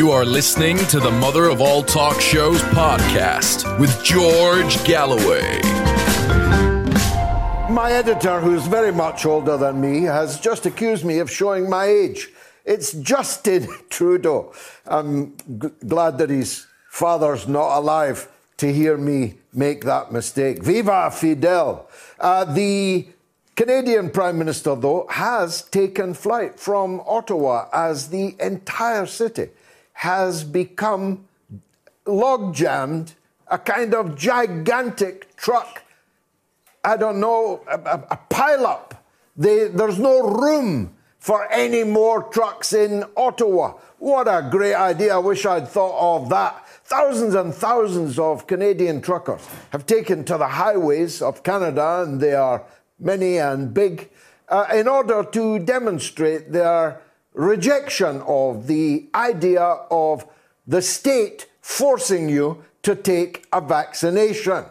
You 0.00 0.12
are 0.12 0.24
listening 0.24 0.78
to 0.86 0.98
the 0.98 1.10
Mother 1.10 1.44
of 1.50 1.60
All 1.60 1.82
Talk 1.82 2.22
Shows 2.22 2.62
podcast 2.72 3.78
with 3.78 4.02
George 4.02 4.82
Galloway. 4.84 5.60
My 7.70 7.92
editor, 7.92 8.40
who's 8.40 8.66
very 8.66 8.92
much 8.92 9.26
older 9.26 9.58
than 9.58 9.78
me, 9.78 10.04
has 10.04 10.40
just 10.40 10.64
accused 10.64 11.04
me 11.04 11.18
of 11.18 11.30
showing 11.30 11.68
my 11.68 11.84
age. 11.84 12.30
It's 12.64 12.92
Justin 12.92 13.68
Trudeau. 13.90 14.54
I'm 14.86 15.36
g- 15.58 15.68
glad 15.86 16.16
that 16.16 16.30
his 16.30 16.66
father's 16.88 17.46
not 17.46 17.76
alive 17.76 18.26
to 18.56 18.72
hear 18.72 18.96
me 18.96 19.34
make 19.52 19.84
that 19.84 20.12
mistake. 20.12 20.62
Viva 20.62 21.10
Fidel! 21.10 21.90
Uh, 22.18 22.46
the 22.46 23.06
Canadian 23.54 24.08
Prime 24.08 24.38
Minister, 24.38 24.74
though, 24.76 25.06
has 25.10 25.60
taken 25.60 26.14
flight 26.14 26.58
from 26.58 27.02
Ottawa 27.06 27.68
as 27.70 28.08
the 28.08 28.34
entire 28.40 29.04
city 29.04 29.50
has 30.00 30.44
become 30.44 31.28
log 32.06 32.54
jammed, 32.54 33.12
a 33.48 33.58
kind 33.58 33.94
of 33.94 34.16
gigantic 34.16 35.36
truck. 35.36 35.82
I 36.82 36.96
don't 36.96 37.20
know, 37.20 37.62
a, 37.70 37.78
a, 37.78 38.06
a 38.12 38.16
pile 38.30 38.66
up. 38.66 39.04
They, 39.36 39.68
there's 39.68 39.98
no 39.98 40.22
room 40.22 40.94
for 41.18 41.46
any 41.52 41.84
more 41.84 42.22
trucks 42.22 42.72
in 42.72 43.04
Ottawa. 43.14 43.74
What 43.98 44.26
a 44.26 44.48
great 44.50 44.74
idea. 44.74 45.16
I 45.16 45.18
wish 45.18 45.44
I'd 45.44 45.68
thought 45.68 46.16
of 46.16 46.30
that. 46.30 46.66
Thousands 46.84 47.34
and 47.34 47.54
thousands 47.54 48.18
of 48.18 48.46
Canadian 48.46 49.02
truckers 49.02 49.46
have 49.68 49.84
taken 49.84 50.24
to 50.24 50.38
the 50.38 50.48
highways 50.48 51.20
of 51.20 51.42
Canada, 51.42 52.04
and 52.06 52.18
they 52.18 52.32
are 52.32 52.64
many 52.98 53.36
and 53.36 53.74
big, 53.74 54.08
uh, 54.48 54.64
in 54.72 54.88
order 54.88 55.22
to 55.24 55.58
demonstrate 55.58 56.52
their 56.52 57.02
rejection 57.34 58.22
of 58.26 58.66
the 58.66 59.08
idea 59.14 59.62
of 59.90 60.26
the 60.66 60.82
state 60.82 61.46
forcing 61.60 62.28
you 62.28 62.62
to 62.82 62.94
take 62.94 63.46
a 63.52 63.60
vaccination. 63.60 64.64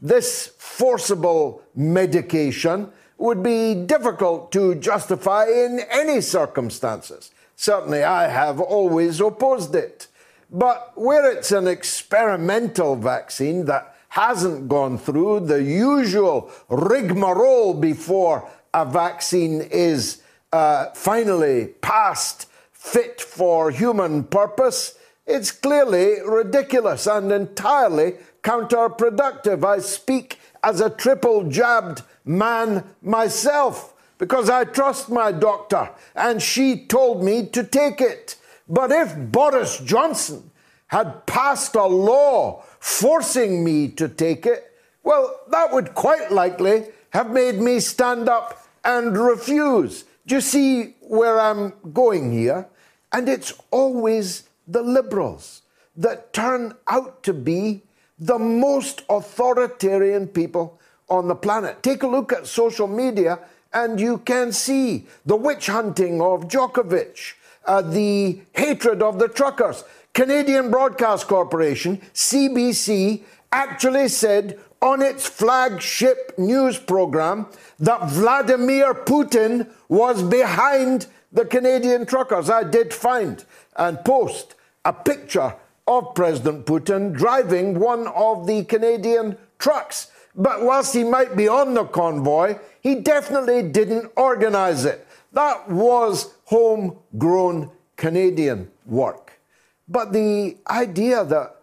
This 0.00 0.52
forcible 0.58 1.62
medication 1.74 2.90
would 3.18 3.42
be 3.42 3.74
difficult 3.74 4.50
to 4.52 4.74
justify 4.74 5.46
in 5.46 5.80
any 5.90 6.20
circumstances. 6.20 7.30
Certainly, 7.56 8.02
I 8.02 8.28
have 8.28 8.60
always 8.60 9.20
opposed 9.20 9.74
it. 9.74 10.08
But 10.50 10.92
where 10.94 11.30
it's 11.30 11.52
an 11.52 11.66
experimental 11.66 12.96
vaccine 12.96 13.64
that 13.66 13.96
hasn't 14.10 14.68
gone 14.68 14.98
through 14.98 15.40
the 15.40 15.62
usual 15.62 16.50
rigmarole 16.68 17.74
before 17.74 18.48
a 18.72 18.84
vaccine 18.84 19.60
is 19.60 20.22
uh, 20.54 20.92
finally 20.94 21.66
passed 21.80 22.46
fit 22.70 23.20
for 23.20 23.72
human 23.72 24.22
purpose, 24.22 24.96
it's 25.26 25.50
clearly 25.50 26.20
ridiculous 26.24 27.08
and 27.08 27.32
entirely 27.32 28.14
counterproductive. 28.44 29.64
I 29.64 29.80
speak 29.80 30.38
as 30.62 30.80
a 30.80 30.90
triple 30.90 31.50
jabbed 31.50 32.02
man 32.24 32.84
myself 33.02 33.94
because 34.18 34.48
I 34.48 34.62
trust 34.62 35.08
my 35.10 35.32
doctor 35.32 35.90
and 36.14 36.40
she 36.40 36.86
told 36.86 37.24
me 37.24 37.46
to 37.46 37.64
take 37.64 38.00
it. 38.00 38.36
But 38.68 38.92
if 38.92 39.16
Boris 39.32 39.80
Johnson 39.80 40.52
had 40.86 41.26
passed 41.26 41.74
a 41.74 41.84
law 41.84 42.62
forcing 42.78 43.64
me 43.64 43.88
to 43.88 44.08
take 44.08 44.46
it, 44.46 44.70
well, 45.02 45.40
that 45.50 45.72
would 45.72 45.96
quite 45.96 46.30
likely 46.30 46.84
have 47.10 47.30
made 47.30 47.56
me 47.56 47.80
stand 47.80 48.28
up 48.28 48.68
and 48.84 49.18
refuse. 49.18 50.04
Do 50.26 50.36
you 50.36 50.40
see 50.40 50.94
where 51.00 51.38
I'm 51.38 51.74
going 51.92 52.32
here? 52.32 52.66
And 53.12 53.28
it's 53.28 53.52
always 53.70 54.48
the 54.66 54.82
liberals 54.82 55.62
that 55.96 56.32
turn 56.32 56.74
out 56.88 57.22
to 57.24 57.34
be 57.34 57.82
the 58.18 58.38
most 58.38 59.02
authoritarian 59.08 60.26
people 60.26 60.80
on 61.08 61.28
the 61.28 61.34
planet. 61.34 61.82
Take 61.82 62.02
a 62.02 62.06
look 62.06 62.32
at 62.32 62.46
social 62.46 62.88
media 62.88 63.38
and 63.72 64.00
you 64.00 64.18
can 64.18 64.52
see 64.52 65.06
the 65.26 65.36
witch 65.36 65.66
hunting 65.66 66.20
of 66.20 66.48
Djokovic, 66.48 67.34
uh, 67.66 67.82
the 67.82 68.40
hatred 68.54 69.02
of 69.02 69.18
the 69.18 69.28
truckers. 69.28 69.84
Canadian 70.14 70.70
Broadcast 70.70 71.26
Corporation, 71.26 72.00
CBC, 72.14 73.22
actually 73.52 74.08
said 74.08 74.58
on 74.84 75.00
its 75.00 75.26
flagship 75.26 76.34
news 76.36 76.78
program 76.78 77.46
that 77.78 78.06
Vladimir 78.10 78.92
Putin 78.92 79.66
was 79.88 80.22
behind 80.22 81.06
the 81.32 81.46
Canadian 81.46 82.04
truckers. 82.04 82.50
I 82.50 82.64
did 82.64 82.92
find 82.92 83.42
and 83.76 84.04
post 84.04 84.54
a 84.84 84.92
picture 84.92 85.54
of 85.88 86.14
President 86.14 86.66
Putin 86.66 87.14
driving 87.14 87.80
one 87.80 88.06
of 88.08 88.46
the 88.46 88.62
Canadian 88.64 89.38
trucks. 89.58 90.10
But 90.36 90.62
whilst 90.62 90.92
he 90.92 91.02
might 91.02 91.34
be 91.34 91.48
on 91.48 91.72
the 91.72 91.84
convoy, 91.84 92.58
he 92.82 92.96
definitely 92.96 93.62
didn't 93.62 94.12
organize 94.16 94.84
it. 94.84 95.06
That 95.32 95.66
was 95.70 96.34
homegrown 96.44 97.70
Canadian 97.96 98.70
work. 98.84 99.40
But 99.88 100.12
the 100.12 100.58
idea 100.68 101.24
that 101.24 101.56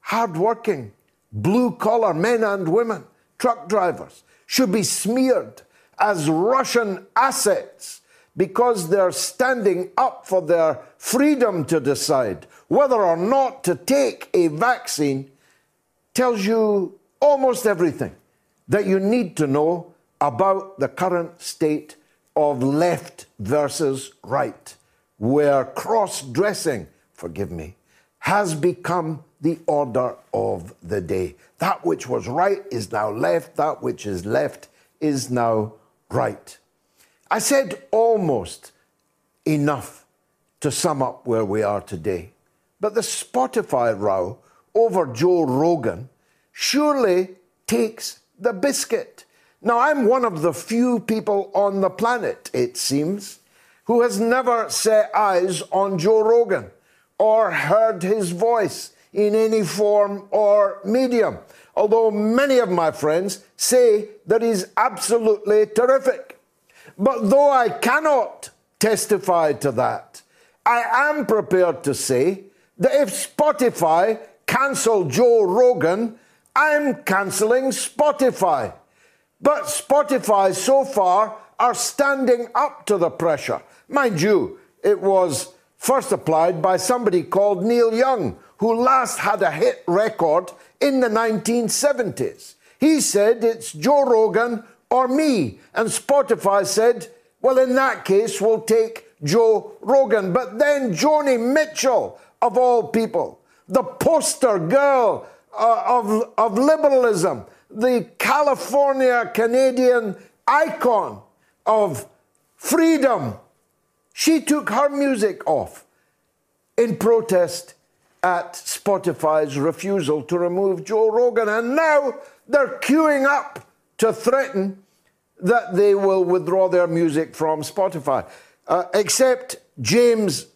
hardworking, 0.00 0.92
blue 1.34 1.72
collar 1.72 2.14
men 2.14 2.42
and 2.42 2.68
women, 2.68 3.04
truck 3.38 3.68
drivers, 3.68 4.22
should 4.46 4.72
be 4.72 4.82
smeared 4.82 5.62
as 5.98 6.30
Russian 6.30 7.06
assets 7.16 8.00
because 8.36 8.88
they're 8.88 9.12
standing 9.12 9.90
up 9.96 10.26
for 10.26 10.40
their 10.40 10.80
freedom 10.96 11.64
to 11.66 11.80
decide 11.80 12.46
whether 12.68 13.02
or 13.02 13.16
not 13.16 13.62
to 13.64 13.74
take 13.74 14.30
a 14.34 14.48
vaccine 14.48 15.30
tells 16.14 16.44
you 16.44 16.98
almost 17.20 17.66
everything 17.66 18.14
that 18.68 18.86
you 18.86 18.98
need 18.98 19.36
to 19.36 19.46
know 19.46 19.92
about 20.20 20.78
the 20.78 20.88
current 20.88 21.40
state 21.40 21.96
of 22.36 22.62
left 22.62 23.26
versus 23.38 24.12
right, 24.22 24.76
where 25.18 25.64
cross 25.64 26.22
dressing, 26.22 26.86
forgive 27.12 27.50
me, 27.50 27.76
has 28.24 28.54
become 28.54 29.22
the 29.42 29.58
order 29.66 30.16
of 30.32 30.74
the 30.82 30.98
day. 30.98 31.36
That 31.58 31.84
which 31.84 32.08
was 32.08 32.26
right 32.26 32.62
is 32.72 32.90
now 32.90 33.10
left, 33.10 33.56
that 33.56 33.82
which 33.82 34.06
is 34.06 34.24
left 34.24 34.68
is 34.98 35.30
now 35.30 35.74
right. 36.08 36.58
I 37.30 37.38
said 37.38 37.82
almost 37.90 38.72
enough 39.44 40.06
to 40.60 40.70
sum 40.70 41.02
up 41.02 41.26
where 41.26 41.44
we 41.44 41.62
are 41.62 41.82
today. 41.82 42.32
But 42.80 42.94
the 42.94 43.02
Spotify 43.02 43.94
row 43.98 44.38
over 44.74 45.06
Joe 45.06 45.42
Rogan 45.42 46.08
surely 46.50 47.36
takes 47.66 48.20
the 48.38 48.54
biscuit. 48.54 49.26
Now, 49.60 49.80
I'm 49.80 50.06
one 50.06 50.24
of 50.24 50.40
the 50.40 50.54
few 50.54 50.98
people 50.98 51.50
on 51.52 51.82
the 51.82 51.90
planet, 51.90 52.50
it 52.54 52.78
seems, 52.78 53.40
who 53.84 54.00
has 54.00 54.18
never 54.18 54.70
set 54.70 55.14
eyes 55.14 55.60
on 55.70 55.98
Joe 55.98 56.22
Rogan 56.22 56.70
or 57.18 57.50
heard 57.50 58.02
his 58.02 58.30
voice 58.30 58.92
in 59.12 59.34
any 59.34 59.62
form 59.62 60.28
or 60.30 60.80
medium. 60.84 61.38
Although 61.76 62.10
many 62.10 62.58
of 62.58 62.70
my 62.70 62.90
friends 62.90 63.44
say 63.56 64.08
that 64.26 64.42
he's 64.42 64.66
absolutely 64.76 65.66
terrific. 65.66 66.40
But 66.98 67.28
though 67.30 67.50
I 67.50 67.68
cannot 67.68 68.50
testify 68.78 69.54
to 69.54 69.72
that, 69.72 70.22
I 70.66 71.10
am 71.10 71.26
prepared 71.26 71.84
to 71.84 71.94
say 71.94 72.44
that 72.78 72.92
if 72.94 73.36
Spotify 73.36 74.20
cancel 74.46 75.04
Joe 75.04 75.42
Rogan, 75.42 76.18
I'm 76.54 77.02
canceling 77.02 77.64
Spotify. 77.64 78.72
But 79.40 79.64
Spotify 79.64 80.54
so 80.54 80.84
far 80.84 81.36
are 81.58 81.74
standing 81.74 82.48
up 82.54 82.86
to 82.86 82.98
the 82.98 83.10
pressure. 83.10 83.62
Mind 83.88 84.20
you, 84.20 84.58
it 84.82 85.00
was 85.00 85.53
first 85.84 86.12
applied 86.12 86.62
by 86.62 86.78
somebody 86.78 87.22
called 87.22 87.62
Neil 87.62 87.92
Young, 87.94 88.38
who 88.56 88.74
last 88.74 89.18
had 89.18 89.42
a 89.42 89.50
hit 89.50 89.84
record 89.86 90.50
in 90.80 91.00
the 91.00 91.10
1970s. 91.10 92.54
He 92.80 93.02
said 93.02 93.44
it's 93.44 93.70
Joe 93.70 94.06
Rogan 94.06 94.64
or 94.88 95.08
me. 95.08 95.60
And 95.74 95.88
Spotify 95.88 96.64
said, 96.64 97.08
well, 97.42 97.58
in 97.58 97.74
that 97.74 98.06
case, 98.06 98.40
we'll 98.40 98.62
take 98.62 99.04
Joe 99.22 99.72
Rogan. 99.82 100.32
But 100.32 100.58
then 100.58 100.94
Joni 100.94 101.38
Mitchell, 101.38 102.18
of 102.40 102.56
all 102.56 102.88
people, 102.88 103.40
the 103.68 103.82
poster 103.82 104.58
girl 104.58 105.26
uh, 105.52 105.84
of, 105.86 106.32
of 106.38 106.56
liberalism, 106.56 107.44
the 107.68 108.08
California 108.16 109.30
Canadian 109.34 110.16
icon 110.46 111.20
of 111.66 112.08
freedom, 112.56 113.34
she 114.16 114.40
took 114.40 114.70
her 114.70 114.88
music 114.88 115.44
off 115.44 115.84
in 116.78 116.96
protest 116.96 117.74
at 118.22 118.52
Spotify's 118.52 119.58
refusal 119.58 120.22
to 120.22 120.38
remove 120.38 120.84
Joe 120.84 121.10
Rogan. 121.10 121.48
And 121.48 121.74
now 121.74 122.14
they're 122.46 122.78
queuing 122.78 123.26
up 123.26 123.68
to 123.98 124.12
threaten 124.12 124.84
that 125.42 125.74
they 125.74 125.96
will 125.96 126.22
withdraw 126.22 126.68
their 126.68 126.86
music 126.86 127.34
from 127.34 127.62
Spotify. 127.62 128.24
Uh, 128.68 128.84
except 128.94 129.56
James, 129.80 130.46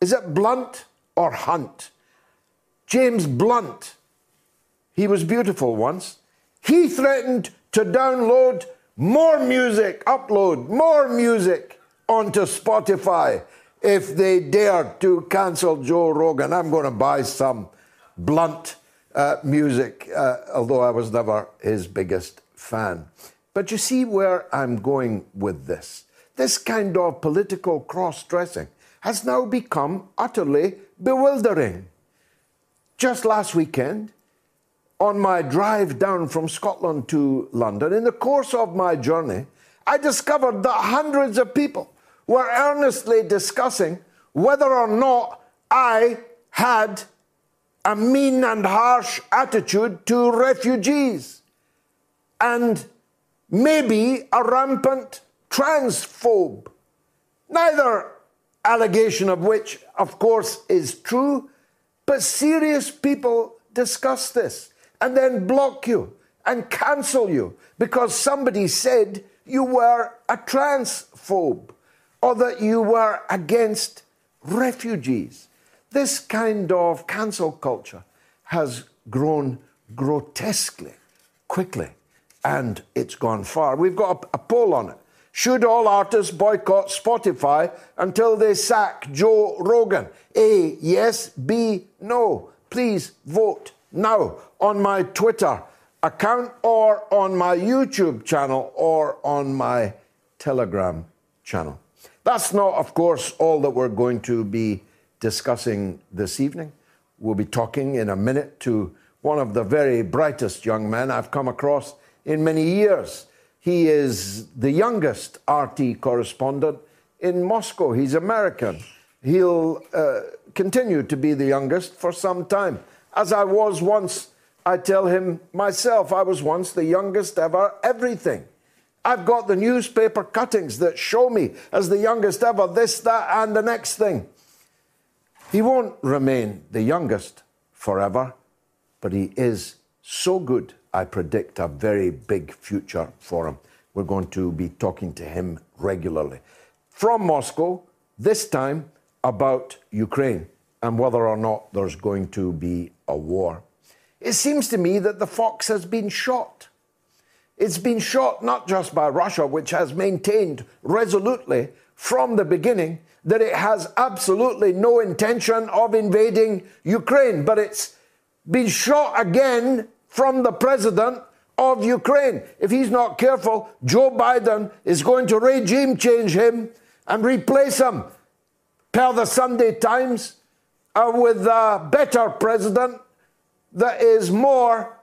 is 0.00 0.12
it 0.12 0.32
Blunt 0.32 0.84
or 1.16 1.32
Hunt? 1.32 1.90
James 2.86 3.26
Blunt. 3.26 3.96
He 4.94 5.08
was 5.08 5.24
beautiful 5.24 5.74
once. 5.74 6.18
He 6.60 6.88
threatened 6.88 7.50
to 7.72 7.84
download 7.84 8.64
more 8.96 9.40
music, 9.40 10.04
upload 10.04 10.68
more 10.68 11.08
music 11.08 11.80
onto 12.08 12.42
Spotify 12.42 13.42
if 13.80 14.16
they 14.16 14.40
dare 14.40 14.94
to 15.00 15.26
cancel 15.30 15.82
Joe 15.82 16.10
Rogan. 16.10 16.52
I'm 16.52 16.70
going 16.70 16.84
to 16.84 16.90
buy 16.90 17.22
some 17.22 17.68
blunt 18.16 18.76
uh, 19.14 19.36
music, 19.42 20.08
uh, 20.14 20.36
although 20.54 20.80
I 20.80 20.90
was 20.90 21.12
never 21.12 21.48
his 21.60 21.86
biggest 21.86 22.40
fan. 22.54 23.06
But 23.54 23.70
you 23.70 23.78
see 23.78 24.04
where 24.04 24.54
I'm 24.54 24.76
going 24.76 25.24
with 25.34 25.66
this. 25.66 26.04
This 26.36 26.56
kind 26.58 26.96
of 26.96 27.20
political 27.20 27.80
cross 27.80 28.22
dressing 28.22 28.68
has 29.00 29.24
now 29.24 29.44
become 29.44 30.08
utterly 30.16 30.76
bewildering. 31.02 31.88
Just 32.96 33.24
last 33.24 33.54
weekend, 33.54 34.12
on 35.00 35.18
my 35.18 35.42
drive 35.42 35.98
down 35.98 36.28
from 36.28 36.48
Scotland 36.48 37.08
to 37.08 37.48
London, 37.52 37.92
in 37.92 38.04
the 38.04 38.12
course 38.12 38.54
of 38.54 38.76
my 38.76 38.94
journey, 38.94 39.46
I 39.86 39.98
discovered 39.98 40.62
that 40.62 40.72
hundreds 40.72 41.38
of 41.38 41.54
people 41.54 41.92
were 42.26 42.48
earnestly 42.50 43.22
discussing 43.22 43.98
whether 44.32 44.72
or 44.72 44.88
not 44.88 45.42
I 45.70 46.18
had 46.50 47.02
a 47.84 47.96
mean 47.96 48.44
and 48.44 48.64
harsh 48.64 49.20
attitude 49.32 50.06
to 50.06 50.30
refugees 50.30 51.42
and 52.40 52.84
maybe 53.50 54.28
a 54.32 54.44
rampant 54.44 55.20
transphobe. 55.50 56.68
Neither 57.48 58.12
allegation 58.64 59.28
of 59.28 59.40
which, 59.40 59.80
of 59.98 60.18
course, 60.18 60.60
is 60.68 60.94
true, 61.00 61.50
but 62.06 62.22
serious 62.22 62.90
people 62.90 63.56
discuss 63.72 64.30
this 64.30 64.72
and 65.00 65.16
then 65.16 65.46
block 65.46 65.86
you 65.86 66.14
and 66.46 66.70
cancel 66.70 67.28
you 67.30 67.56
because 67.78 68.14
somebody 68.14 68.68
said 68.68 69.24
you 69.44 69.64
were 69.64 70.12
a 70.28 70.36
transphobe 70.36 71.70
or 72.20 72.34
that 72.36 72.60
you 72.60 72.80
were 72.80 73.20
against 73.30 74.02
refugees. 74.42 75.48
This 75.90 76.18
kind 76.18 76.70
of 76.72 77.06
cancel 77.06 77.52
culture 77.52 78.04
has 78.44 78.84
grown 79.10 79.58
grotesquely 79.94 80.94
quickly 81.48 81.90
and 82.44 82.82
it's 82.94 83.14
gone 83.14 83.44
far. 83.44 83.76
We've 83.76 83.96
got 83.96 84.24
a, 84.24 84.28
a 84.34 84.38
poll 84.38 84.74
on 84.74 84.90
it. 84.90 84.96
Should 85.32 85.64
all 85.64 85.88
artists 85.88 86.30
boycott 86.30 86.88
Spotify 86.88 87.72
until 87.96 88.36
they 88.36 88.54
sack 88.54 89.10
Joe 89.12 89.56
Rogan? 89.58 90.08
A, 90.36 90.76
yes. 90.80 91.30
B, 91.30 91.86
no. 92.00 92.50
Please 92.68 93.12
vote 93.24 93.72
now 93.92 94.36
on 94.60 94.80
my 94.80 95.02
Twitter 95.02 95.62
account 96.02 96.52
or 96.62 97.04
on 97.12 97.36
my 97.36 97.56
YouTube 97.56 98.24
channel 98.24 98.72
or 98.74 99.18
on 99.22 99.54
my 99.54 99.94
Telegram 100.38 101.04
channel. 101.44 101.78
That's 102.24 102.52
not, 102.52 102.74
of 102.74 102.94
course, 102.94 103.32
all 103.38 103.60
that 103.62 103.70
we're 103.70 103.88
going 103.88 104.20
to 104.22 104.44
be 104.44 104.82
discussing 105.20 106.00
this 106.12 106.40
evening. 106.40 106.72
We'll 107.18 107.36
be 107.36 107.44
talking 107.44 107.96
in 107.96 108.10
a 108.10 108.16
minute 108.16 108.58
to 108.60 108.94
one 109.20 109.38
of 109.38 109.54
the 109.54 109.62
very 109.62 110.02
brightest 110.02 110.66
young 110.66 110.90
men 110.90 111.10
I've 111.10 111.30
come 111.30 111.46
across 111.46 111.94
in 112.24 112.42
many 112.42 112.64
years. 112.64 113.26
He 113.60 113.86
is 113.86 114.48
the 114.56 114.72
youngest 114.72 115.38
RT 115.48 116.00
correspondent 116.00 116.78
in 117.20 117.44
Moscow. 117.44 117.92
He's 117.92 118.14
American. 118.14 118.82
He'll 119.22 119.82
uh, 119.94 120.22
continue 120.54 121.04
to 121.04 121.16
be 121.16 121.34
the 121.34 121.46
youngest 121.46 121.94
for 121.94 122.10
some 122.10 122.46
time. 122.46 122.82
As 123.14 123.32
I 123.32 123.44
was 123.44 123.80
once, 123.80 124.31
I 124.64 124.76
tell 124.76 125.06
him 125.06 125.40
myself, 125.52 126.12
I 126.12 126.22
was 126.22 126.42
once 126.42 126.72
the 126.72 126.84
youngest 126.84 127.38
ever 127.38 127.74
everything. 127.82 128.46
I've 129.04 129.24
got 129.24 129.48
the 129.48 129.56
newspaper 129.56 130.22
cuttings 130.22 130.78
that 130.78 130.98
show 130.98 131.28
me 131.28 131.54
as 131.72 131.88
the 131.88 131.98
youngest 131.98 132.42
ever 132.44 132.68
this, 132.68 133.00
that, 133.00 133.28
and 133.42 133.56
the 133.56 133.62
next 133.62 133.96
thing. 133.96 134.28
He 135.50 135.60
won't 135.60 135.96
remain 136.02 136.64
the 136.70 136.82
youngest 136.82 137.42
forever, 137.72 138.34
but 139.00 139.12
he 139.12 139.32
is 139.36 139.76
so 140.02 140.38
good, 140.38 140.74
I 140.94 141.04
predict 141.04 141.58
a 141.58 141.68
very 141.68 142.10
big 142.10 142.52
future 142.52 143.12
for 143.18 143.48
him. 143.48 143.58
We're 143.94 144.04
going 144.04 144.28
to 144.28 144.52
be 144.52 144.68
talking 144.68 145.12
to 145.14 145.24
him 145.24 145.58
regularly. 145.78 146.40
From 146.90 147.26
Moscow, 147.26 147.82
this 148.18 148.48
time 148.48 148.90
about 149.24 149.78
Ukraine 149.90 150.46
and 150.82 150.98
whether 150.98 151.26
or 151.26 151.36
not 151.36 151.72
there's 151.72 151.96
going 151.96 152.28
to 152.28 152.52
be 152.52 152.92
a 153.08 153.16
war. 153.16 153.62
It 154.24 154.34
seems 154.34 154.68
to 154.68 154.78
me 154.78 154.98
that 155.00 155.18
the 155.18 155.26
fox 155.26 155.68
has 155.68 155.84
been 155.84 156.08
shot. 156.08 156.68
It's 157.58 157.78
been 157.78 157.98
shot 157.98 158.42
not 158.42 158.66
just 158.66 158.94
by 158.94 159.08
Russia, 159.08 159.46
which 159.46 159.70
has 159.70 159.92
maintained 159.92 160.64
resolutely 160.82 161.68
from 161.94 162.36
the 162.36 162.44
beginning 162.44 163.00
that 163.24 163.40
it 163.40 163.54
has 163.54 163.92
absolutely 163.96 164.72
no 164.72 165.00
intention 165.00 165.68
of 165.68 165.94
invading 165.94 166.66
Ukraine, 166.82 167.44
but 167.44 167.58
it's 167.58 167.96
been 168.50 168.66
shot 168.66 169.20
again 169.20 169.88
from 170.08 170.42
the 170.42 170.52
president 170.52 171.22
of 171.58 171.84
Ukraine. 171.84 172.42
If 172.58 172.70
he's 172.70 172.90
not 172.90 173.18
careful, 173.18 173.70
Joe 173.84 174.10
Biden 174.10 174.70
is 174.84 175.02
going 175.02 175.26
to 175.28 175.38
regime 175.38 175.96
change 175.96 176.36
him 176.36 176.70
and 177.06 177.24
replace 177.24 177.80
him, 177.80 178.04
per 178.90 179.12
the 179.12 179.24
Sunday 179.24 179.74
Times, 179.74 180.36
uh, 180.94 181.12
with 181.14 181.46
a 181.46 181.88
better 181.90 182.28
president 182.28 183.01
that 183.72 184.00
is 184.00 184.30
more 184.30 184.98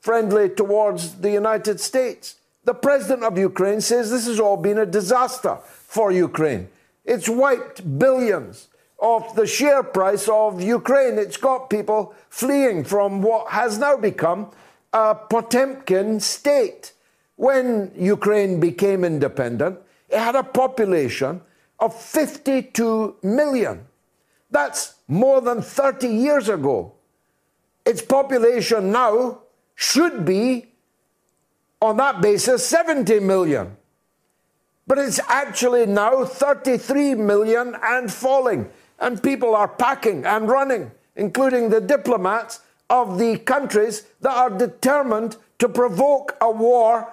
friendly 0.00 0.48
towards 0.48 1.16
the 1.16 1.30
United 1.30 1.80
States. 1.80 2.36
The 2.64 2.74
president 2.74 3.24
of 3.24 3.38
Ukraine 3.38 3.80
says 3.80 4.10
this 4.10 4.26
has 4.26 4.40
all 4.40 4.56
been 4.56 4.78
a 4.78 4.86
disaster 4.86 5.58
for 5.64 6.10
Ukraine. 6.10 6.68
It's 7.04 7.28
wiped 7.28 7.98
billions 7.98 8.68
off 8.98 9.34
the 9.34 9.46
share 9.46 9.82
price 9.82 10.28
of 10.28 10.60
Ukraine. 10.60 11.18
It's 11.18 11.36
got 11.36 11.70
people 11.70 12.14
fleeing 12.28 12.84
from 12.84 13.22
what 13.22 13.50
has 13.50 13.78
now 13.78 13.96
become 13.96 14.50
a 14.92 15.14
Potemkin 15.14 16.20
state. 16.20 16.92
When 17.36 17.90
Ukraine 17.96 18.60
became 18.60 19.04
independent, 19.04 19.78
it 20.08 20.18
had 20.18 20.36
a 20.36 20.42
population 20.42 21.40
of 21.78 21.98
52 21.98 23.16
million. 23.22 23.86
That's 24.50 24.96
more 25.08 25.40
than 25.40 25.62
30 25.62 26.08
years 26.08 26.48
ago. 26.48 26.92
Its 27.84 28.02
population 28.02 28.92
now 28.92 29.40
should 29.74 30.24
be, 30.24 30.68
on 31.80 31.96
that 31.96 32.20
basis, 32.20 32.66
70 32.66 33.20
million. 33.20 33.76
But 34.86 34.98
it's 34.98 35.20
actually 35.28 35.86
now 35.86 36.24
33 36.24 37.14
million 37.14 37.76
and 37.82 38.12
falling. 38.12 38.68
And 38.98 39.22
people 39.22 39.54
are 39.54 39.68
packing 39.68 40.26
and 40.26 40.48
running, 40.48 40.90
including 41.16 41.70
the 41.70 41.80
diplomats 41.80 42.60
of 42.90 43.18
the 43.18 43.38
countries 43.38 44.02
that 44.20 44.36
are 44.36 44.50
determined 44.50 45.36
to 45.58 45.68
provoke 45.68 46.36
a 46.40 46.50
war 46.50 47.12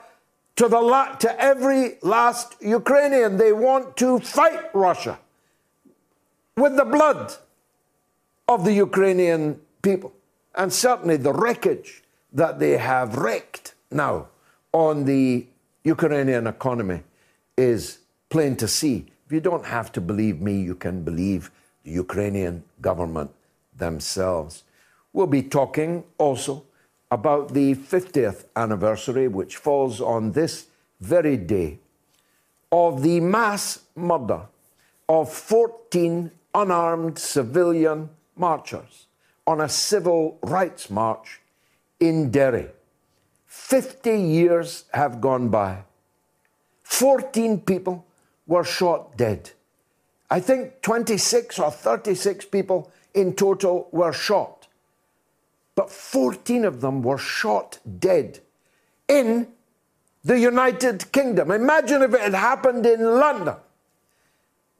to, 0.57 0.67
the 0.67 0.81
la- 0.81 1.13
to 1.15 1.41
every 1.41 1.97
last 2.01 2.55
Ukrainian. 2.59 3.37
They 3.37 3.53
want 3.53 3.95
to 3.97 4.19
fight 4.19 4.73
Russia 4.73 5.19
with 6.57 6.75
the 6.75 6.85
blood 6.85 7.33
of 8.47 8.65
the 8.65 8.73
Ukrainian 8.73 9.61
people. 9.81 10.11
And 10.57 10.73
certainly 10.73 11.17
the 11.17 11.33
wreckage 11.33 12.03
that 12.33 12.57
they 12.59 12.77
have 12.77 13.15
wrecked 13.17 13.75
now 13.91 14.27
on 14.73 15.05
the 15.05 15.45
Ukrainian 15.83 16.47
economy 16.47 17.03
is 17.55 17.99
plain 18.29 18.55
to 18.57 18.67
see. 18.67 19.05
If 19.27 19.31
you 19.31 19.39
don't 19.39 19.65
have 19.65 19.91
to 19.93 20.01
believe 20.01 20.41
me, 20.41 20.59
you 20.59 20.73
can 20.73 21.03
believe 21.03 21.51
the 21.83 21.91
Ukrainian 21.91 22.63
government 22.81 23.31
themselves. 23.77 24.63
We'll 25.13 25.27
be 25.27 25.43
talking 25.43 26.03
also 26.17 26.63
about 27.11 27.53
the 27.53 27.75
50th 27.75 28.45
anniversary, 28.55 29.27
which 29.27 29.57
falls 29.57 30.01
on 30.01 30.31
this 30.31 30.67
very 30.99 31.37
day 31.37 31.79
of 32.71 33.03
the 33.03 33.19
mass 33.19 33.81
murder 33.95 34.41
of 35.07 35.31
14 35.31 36.31
unarmed 36.53 37.17
civilian 37.19 38.09
marchers 38.35 39.06
on 39.47 39.61
a 39.61 39.69
civil 39.69 40.37
rights 40.43 40.89
march 40.89 41.39
in 41.99 42.29
Derry. 42.29 42.67
50 43.45 44.19
years 44.19 44.83
have 44.93 45.21
gone 45.21 45.47
by. 45.47 45.83
14 46.83 47.61
people 47.61 48.05
were 48.45 48.63
shot 48.63 49.17
dead. 49.17 49.51
I 50.29 50.41
think 50.41 50.81
26 50.81 51.57
or 51.59 51.71
36 51.71 52.45
people 52.45 52.91
in 53.13 53.33
total 53.33 53.87
were 53.91 54.13
shot. 54.13 54.67
But 55.75 55.89
14 55.89 56.65
of 56.65 56.81
them 56.81 57.01
were 57.01 57.17
shot 57.17 57.79
dead 57.99 58.39
in 59.07 59.47
the 60.23 60.39
United 60.39 61.11
Kingdom. 61.11 61.51
Imagine 61.51 62.01
if 62.03 62.13
it 62.13 62.19
had 62.19 62.33
happened 62.33 62.85
in 62.85 63.01
London. 63.01 63.55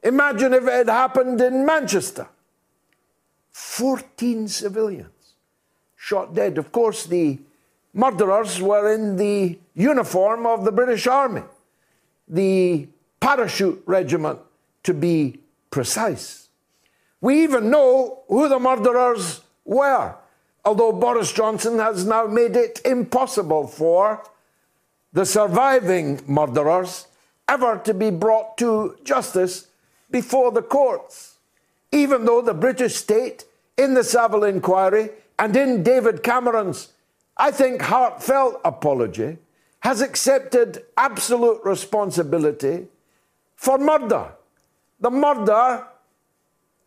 Imagine 0.02 0.52
if 0.52 0.64
it 0.64 0.72
had 0.72 0.88
happened 0.88 1.40
in 1.40 1.64
Manchester. 1.64 2.28
14 3.58 4.46
civilians 4.46 5.34
shot 5.96 6.32
dead. 6.32 6.58
Of 6.58 6.70
course, 6.70 7.06
the 7.06 7.40
murderers 7.92 8.62
were 8.62 8.92
in 8.92 9.16
the 9.16 9.58
uniform 9.74 10.46
of 10.46 10.64
the 10.64 10.70
British 10.70 11.08
Army, 11.08 11.42
the 12.28 12.86
parachute 13.18 13.82
regiment 13.84 14.38
to 14.84 14.94
be 14.94 15.40
precise. 15.70 16.48
We 17.20 17.42
even 17.42 17.68
know 17.68 18.22
who 18.28 18.48
the 18.48 18.60
murderers 18.60 19.40
were, 19.64 20.14
although 20.64 20.92
Boris 20.92 21.32
Johnson 21.32 21.80
has 21.80 22.06
now 22.06 22.26
made 22.26 22.54
it 22.54 22.80
impossible 22.84 23.66
for 23.66 24.22
the 25.12 25.26
surviving 25.26 26.20
murderers 26.28 27.08
ever 27.48 27.78
to 27.78 27.92
be 27.92 28.10
brought 28.10 28.56
to 28.58 28.96
justice 29.02 29.66
before 30.12 30.52
the 30.52 30.62
courts, 30.62 31.38
even 31.90 32.24
though 32.24 32.40
the 32.40 32.54
British 32.54 32.94
state, 32.94 33.44
in 33.78 33.94
the 33.94 34.04
Saville 34.04 34.44
inquiry 34.44 35.10
and 35.38 35.56
in 35.56 35.82
David 35.82 36.22
Cameron's, 36.22 36.92
I 37.36 37.52
think, 37.52 37.80
heartfelt 37.80 38.60
apology, 38.64 39.38
has 39.80 40.00
accepted 40.00 40.84
absolute 40.96 41.60
responsibility 41.64 42.88
for 43.54 43.78
murder. 43.78 44.32
The 45.00 45.10
murder 45.10 45.86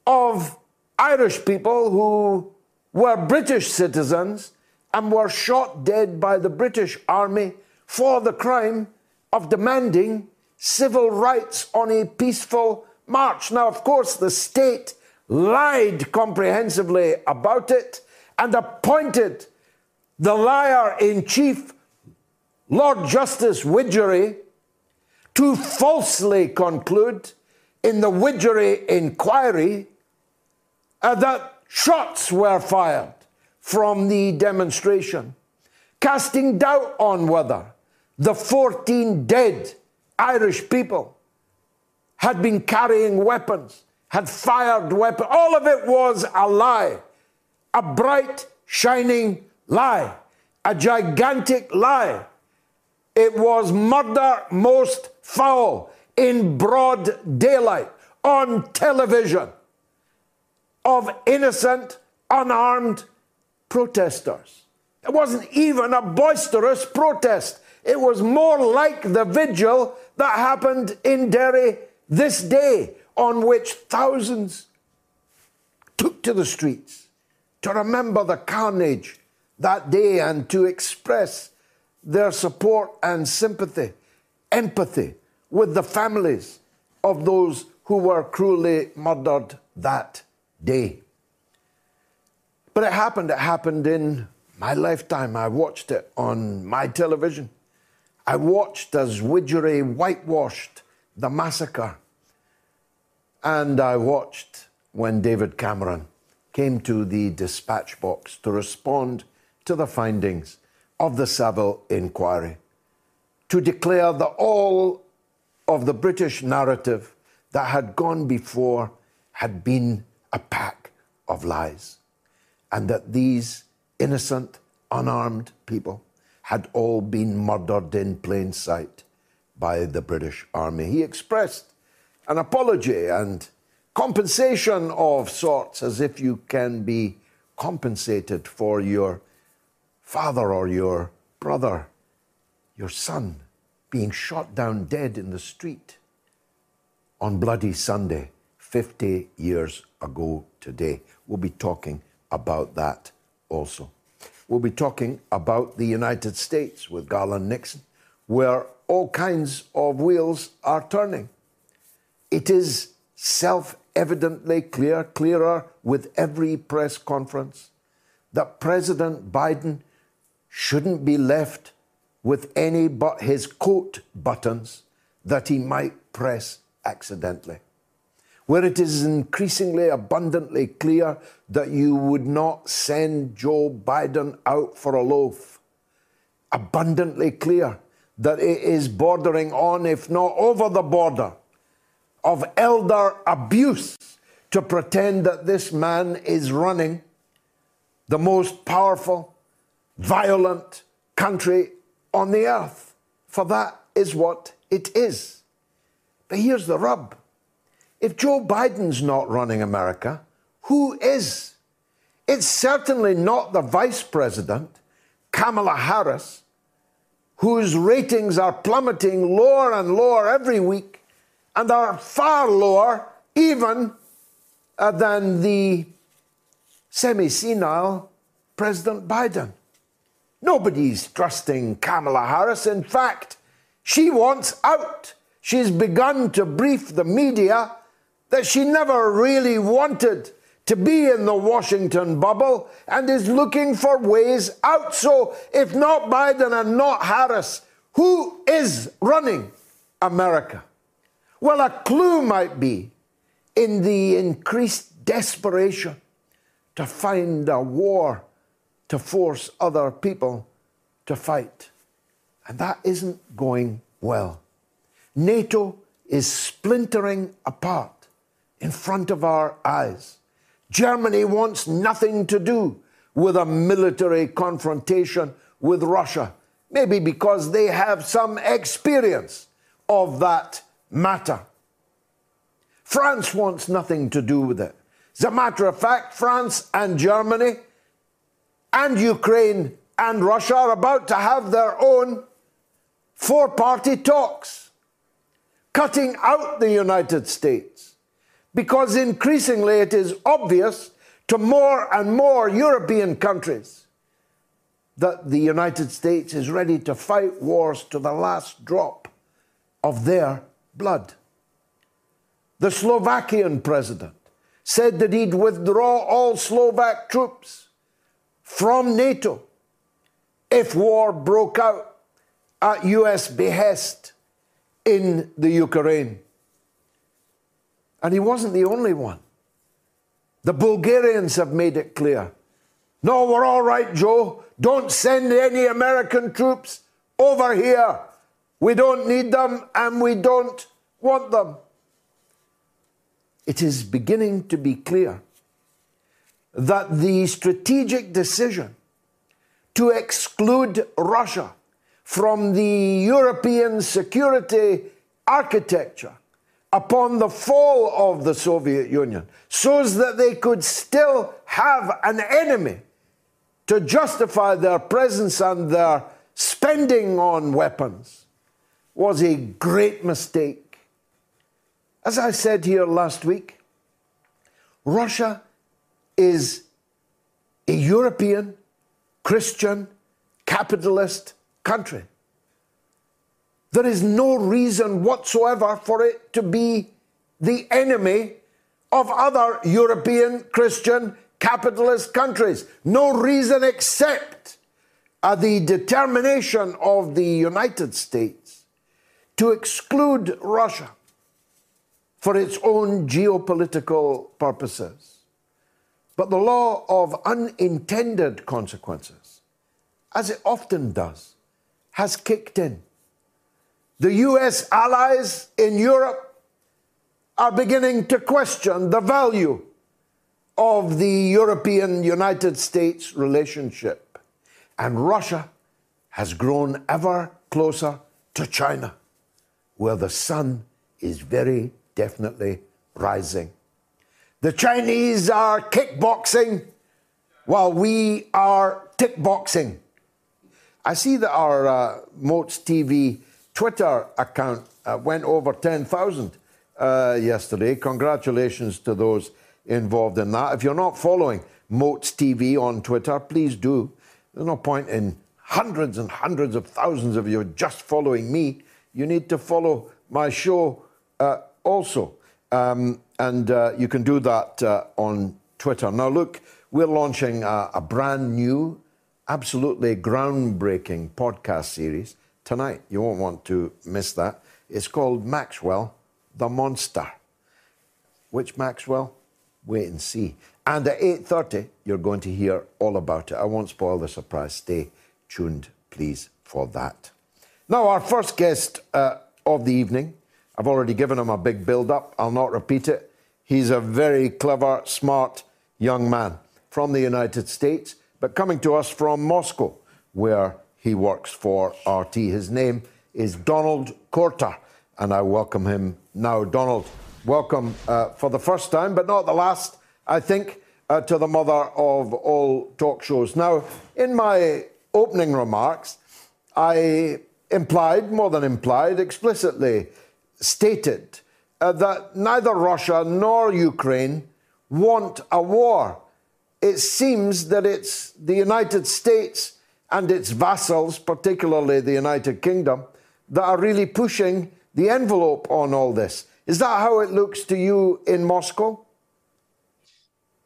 of 0.05 0.57
Irish 0.99 1.45
people 1.45 1.89
who 1.89 2.51
were 2.91 3.15
British 3.15 3.71
citizens 3.71 4.51
and 4.93 5.11
were 5.11 5.29
shot 5.29 5.85
dead 5.85 6.19
by 6.19 6.37
the 6.37 6.49
British 6.49 6.97
Army 7.07 7.53
for 7.85 8.19
the 8.19 8.33
crime 8.33 8.87
of 9.31 9.47
demanding 9.47 10.27
civil 10.57 11.09
rights 11.09 11.69
on 11.73 11.89
a 11.89 12.05
peaceful 12.05 12.85
march. 13.07 13.51
Now, 13.51 13.69
of 13.69 13.85
course, 13.85 14.17
the 14.17 14.29
state 14.29 14.93
lied 15.31 16.11
comprehensively 16.11 17.15
about 17.25 17.71
it 17.71 18.01
and 18.37 18.53
appointed 18.53 19.45
the 20.19 20.33
liar 20.35 20.97
in 20.99 21.25
chief, 21.25 21.73
Lord 22.69 23.07
Justice 23.07 23.63
Widgery, 23.63 24.35
to 25.35 25.55
falsely 25.55 26.49
conclude 26.49 27.31
in 27.81 28.01
the 28.01 28.09
Widgery 28.09 28.81
inquiry 28.89 29.87
uh, 31.01 31.15
that 31.15 31.61
shots 31.69 32.29
were 32.29 32.59
fired 32.59 33.13
from 33.61 34.09
the 34.09 34.33
demonstration, 34.33 35.33
casting 36.01 36.57
doubt 36.57 36.93
on 36.99 37.27
whether 37.27 37.67
the 38.17 38.35
14 38.35 39.25
dead 39.25 39.73
Irish 40.19 40.69
people 40.69 41.17
had 42.17 42.41
been 42.41 42.59
carrying 42.59 43.23
weapons, 43.23 43.83
had 44.11 44.29
fired 44.29 44.91
weapons. 44.91 45.29
All 45.31 45.55
of 45.55 45.65
it 45.65 45.87
was 45.87 46.25
a 46.35 46.45
lie, 46.45 46.99
a 47.73 47.81
bright, 47.81 48.45
shining 48.65 49.45
lie, 49.67 50.13
a 50.65 50.75
gigantic 50.75 51.73
lie. 51.73 52.25
It 53.15 53.37
was 53.37 53.71
murder 53.71 54.43
most 54.51 55.11
foul 55.21 55.93
in 56.17 56.57
broad 56.57 57.39
daylight 57.39 57.89
on 58.21 58.69
television 58.73 59.47
of 60.83 61.09
innocent, 61.25 61.97
unarmed 62.29 63.05
protesters. 63.69 64.63
It 65.03 65.13
wasn't 65.13 65.49
even 65.53 65.93
a 65.93 66.01
boisterous 66.01 66.85
protest. 66.85 67.61
It 67.85 67.97
was 67.97 68.21
more 68.21 68.59
like 68.59 69.13
the 69.13 69.23
vigil 69.23 69.95
that 70.17 70.35
happened 70.35 70.97
in 71.05 71.29
Derry 71.29 71.77
this 72.09 72.43
day 72.43 72.95
on 73.15 73.45
which 73.45 73.73
thousands 73.73 74.67
took 75.97 76.23
to 76.23 76.33
the 76.33 76.45
streets 76.45 77.07
to 77.61 77.71
remember 77.71 78.23
the 78.23 78.37
carnage 78.37 79.19
that 79.59 79.89
day 79.91 80.19
and 80.19 80.49
to 80.49 80.65
express 80.65 81.51
their 82.03 82.31
support 82.31 82.91
and 83.03 83.27
sympathy, 83.27 83.93
empathy 84.51 85.13
with 85.49 85.73
the 85.75 85.83
families 85.83 86.59
of 87.03 87.25
those 87.25 87.65
who 87.85 87.97
were 87.97 88.23
cruelly 88.23 88.89
murdered 88.95 89.57
that 89.75 90.23
day. 90.63 91.01
But 92.73 92.85
it 92.85 92.93
happened, 92.93 93.29
it 93.29 93.37
happened 93.37 93.85
in 93.85 94.27
my 94.57 94.73
lifetime. 94.73 95.35
I 95.35 95.47
watched 95.47 95.91
it 95.91 96.11
on 96.15 96.65
my 96.65 96.87
television. 96.87 97.49
I 98.25 98.37
watched 98.37 98.95
as 98.95 99.21
Widgery 99.21 99.81
whitewashed 99.81 100.83
the 101.17 101.29
massacre 101.29 101.97
and 103.43 103.79
I 103.79 103.97
watched 103.97 104.67
when 104.91 105.21
David 105.21 105.57
Cameron 105.57 106.07
came 106.53 106.79
to 106.81 107.05
the 107.05 107.29
dispatch 107.29 107.99
box 107.99 108.37
to 108.37 108.51
respond 108.51 109.23
to 109.65 109.75
the 109.75 109.87
findings 109.87 110.57
of 110.99 111.17
the 111.17 111.25
Saville 111.27 111.81
inquiry, 111.89 112.57
to 113.49 113.61
declare 113.61 114.13
that 114.13 114.35
all 114.37 115.01
of 115.67 115.85
the 115.85 115.93
British 115.93 116.43
narrative 116.43 117.15
that 117.51 117.67
had 117.67 117.95
gone 117.95 118.27
before 118.27 118.91
had 119.31 119.63
been 119.63 120.05
a 120.33 120.39
pack 120.39 120.91
of 121.27 121.43
lies, 121.43 121.97
and 122.71 122.89
that 122.89 123.13
these 123.13 123.63
innocent, 123.99 124.59
unarmed 124.91 125.51
people 125.65 126.03
had 126.43 126.67
all 126.73 127.01
been 127.01 127.37
murdered 127.37 127.95
in 127.95 128.17
plain 128.17 128.51
sight 128.51 129.03
by 129.57 129.85
the 129.85 130.01
British 130.01 130.45
Army. 130.53 130.85
He 130.85 131.01
expressed 131.01 131.70
an 132.31 132.37
apology 132.37 133.07
and 133.07 133.49
compensation 133.93 134.89
of 134.91 135.29
sorts, 135.29 135.83
as 135.83 135.99
if 135.99 136.17
you 136.17 136.37
can 136.47 136.81
be 136.83 137.17
compensated 137.57 138.47
for 138.47 138.79
your 138.79 139.19
father 140.01 140.53
or 140.53 140.65
your 140.65 141.11
brother, 141.41 141.87
your 142.77 142.87
son, 142.87 143.35
being 143.89 144.11
shot 144.11 144.55
down 144.55 144.85
dead 144.85 145.17
in 145.17 145.29
the 145.29 145.39
street 145.39 145.97
on 147.19 147.37
Bloody 147.37 147.73
Sunday, 147.73 148.31
50 148.59 149.27
years 149.35 149.83
ago 150.01 150.45
today. 150.61 151.01
We'll 151.27 151.37
be 151.37 151.49
talking 151.49 152.01
about 152.31 152.75
that 152.75 153.11
also. 153.49 153.91
We'll 154.47 154.61
be 154.61 154.71
talking 154.71 155.19
about 155.33 155.77
the 155.77 155.85
United 155.85 156.37
States 156.37 156.89
with 156.89 157.09
Garland 157.09 157.49
Nixon, 157.49 157.81
where 158.27 158.67
all 158.87 159.09
kinds 159.09 159.65
of 159.75 159.99
wheels 159.99 160.51
are 160.63 160.87
turning. 160.87 161.27
It 162.31 162.49
is 162.49 162.93
self 163.15 163.75
evidently 163.93 164.61
clear, 164.61 165.03
clearer 165.03 165.67
with 165.83 166.11
every 166.15 166.55
press 166.55 166.97
conference, 166.97 167.71
that 168.31 168.61
President 168.61 169.31
Biden 169.31 169.81
shouldn't 170.47 171.03
be 171.03 171.17
left 171.17 171.73
with 172.23 172.51
any 172.55 172.87
but 172.87 173.21
his 173.21 173.47
coat 173.47 173.99
buttons 174.15 174.83
that 175.25 175.49
he 175.49 175.57
might 175.57 176.13
press 176.13 176.59
accidentally. 176.85 177.59
Where 178.45 178.63
it 178.63 178.79
is 178.79 179.03
increasingly 179.03 179.89
abundantly 179.89 180.67
clear 180.67 181.17
that 181.49 181.69
you 181.69 181.95
would 181.95 182.25
not 182.25 182.69
send 182.69 183.35
Joe 183.35 183.69
Biden 183.69 184.37
out 184.45 184.77
for 184.77 184.95
a 184.95 185.03
loaf. 185.03 185.59
Abundantly 186.51 187.31
clear 187.31 187.79
that 188.17 188.39
it 188.39 188.61
is 188.61 188.87
bordering 188.87 189.53
on, 189.53 189.85
if 189.85 190.09
not 190.09 190.33
over 190.37 190.69
the 190.69 190.81
border, 190.81 191.33
of 192.23 192.43
elder 192.57 193.15
abuse 193.25 193.97
to 194.51 194.61
pretend 194.61 195.25
that 195.25 195.45
this 195.45 195.71
man 195.71 196.17
is 196.17 196.51
running 196.51 197.01
the 198.07 198.19
most 198.19 198.65
powerful, 198.65 199.33
violent 199.97 200.83
country 201.15 201.71
on 202.13 202.31
the 202.31 202.45
earth. 202.45 202.93
For 203.27 203.45
that 203.45 203.79
is 203.95 204.13
what 204.13 204.53
it 204.69 204.95
is. 204.95 205.43
But 206.27 206.39
here's 206.39 206.67
the 206.67 206.77
rub 206.77 207.15
if 207.99 208.17
Joe 208.17 208.43
Biden's 208.43 209.03
not 209.03 209.29
running 209.29 209.61
America, 209.61 210.21
who 210.63 210.99
is? 210.99 211.53
It's 212.27 212.47
certainly 212.47 213.13
not 213.13 213.53
the 213.53 213.61
vice 213.61 214.01
president, 214.01 214.69
Kamala 215.31 215.75
Harris, 215.75 216.41
whose 217.37 217.75
ratings 217.75 218.37
are 218.37 218.53
plummeting 218.53 219.35
lower 219.35 219.73
and 219.73 219.95
lower 219.95 220.29
every 220.29 220.59
week 220.59 221.00
and 221.55 221.69
are 221.71 221.97
far 221.97 222.49
lower 222.49 223.07
even 223.35 223.91
uh, 224.77 224.91
than 224.91 225.41
the 225.41 225.85
semi 226.89 227.29
senile 227.29 228.09
President 228.55 229.07
Biden. 229.07 229.51
Nobody's 230.41 231.07
trusting 231.07 231.77
Kamala 231.77 232.25
Harris. 232.25 232.65
In 232.65 232.83
fact, 232.83 233.37
she 233.83 234.09
wants 234.09 234.59
out. 234.63 235.13
She's 235.39 235.71
begun 235.71 236.31
to 236.31 236.45
brief 236.45 236.95
the 236.95 237.03
media 237.03 237.71
that 238.29 238.45
she 238.45 238.63
never 238.63 239.11
really 239.11 239.57
wanted 239.57 240.31
to 240.65 240.75
be 240.75 241.09
in 241.09 241.25
the 241.25 241.35
Washington 241.35 242.19
bubble 242.19 242.69
and 242.87 243.09
is 243.09 243.27
looking 243.27 243.75
for 243.75 243.97
ways 243.97 244.51
out. 244.63 244.95
So, 244.95 245.35
if 245.53 245.75
not 245.75 246.09
Biden 246.09 246.59
and 246.59 246.77
not 246.77 247.03
Harris, 247.03 247.61
who 247.93 248.41
is 248.47 248.91
running 249.01 249.51
America? 250.01 250.63
Well, 251.41 251.59
a 251.59 251.71
clue 251.71 252.21
might 252.21 252.59
be 252.59 252.91
in 253.55 253.81
the 253.81 254.15
increased 254.15 255.03
desperation 255.03 255.99
to 256.75 256.85
find 256.85 257.49
a 257.49 257.59
war 257.59 258.23
to 258.89 258.99
force 258.99 259.49
other 259.59 259.89
people 259.89 260.47
to 261.07 261.15
fight. 261.15 261.71
And 262.47 262.59
that 262.59 262.79
isn't 262.83 263.35
going 263.35 263.81
well. 264.01 264.39
NATO 265.15 265.77
is 266.07 266.31
splintering 266.31 267.33
apart 267.43 268.07
in 268.59 268.69
front 268.69 269.09
of 269.09 269.23
our 269.23 269.55
eyes. 269.65 270.17
Germany 270.69 271.25
wants 271.25 271.67
nothing 271.67 272.27
to 272.27 272.37
do 272.37 272.79
with 273.15 273.35
a 273.35 273.45
military 273.45 274.27
confrontation 274.27 275.33
with 275.59 275.81
Russia, 275.81 276.33
maybe 276.69 276.99
because 276.99 277.51
they 277.51 277.65
have 277.65 278.05
some 278.05 278.37
experience 278.37 279.47
of 279.89 280.19
that 280.19 280.61
matter. 280.91 281.41
France 282.83 283.33
wants 283.33 283.69
nothing 283.69 284.09
to 284.09 284.21
do 284.21 284.41
with 284.41 284.59
it. 284.59 284.75
As 285.17 285.23
a 285.23 285.31
matter 285.31 285.65
of 285.65 285.79
fact, 285.79 286.13
France 286.13 286.69
and 286.73 286.99
Germany 286.99 287.53
and 288.73 288.99
Ukraine 288.99 289.77
and 289.97 290.23
Russia 290.23 290.55
are 290.55 290.71
about 290.71 291.07
to 291.07 291.15
have 291.15 291.51
their 291.51 291.81
own 291.81 292.23
four 293.13 293.49
party 293.49 293.95
talks, 293.95 294.71
cutting 295.73 296.15
out 296.21 296.59
the 296.59 296.71
United 296.71 297.27
States. 297.27 297.95
Because 298.53 298.95
increasingly 298.95 299.75
it 299.75 299.93
is 299.93 300.15
obvious 300.25 300.91
to 301.27 301.37
more 301.37 301.93
and 301.95 302.15
more 302.15 302.49
European 302.49 303.15
countries 303.15 303.85
that 304.97 305.29
the 305.29 305.39
United 305.39 305.91
States 305.91 306.33
is 306.33 306.49
ready 306.49 306.77
to 306.79 306.93
fight 306.93 307.41
wars 307.41 307.83
to 307.85 307.99
the 307.99 308.11
last 308.11 308.65
drop 308.65 309.07
of 309.83 310.03
their 310.03 310.43
blood. 310.75 311.13
The 312.59 312.71
Slovakian 312.71 313.61
president 313.61 314.13
said 314.63 314.99
that 314.99 315.13
he'd 315.13 315.33
withdraw 315.33 315.97
all 315.97 316.37
Slovak 316.37 317.09
troops 317.09 317.69
from 318.43 318.95
NATO 318.95 319.41
if 320.49 320.75
war 320.75 321.11
broke 321.11 321.57
out 321.57 321.97
at 322.61 322.85
US 322.85 323.27
behest 323.27 324.13
in 324.85 325.31
the 325.37 325.49
Ukraine. 325.49 326.19
And 328.03 328.13
he 328.13 328.19
wasn't 328.19 328.53
the 328.53 328.65
only 328.65 328.93
one. 328.93 329.19
The 330.43 330.53
Bulgarians 330.53 331.35
have 331.35 331.53
made 331.53 331.77
it 331.77 331.95
clear. 331.95 332.31
No, 333.03 333.25
we're 333.25 333.45
all 333.45 333.61
right, 333.61 333.93
Joe. 333.93 334.43
Don't 334.59 334.91
send 334.91 335.31
any 335.31 335.65
American 335.65 336.33
troops 336.33 336.81
over 337.17 337.55
here. 337.55 337.99
We 338.61 338.75
don't 338.75 339.07
need 339.07 339.31
them 339.31 339.67
and 339.73 339.99
we 339.99 340.15
don't 340.15 340.65
want 341.01 341.31
them. 341.31 341.57
It 343.47 343.61
is 343.63 343.83
beginning 343.83 344.47
to 344.49 344.57
be 344.57 344.75
clear 344.75 345.23
that 346.53 346.99
the 346.99 347.25
strategic 347.25 348.13
decision 348.13 348.75
to 349.73 349.89
exclude 349.89 350.87
Russia 350.95 351.53
from 352.03 352.53
the 352.53 353.03
European 353.03 353.81
security 353.81 354.83
architecture 355.25 356.13
upon 356.71 357.17
the 357.17 357.29
fall 357.29 358.11
of 358.11 358.23
the 358.23 358.35
Soviet 358.35 358.91
Union 358.91 359.27
so 359.49 359.83
that 359.83 360.17
they 360.17 360.35
could 360.35 360.63
still 360.63 361.33
have 361.45 361.99
an 362.03 362.19
enemy 362.19 362.77
to 363.65 363.79
justify 363.79 364.53
their 364.53 364.77
presence 364.77 365.41
and 365.41 365.71
their 365.71 366.03
spending 366.35 367.17
on 367.17 367.53
weapons 367.53 368.20
was 369.01 369.23
a 369.23 369.35
great 369.35 370.05
mistake. 370.05 370.77
As 372.05 372.19
I 372.19 372.29
said 372.29 372.65
here 372.65 372.85
last 372.85 373.25
week, 373.25 373.57
Russia 374.85 375.41
is 376.15 376.65
a 377.67 377.73
European, 377.73 378.53
Christian, 379.23 379.87
capitalist 380.45 381.33
country. 381.63 382.03
There 383.71 383.87
is 383.87 384.03
no 384.03 384.35
reason 384.35 385.03
whatsoever 385.03 385.77
for 385.77 386.05
it 386.05 386.31
to 386.33 386.43
be 386.43 386.91
the 387.39 387.67
enemy 387.71 388.33
of 388.91 389.09
other 389.09 389.59
European, 389.63 390.45
Christian, 390.51 391.17
capitalist 391.39 392.13
countries. 392.13 392.67
No 392.85 393.13
reason 393.13 393.63
except 393.63 394.57
uh, 395.23 395.33
the 395.33 395.59
determination 395.61 396.75
of 396.79 397.15
the 397.15 397.25
United 397.25 397.95
States 397.95 398.40
to 399.41 399.49
exclude 399.49 400.37
Russia 400.39 400.91
for 402.19 402.37
its 402.37 402.59
own 402.61 403.07
geopolitical 403.07 404.27
purposes. 404.37 405.21
But 406.15 406.29
the 406.29 406.37
law 406.37 406.85
of 406.87 407.19
unintended 407.25 408.45
consequences, 408.45 409.41
as 410.13 410.29
it 410.29 410.41
often 410.45 410.91
does, 410.91 411.33
has 411.93 412.17
kicked 412.17 412.59
in. 412.59 412.83
The 413.99 414.13
US 414.29 414.69
allies 414.71 415.47
in 415.57 415.79
Europe 415.79 416.39
are 417.35 417.51
beginning 417.51 418.05
to 418.09 418.19
question 418.19 418.91
the 418.91 419.01
value 419.01 419.65
of 420.55 420.99
the 420.99 421.09
European 421.09 422.03
United 422.03 422.59
States 422.59 423.15
relationship. 423.15 424.19
And 424.77 425.07
Russia 425.07 425.49
has 426.09 426.35
grown 426.35 426.83
ever 426.87 427.31
closer 427.49 428.01
to 428.35 428.45
China, 428.45 428.93
where 429.81 429.95
the 429.95 430.09
sun 430.11 430.63
is 430.99 431.21
very 431.21 431.71
definitely 431.95 432.59
rising. 432.93 433.51
The 434.41 434.53
Chinese 434.53 435.27
are 435.27 435.59
kickboxing 435.59 436.65
while 437.47 437.73
we 437.73 438.27
are 438.31 438.89
tickboxing. 438.99 439.77
I 440.85 440.93
see 440.93 441.17
that 441.17 441.31
our 441.31 441.67
uh, 441.67 441.99
TV 442.21 443.21
Twitter 443.55 444.05
account 444.19 444.67
uh, 444.85 444.99
went 445.01 445.23
over 445.23 445.51
10,000 445.51 446.31
uh, 446.77 447.17
yesterday. 447.19 447.73
Congratulations 447.73 448.77
to 448.81 448.93
those 448.93 449.31
involved 449.65 450.19
in 450.19 450.31
that. 450.33 450.53
If 450.53 450.63
you're 450.63 450.75
not 450.75 450.95
following 450.95 451.43
Moats 451.69 452.11
TV 452.11 452.55
on 452.55 452.83
Twitter, 452.83 453.19
please 453.19 453.55
do. 453.55 453.91
There's 454.35 454.45
no 454.45 454.57
point 454.57 454.89
in 454.89 455.17
hundreds 455.37 455.97
and 455.97 456.11
hundreds 456.11 456.55
of 456.55 456.67
thousands 456.67 457.17
of 457.17 457.27
you 457.27 457.43
just 457.55 457.81
following 457.81 458.31
me. 458.31 458.61
You 458.93 459.05
need 459.05 459.29
to 459.29 459.37
follow 459.37 459.91
my 460.09 460.29
show 460.29 460.83
uh, 461.19 461.37
also. 461.63 462.13
Um, 462.51 462.99
and 463.17 463.49
uh, 463.49 463.73
you 463.77 463.87
can 463.87 464.03
do 464.03 464.19
that 464.19 464.61
uh, 464.63 464.85
on 464.97 465.37
Twitter. 465.57 465.91
Now, 465.91 466.09
look, 466.09 466.41
we're 466.71 466.87
launching 466.87 467.43
a, 467.43 467.69
a, 467.73 467.81
brand 467.81 468.35
new, 468.35 468.81
absolutely 469.27 469.95
groundbreaking 469.95 471.11
podcast 471.11 471.65
series 471.65 472.15
tonight. 472.43 472.81
You 472.89 473.01
won't 473.01 473.19
want 473.19 473.45
to 473.45 473.71
miss 473.85 474.13
that. 474.13 474.43
It's 474.69 474.87
called 474.87 475.25
Maxwell 475.25 475.95
the 476.35 476.49
Monster. 476.49 477.11
Which 478.31 478.57
Maxwell? 478.57 479.13
Wait 479.65 479.87
and 479.87 480.01
see. 480.01 480.35
And 480.65 480.87
at 480.87 480.99
8.30, 480.99 481.67
you're 481.85 481.97
going 481.97 482.21
to 482.21 482.33
hear 482.33 482.63
all 482.79 482.97
about 482.97 483.31
it. 483.31 483.35
I 483.35 483.43
won't 483.43 483.69
spoil 483.69 483.99
the 483.99 484.07
surprise. 484.07 484.55
Stay 484.55 484.89
tuned, 485.29 485.69
please, 485.89 486.29
for 486.43 486.67
that. 486.67 487.11
Now, 487.71 487.87
our 487.87 488.01
first 488.01 488.35
guest 488.35 488.81
uh, 488.93 489.19
of 489.45 489.63
the 489.63 489.73
evening, 489.73 490.15
I've 490.57 490.67
already 490.67 490.93
given 490.93 491.17
him 491.17 491.29
a 491.29 491.37
big 491.37 491.65
build 491.65 491.89
up. 491.89 492.13
I'll 492.19 492.29
not 492.29 492.51
repeat 492.51 492.89
it. 492.89 493.13
He's 493.45 493.69
a 493.69 493.79
very 493.79 494.29
clever, 494.29 494.81
smart 494.83 495.43
young 495.79 496.09
man 496.09 496.37
from 496.69 496.91
the 496.91 496.99
United 496.99 497.47
States, 497.47 497.95
but 498.19 498.35
coming 498.35 498.59
to 498.59 498.75
us 498.75 498.89
from 498.89 499.23
Moscow, 499.23 499.73
where 500.11 500.57
he 500.75 500.93
works 500.93 501.31
for 501.31 501.73
RT. 501.87 502.15
His 502.15 502.51
name 502.51 502.83
is 503.13 503.37
Donald 503.37 503.93
Courter, 504.11 504.57
and 504.99 505.13
I 505.13 505.21
welcome 505.21 505.65
him 505.65 505.95
now. 506.13 506.43
Donald, 506.43 506.89
welcome 507.23 507.73
uh, 507.87 508.09
for 508.09 508.29
the 508.29 508.37
first 508.37 508.69
time, 508.69 508.95
but 508.95 509.07
not 509.07 509.25
the 509.25 509.33
last, 509.33 509.77
I 510.05 510.19
think, 510.19 510.57
uh, 510.89 510.99
to 510.99 511.17
the 511.17 511.25
mother 511.27 511.53
of 511.53 512.13
all 512.13 512.73
talk 512.77 513.01
shows. 513.01 513.37
Now, 513.37 513.63
in 513.95 514.13
my 514.13 514.65
opening 514.93 515.31
remarks, 515.31 515.99
I 516.53 517.21
implied, 517.51 518.11
more 518.11 518.29
than 518.29 518.43
implied, 518.43 518.99
explicitly 518.99 519.87
stated 520.39 521.19
uh, 521.59 521.71
that 521.73 522.15
neither 522.15 522.53
Russia 522.53 523.03
nor 523.05 523.53
Ukraine 523.53 524.27
want 524.69 525.21
a 525.31 525.41
war. 525.41 526.01
It 526.61 526.77
seems 526.77 527.49
that 527.49 527.65
it's 527.65 528.11
the 528.11 528.35
United 528.35 528.87
States 528.87 529.53
and 529.91 530.09
its 530.09 530.31
vassals, 530.31 530.97
particularly 530.97 531.81
the 531.81 531.93
United 531.93 532.41
Kingdom, 532.41 532.83
that 533.29 533.43
are 533.43 533.59
really 533.59 533.85
pushing 533.85 534.51
the 534.73 534.89
envelope 534.89 535.47
on 535.49 535.73
all 535.73 535.93
this. 535.93 536.25
Is 536.47 536.59
that 536.59 536.79
how 536.79 536.99
it 537.01 537.11
looks 537.11 537.43
to 537.45 537.57
you 537.57 538.01
in 538.07 538.23
Moscow? 538.23 538.85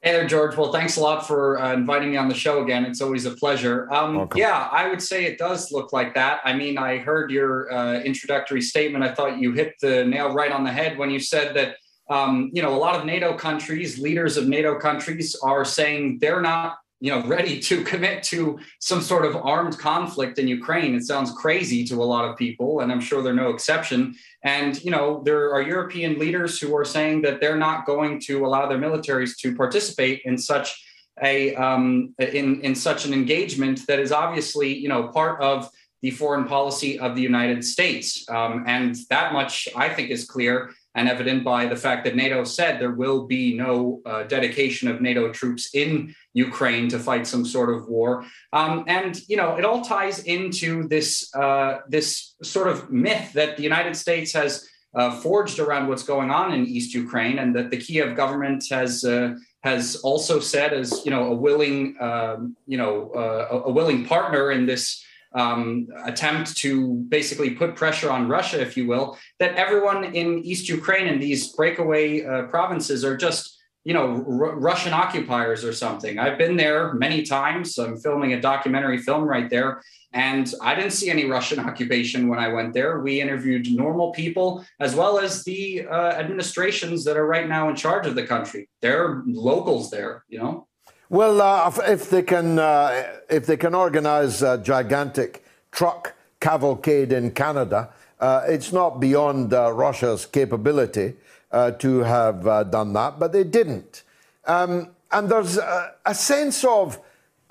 Hey 0.06 0.12
there, 0.12 0.28
George. 0.28 0.56
Well, 0.56 0.72
thanks 0.72 0.98
a 0.98 1.02
lot 1.02 1.26
for 1.26 1.60
uh, 1.60 1.74
inviting 1.74 2.12
me 2.12 2.18
on 2.18 2.28
the 2.28 2.36
show 2.36 2.62
again. 2.62 2.86
It's 2.86 3.02
always 3.02 3.26
a 3.26 3.32
pleasure. 3.32 3.92
Um, 3.92 4.30
yeah, 4.36 4.70
I 4.72 4.88
would 4.88 5.02
say 5.02 5.26
it 5.26 5.40
does 5.40 5.72
look 5.72 5.94
like 5.94 6.14
that. 6.14 6.42
I 6.46 6.54
mean, 6.54 6.78
I 6.78 7.00
heard 7.00 7.32
your 7.32 7.74
uh, 7.74 8.02
introductory 8.02 8.62
statement. 8.62 9.04
I 9.04 9.16
thought 9.16 9.40
you 9.40 9.54
hit 9.54 9.74
the 9.82 10.06
nail 10.06 10.32
right 10.32 10.52
on 10.52 10.64
the 10.64 10.72
head 10.72 11.00
when 11.00 11.10
you 11.10 11.20
said 11.20 11.56
that, 11.56 11.78
um, 12.12 12.52
you 12.54 12.62
know, 12.62 12.76
a 12.76 12.78
lot 12.78 12.94
of 12.94 13.08
NATO 13.08 13.36
countries, 13.36 13.98
leaders 13.98 14.38
of 14.38 14.48
NATO 14.48 14.78
countries 14.78 15.36
are 15.42 15.66
saying 15.66 16.20
they're 16.22 16.40
not 16.40 16.78
you 17.00 17.12
know 17.12 17.26
ready 17.28 17.60
to 17.60 17.84
commit 17.92 18.24
to 18.24 18.60
some 18.80 19.02
sort 19.02 19.26
of 19.26 19.36
armed 19.36 19.78
conflict 19.78 20.40
in 20.40 20.48
Ukraine. 20.48 20.96
It 20.96 21.04
sounds 21.04 21.32
crazy 21.32 21.84
to 21.86 22.02
a 22.02 22.06
lot 22.06 22.30
of 22.30 22.38
people, 22.38 22.80
and 22.80 22.92
I'm 22.92 23.02
sure 23.02 23.22
they're 23.22 23.34
no 23.34 23.50
exception. 23.50 24.16
And 24.44 24.82
you 24.84 24.92
know 24.92 25.22
there 25.26 25.54
are 25.54 25.62
European 25.62 26.20
leaders 26.20 26.60
who 26.60 26.76
are 26.76 26.86
saying 26.86 27.22
that 27.24 27.40
they're 27.42 27.58
not 27.58 27.86
going 27.86 28.20
to 28.22 28.46
allow 28.46 28.68
their 28.68 28.78
militaries 28.78 29.38
to 29.40 29.56
participate 29.56 30.22
in 30.26 30.38
such 30.38 30.84
a 31.24 31.56
um, 31.56 32.14
in 32.20 32.62
in 32.62 32.76
such 32.76 33.06
an 33.06 33.14
engagement 33.14 33.86
that 33.88 34.00
is 34.00 34.12
obviously 34.12 34.74
you 34.74 34.90
know 34.90 35.08
part 35.10 35.42
of 35.42 35.70
the 36.02 36.12
foreign 36.12 36.46
policy 36.46 37.00
of 37.00 37.16
the 37.16 37.22
United 37.22 37.64
States. 37.64 38.30
Um, 38.30 38.64
and 38.68 38.96
that 39.10 39.34
much 39.34 39.68
I 39.76 39.90
think 39.90 40.12
is 40.12 40.26
clear 40.26 40.72
and 40.96 41.10
evident 41.10 41.44
by 41.44 41.66
the 41.66 41.76
fact 41.76 42.06
that 42.06 42.16
NATO 42.16 42.44
said 42.44 42.80
there 42.80 42.92
will 42.92 43.28
be 43.28 43.56
no 43.56 44.02
uh, 44.06 44.24
dedication 44.24 44.88
of 44.88 45.02
NATO 45.02 45.32
troops 45.32 45.70
in 45.74 46.16
Ukraine 46.34 46.88
to 46.90 47.00
fight 47.00 47.28
some 47.28 47.46
sort 47.46 47.70
of 47.76 47.88
war. 47.88 48.26
Um, 48.54 48.86
and 48.88 49.22
you 49.28 49.38
know, 49.38 49.58
it 49.58 49.66
all 49.66 49.82
ties 49.84 50.20
into 50.24 50.88
this 50.88 51.34
uh, 51.36 51.80
this 51.90 52.36
sort 52.42 52.68
of 52.68 52.92
myth 52.92 53.34
that 53.34 53.58
the 53.58 53.64
United 53.64 53.96
States 53.96 54.34
has 54.34 54.68
uh, 54.96 55.12
forged 55.20 55.60
around 55.60 55.90
what's 55.90 56.04
going 56.04 56.32
on 56.32 56.54
in 56.54 56.66
East 56.66 56.94
Ukraine, 56.94 57.40
and 57.40 57.54
that 57.56 57.70
the 57.70 57.78
Kiev 57.78 58.16
government 58.16 58.64
has 58.70 59.04
uh, 59.04 59.36
has 59.64 59.98
also 59.98 60.40
said 60.40 60.74
as 60.74 61.04
you 61.06 61.12
know 61.12 61.32
a 61.34 61.36
willing 61.36 61.98
um, 62.00 62.56
you 62.66 62.78
know 62.78 63.12
uh, 63.12 63.64
a 63.66 63.72
willing 63.72 64.06
partner 64.06 64.52
in 64.52 64.66
this 64.66 65.04
um, 65.36 65.88
attempt 66.06 66.56
to 66.58 66.94
basically 67.10 67.52
put 67.52 67.76
pressure 67.76 68.10
on 68.10 68.28
Russia, 68.28 68.60
if 68.62 68.76
you 68.78 68.88
will, 68.88 69.18
that 69.40 69.56
everyone 69.56 70.06
in 70.16 70.40
East 70.40 70.70
Ukraine 70.70 71.08
and 71.08 71.22
these 71.22 71.54
breakaway 71.54 72.26
uh, 72.26 72.44
provinces 72.44 73.04
are 73.04 73.18
just, 73.18 73.58
you 73.84 73.94
know, 73.94 74.26
R- 74.28 74.58
Russian 74.58 74.94
occupiers 74.94 75.66
or 75.66 75.74
something. 75.74 76.18
I've 76.18 76.38
been 76.38 76.56
there 76.56 76.94
many 76.94 77.24
times. 77.24 77.78
I'm 77.78 77.98
filming 77.98 78.34
a 78.34 78.42
documentary 78.42 78.98
film 78.98 79.26
right 79.26 79.50
there. 79.50 79.82
And 80.14 80.52
I 80.62 80.74
didn't 80.74 80.92
see 80.92 81.10
any 81.10 81.26
Russian 81.26 81.60
occupation 81.68 82.30
when 82.30 82.40
I 82.40 82.48
went 82.48 82.74
there. 82.74 83.02
We 83.02 83.20
interviewed 83.20 83.70
normal 83.70 84.14
people 84.14 84.66
as 84.80 84.96
well 84.96 85.20
as 85.20 85.44
the 85.44 85.86
uh, 85.86 86.12
administrations 86.14 87.04
that 87.04 87.18
are 87.18 87.28
right 87.28 87.50
now 87.50 87.68
in 87.68 87.76
charge 87.76 88.08
of 88.08 88.16
the 88.16 88.26
country. 88.26 88.70
They're 88.82 89.22
locals 89.28 89.92
there, 89.92 90.24
you 90.30 90.40
know. 90.40 90.68
Well, 91.10 91.40
uh, 91.40 91.72
if 91.88 92.10
they 92.10 92.24
can, 92.24 92.58
uh, 92.58 93.20
if 93.30 93.46
they 93.46 93.58
can 93.58 93.76
organise 93.76 94.42
a 94.42 94.58
gigantic 94.58 95.46
truck 95.72 96.16
cavalcade 96.40 97.12
in 97.12 97.30
Canada, 97.30 97.90
uh, 98.20 98.42
it's 98.48 98.74
not 98.74 99.00
beyond 99.00 99.54
uh, 99.54 99.72
Russia's 99.72 100.26
capability 100.26 101.14
uh, 101.52 101.72
to 101.72 102.00
have 102.00 102.48
uh, 102.48 102.64
done 102.64 102.94
that, 102.94 103.20
but 103.20 103.34
they 103.34 103.44
didn't. 103.44 104.02
Um, 104.46 104.90
and 105.12 105.30
there's 105.30 105.58
a, 105.58 105.94
a, 106.08 106.16
sense 106.16 106.64
of 106.64 107.00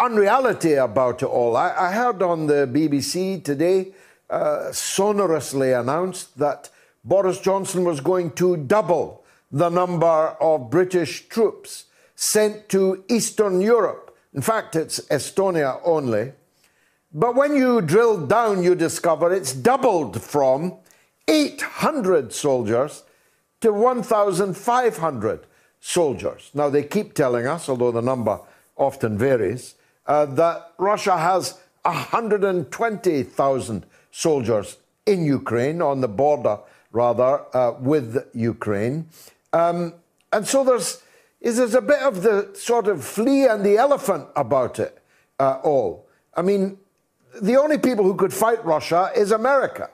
unreality 0.01 0.75
about 0.75 1.23
it 1.23 1.27
all. 1.27 1.57
I, 1.57 1.71
I 1.71 1.93
heard 1.93 2.23
on 2.23 2.49
the 2.49 2.67
BBC 2.67 3.45
today 3.45 3.93
sonorously 4.73 5.73
announced 5.73 6.37
that 6.39 6.71
Boris 7.05 7.39
Johnson 7.39 7.85
was 7.85 8.01
going 8.01 8.33
to 8.33 8.57
double 8.57 9.25
the 9.53 9.69
number 9.69 10.37
of 10.41 10.71
British 10.71 11.29
troops 11.29 11.85
sent 12.25 12.69
to 12.71 13.05
Eastern 13.09 13.61
Europe. 13.61 14.17
In 14.33 14.41
fact, 14.41 14.75
it's 14.75 15.01
Estonia 15.11 15.79
only. 15.85 16.33
But 17.13 17.37
when 17.37 17.55
you 17.55 17.83
drill 17.83 18.27
down, 18.27 18.65
you 18.65 18.75
discover 18.75 19.31
it's 19.33 19.53
doubled 19.53 20.21
from 20.23 20.79
800 21.29 22.33
soldiers 22.33 23.05
to 23.61 23.73
1,500 23.73 25.47
soldiers. 25.81 26.51
Now, 26.55 26.71
they 26.71 26.83
keep 26.83 27.15
telling 27.15 27.47
us, 27.47 27.69
although 27.69 27.93
the 27.93 28.03
number 28.03 28.41
often 28.77 29.17
varies, 29.19 29.75
uh, 30.07 30.25
that 30.27 30.73
Russia 30.79 31.17
has 31.19 31.59
120,000 31.83 33.87
soldiers 34.11 34.79
in 35.07 35.25
Ukraine, 35.25 35.81
on 35.83 36.01
the 36.01 36.09
border, 36.09 36.59
rather, 36.91 37.43
uh, 37.55 37.75
with 37.79 38.27
Ukraine. 38.33 39.09
Um, 39.53 39.93
and 40.33 40.49
so 40.49 40.65
there's 40.65 41.04
is 41.45 41.59
there's 41.59 41.75
a 41.75 41.83
bit 41.83 42.01
of 42.01 42.23
the 42.23 42.51
sort 42.55 42.89
of 42.89 43.05
flea 43.05 43.47
and 43.47 43.65
the 43.65 43.77
elephant 43.77 44.27
about 44.35 44.79
it 44.79 44.99
uh, 45.39 45.61
all. 45.63 46.09
I 46.35 46.41
mean, 46.41 46.79
the 47.41 47.57
only 47.57 47.77
people 47.77 48.05
who 48.05 48.15
could 48.15 48.33
fight 48.33 48.65
Russia 48.65 49.11
is 49.15 49.31
America. 49.31 49.91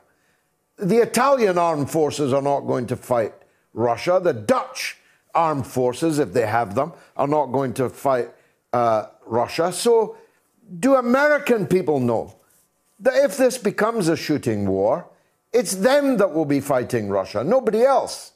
The 0.79 0.99
Italian 0.99 1.59
armed 1.59 1.91
forces 1.91 2.33
are 2.33 2.41
not 2.41 2.61
going 2.61 2.87
to 2.87 2.97
fight 2.97 3.35
Russia. 3.75 4.21
The 4.23 4.33
Dutch 4.33 4.99
armed 5.35 5.67
forces, 5.67 6.21
if 6.21 6.33
they 6.33 6.47
have 6.47 6.77
them, 6.77 6.93
are 7.17 7.27
not 7.27 7.47
going 7.47 7.75
to 7.75 7.91
fight 7.91 8.31
uh, 8.73 9.07
Russia. 9.27 9.73
So, 9.73 10.17
do 10.79 10.95
American 10.95 11.67
people 11.67 11.99
know 11.99 12.33
that 13.01 13.25
if 13.25 13.37
this 13.37 13.59
becomes 13.59 14.07
a 14.07 14.17
shooting 14.17 14.69
war, 14.69 15.09
it's 15.53 15.75
them 15.75 16.17
that 16.19 16.33
will 16.33 16.45
be 16.45 16.61
fighting 16.61 17.09
Russia, 17.09 17.43
nobody 17.43 17.83
else? 17.83 18.30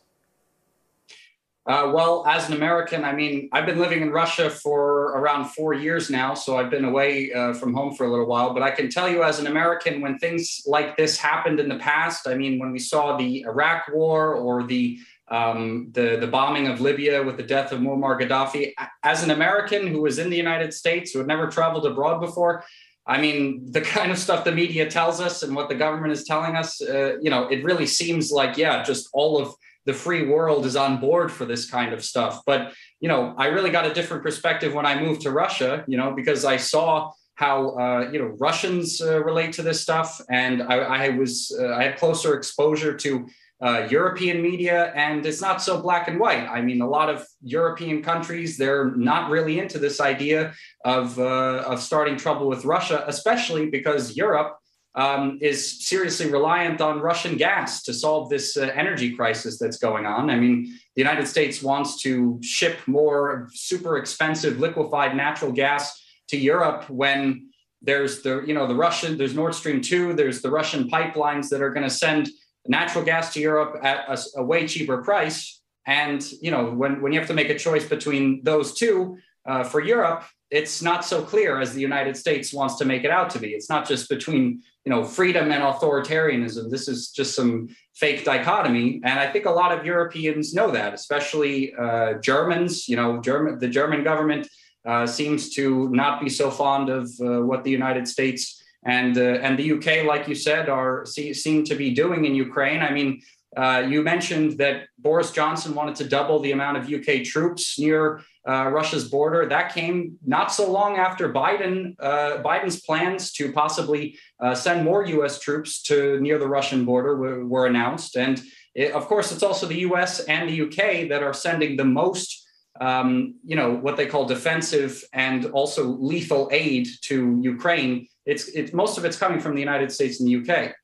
Uh, 1.66 1.90
well, 1.94 2.26
as 2.26 2.46
an 2.48 2.54
American, 2.54 3.06
I 3.06 3.12
mean, 3.12 3.48
I've 3.50 3.64
been 3.64 3.78
living 3.78 4.02
in 4.02 4.10
Russia 4.10 4.50
for 4.50 5.12
around 5.12 5.46
four 5.46 5.72
years 5.72 6.10
now, 6.10 6.34
so 6.34 6.58
I've 6.58 6.68
been 6.68 6.84
away 6.84 7.32
uh, 7.32 7.54
from 7.54 7.72
home 7.72 7.94
for 7.94 8.04
a 8.04 8.10
little 8.10 8.26
while. 8.26 8.52
But 8.52 8.62
I 8.62 8.70
can 8.70 8.90
tell 8.90 9.08
you, 9.08 9.22
as 9.22 9.38
an 9.38 9.46
American, 9.46 10.02
when 10.02 10.18
things 10.18 10.62
like 10.66 10.94
this 10.98 11.16
happened 11.16 11.60
in 11.60 11.70
the 11.70 11.78
past, 11.78 12.28
I 12.28 12.34
mean, 12.34 12.58
when 12.58 12.70
we 12.70 12.78
saw 12.78 13.16
the 13.16 13.42
Iraq 13.42 13.88
War 13.92 14.34
or 14.34 14.62
the 14.64 14.98
um, 15.28 15.88
the 15.92 16.18
the 16.20 16.26
bombing 16.26 16.68
of 16.68 16.82
Libya 16.82 17.22
with 17.22 17.38
the 17.38 17.42
death 17.42 17.72
of 17.72 17.80
Muammar 17.80 18.20
Gaddafi, 18.20 18.74
as 19.02 19.22
an 19.22 19.30
American 19.30 19.86
who 19.86 20.02
was 20.02 20.18
in 20.18 20.28
the 20.28 20.36
United 20.36 20.74
States 20.74 21.12
who 21.12 21.20
had 21.20 21.28
never 21.28 21.46
traveled 21.46 21.86
abroad 21.86 22.20
before, 22.20 22.62
I 23.06 23.18
mean, 23.18 23.72
the 23.72 23.80
kind 23.96 24.12
of 24.12 24.18
stuff 24.18 24.44
the 24.44 24.52
media 24.52 24.90
tells 24.90 25.18
us 25.18 25.42
and 25.42 25.56
what 25.56 25.70
the 25.70 25.74
government 25.74 26.12
is 26.12 26.24
telling 26.24 26.56
us, 26.56 26.82
uh, 26.82 27.18
you 27.22 27.30
know, 27.30 27.48
it 27.48 27.64
really 27.64 27.86
seems 27.86 28.30
like 28.30 28.58
yeah, 28.58 28.82
just 28.82 29.08
all 29.14 29.40
of 29.40 29.54
the 29.86 29.92
free 29.92 30.26
world 30.26 30.66
is 30.66 30.76
on 30.76 31.00
board 31.00 31.30
for 31.30 31.44
this 31.44 31.70
kind 31.70 31.92
of 31.92 32.04
stuff. 32.04 32.42
But, 32.46 32.72
you 33.00 33.08
know, 33.08 33.34
I 33.36 33.46
really 33.46 33.70
got 33.70 33.86
a 33.86 33.94
different 33.94 34.22
perspective 34.22 34.72
when 34.72 34.86
I 34.86 35.00
moved 35.00 35.22
to 35.22 35.30
Russia, 35.30 35.84
you 35.86 35.96
know, 35.96 36.12
because 36.12 36.44
I 36.44 36.56
saw 36.56 37.12
how, 37.34 37.70
uh, 37.78 38.10
you 38.12 38.18
know, 38.18 38.36
Russians 38.38 39.00
uh, 39.02 39.22
relate 39.22 39.52
to 39.54 39.62
this 39.62 39.80
stuff. 39.80 40.20
And 40.30 40.62
I, 40.62 40.76
I 40.76 41.08
was, 41.10 41.54
uh, 41.60 41.74
I 41.74 41.84
had 41.84 41.96
closer 41.96 42.34
exposure 42.34 42.96
to 42.96 43.26
uh, 43.64 43.86
European 43.90 44.42
media, 44.42 44.92
and 44.94 45.24
it's 45.24 45.40
not 45.40 45.62
so 45.62 45.80
black 45.80 46.06
and 46.08 46.20
white. 46.20 46.46
I 46.48 46.60
mean, 46.60 46.80
a 46.80 46.88
lot 46.88 47.08
of 47.08 47.26
European 47.42 48.02
countries, 48.02 48.58
they're 48.58 48.90
not 48.96 49.30
really 49.30 49.58
into 49.58 49.78
this 49.78 50.00
idea 50.00 50.52
of, 50.84 51.18
uh, 51.18 51.64
of 51.66 51.80
starting 51.80 52.16
trouble 52.16 52.48
with 52.48 52.64
Russia, 52.64 53.04
especially 53.06 53.70
because 53.70 54.16
Europe 54.16 54.58
um, 54.94 55.38
is 55.40 55.86
seriously 55.86 56.30
reliant 56.30 56.80
on 56.80 57.00
Russian 57.00 57.36
gas 57.36 57.82
to 57.82 57.92
solve 57.92 58.30
this 58.30 58.56
uh, 58.56 58.70
energy 58.74 59.14
crisis 59.14 59.58
that's 59.58 59.76
going 59.76 60.06
on. 60.06 60.30
I 60.30 60.36
mean, 60.36 60.64
the 60.94 61.02
United 61.02 61.26
States 61.26 61.62
wants 61.62 62.00
to 62.02 62.38
ship 62.42 62.78
more 62.86 63.48
super 63.52 63.96
expensive 63.98 64.60
liquefied 64.60 65.16
natural 65.16 65.50
gas 65.50 66.00
to 66.28 66.36
Europe 66.36 66.88
when 66.88 67.48
there's 67.82 68.22
the 68.22 68.42
you 68.46 68.54
know 68.54 68.66
the 68.66 68.74
Russian 68.74 69.18
there's 69.18 69.34
Nord 69.34 69.54
Stream 69.54 69.80
2 69.80 70.14
there's 70.14 70.40
the 70.40 70.50
Russian 70.50 70.88
pipelines 70.88 71.50
that 71.50 71.60
are 71.60 71.70
going 71.70 71.84
to 71.84 71.94
send 71.94 72.30
natural 72.66 73.04
gas 73.04 73.34
to 73.34 73.40
Europe 73.40 73.78
at 73.84 74.08
a, 74.08 74.18
a, 74.36 74.42
way 74.42 74.66
cheaper 74.66 75.02
price 75.02 75.60
and 75.86 76.24
you 76.40 76.50
know 76.50 76.70
when 76.70 77.02
when 77.02 77.12
you 77.12 77.18
have 77.18 77.28
to 77.28 77.34
make 77.34 77.50
a 77.50 77.58
choice 77.58 77.86
between 77.86 78.42
those 78.42 78.74
two 78.74 79.18
uh, 79.46 79.62
for 79.62 79.80
Europe 79.82 80.24
it's 80.54 80.80
not 80.82 81.04
so 81.04 81.20
clear 81.20 81.60
as 81.60 81.74
the 81.74 81.80
United 81.80 82.16
States 82.16 82.52
wants 82.52 82.76
to 82.76 82.84
make 82.84 83.02
it 83.02 83.10
out 83.10 83.28
to 83.30 83.38
be. 83.40 83.48
It's 83.48 83.68
not 83.68 83.88
just 83.88 84.08
between 84.08 84.62
you 84.84 84.90
know 84.92 85.02
freedom 85.02 85.50
and 85.50 85.62
authoritarianism. 85.62 86.70
This 86.70 86.86
is 86.88 87.10
just 87.10 87.34
some 87.34 87.68
fake 87.94 88.24
dichotomy. 88.24 89.00
And 89.04 89.18
i 89.24 89.26
think 89.30 89.44
a 89.46 89.50
lot 89.50 89.70
of 89.76 89.86
europeans 89.86 90.52
know 90.58 90.70
that 90.78 90.90
especially 90.94 91.56
uh, 91.84 92.14
germans 92.30 92.88
you 92.88 92.96
know 93.00 93.20
german 93.20 93.58
the 93.64 93.68
german 93.78 94.02
government 94.10 94.48
uh, 94.90 95.06
seems 95.06 95.40
to 95.56 95.88
not 95.90 96.20
be 96.20 96.28
so 96.28 96.50
fond 96.50 96.86
of 96.98 97.04
uh, 97.20 97.40
what 97.48 97.60
the 97.64 97.70
united 97.70 98.06
states 98.08 98.42
and 98.84 99.16
uh, 99.16 99.38
and 99.44 99.58
the 99.58 99.72
UK, 99.72 100.04
like 100.06 100.28
you 100.28 100.34
said, 100.34 100.68
are 100.68 101.06
see, 101.06 101.32
seem 101.32 101.64
to 101.64 101.74
be 101.74 101.94
doing 101.94 102.26
in 102.26 102.34
Ukraine. 102.34 102.82
I 102.82 102.90
mean, 102.90 103.22
uh, 103.56 103.82
you 103.88 104.02
mentioned 104.02 104.58
that 104.58 104.88
Boris 104.98 105.30
Johnson 105.30 105.74
wanted 105.74 105.96
to 105.96 106.04
double 106.04 106.38
the 106.40 106.52
amount 106.52 106.76
of 106.76 106.92
UK 106.92 107.24
troops 107.24 107.78
near 107.78 108.20
uh, 108.48 108.68
Russia's 108.70 109.08
border. 109.08 109.46
That 109.46 109.72
came 109.72 110.18
not 110.24 110.52
so 110.52 110.70
long 110.70 110.96
after 110.96 111.32
Biden 111.32 111.94
uh, 111.98 112.42
Biden's 112.42 112.80
plans 112.80 113.32
to 113.32 113.52
possibly 113.52 114.18
uh, 114.40 114.54
send 114.54 114.84
more 114.84 115.06
U.S. 115.06 115.38
troops 115.38 115.82
to 115.84 116.20
near 116.20 116.38
the 116.38 116.48
Russian 116.48 116.84
border 116.84 117.16
were, 117.16 117.46
were 117.46 117.66
announced, 117.66 118.16
and 118.16 118.42
it, 118.74 118.92
of 118.92 119.06
course, 119.06 119.32
it's 119.32 119.42
also 119.42 119.66
the 119.66 119.80
U.S. 119.80 120.20
and 120.20 120.48
the 120.48 120.62
UK 120.62 121.08
that 121.08 121.22
are 121.22 121.34
sending 121.34 121.76
the 121.76 121.84
most. 121.84 122.42
Um, 122.80 123.36
you 123.44 123.54
know 123.54 123.72
what 123.72 123.96
they 123.96 124.06
call 124.06 124.24
defensive 124.24 125.04
and 125.12 125.46
also 125.46 125.84
lethal 125.84 126.48
aid 126.50 126.88
to 127.02 127.38
Ukraine. 127.40 128.08
It's, 128.26 128.48
it's 128.48 128.72
most 128.72 128.98
of 128.98 129.04
it's 129.04 129.16
coming 129.16 129.38
from 129.38 129.54
the 129.54 129.60
United 129.60 129.92
States 129.92 130.18
and 130.18 130.28
the 130.28 130.36
UK 130.42 130.74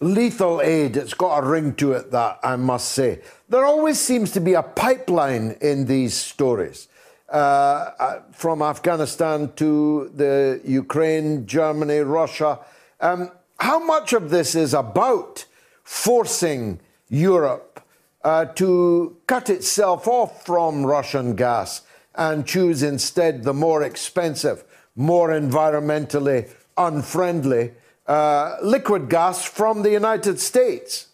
lethal 0.00 0.60
aid, 0.62 0.96
it's 0.96 1.14
got 1.14 1.42
a 1.42 1.46
ring 1.46 1.74
to 1.74 1.92
it, 1.92 2.10
that 2.10 2.38
I 2.42 2.56
must 2.56 2.92
say. 2.92 3.20
There 3.48 3.64
always 3.64 4.00
seems 4.00 4.32
to 4.32 4.40
be 4.40 4.54
a 4.54 4.62
pipeline 4.62 5.56
in 5.60 5.86
these 5.86 6.14
stories. 6.14 6.88
Uh, 7.30 7.92
uh, 8.00 8.22
from 8.32 8.60
Afghanistan 8.60 9.52
to 9.54 10.10
the 10.16 10.60
Ukraine, 10.64 11.46
Germany, 11.46 12.00
Russia. 12.00 12.58
Um, 13.00 13.30
how 13.60 13.78
much 13.78 14.12
of 14.12 14.30
this 14.30 14.56
is 14.56 14.74
about 14.74 15.44
forcing 15.84 16.80
Europe 17.08 17.84
uh, 18.24 18.46
to 18.46 19.16
cut 19.28 19.48
itself 19.48 20.08
off 20.08 20.44
from 20.44 20.84
Russian 20.84 21.36
gas 21.36 21.82
and 22.16 22.44
choose 22.44 22.82
instead 22.82 23.44
the 23.44 23.54
more 23.54 23.84
expensive, 23.84 24.64
more 24.96 25.28
environmentally 25.28 26.50
unfriendly 26.76 27.74
uh, 28.08 28.56
liquid 28.60 29.08
gas 29.08 29.44
from 29.44 29.82
the 29.82 29.92
United 29.92 30.40
States. 30.40 31.06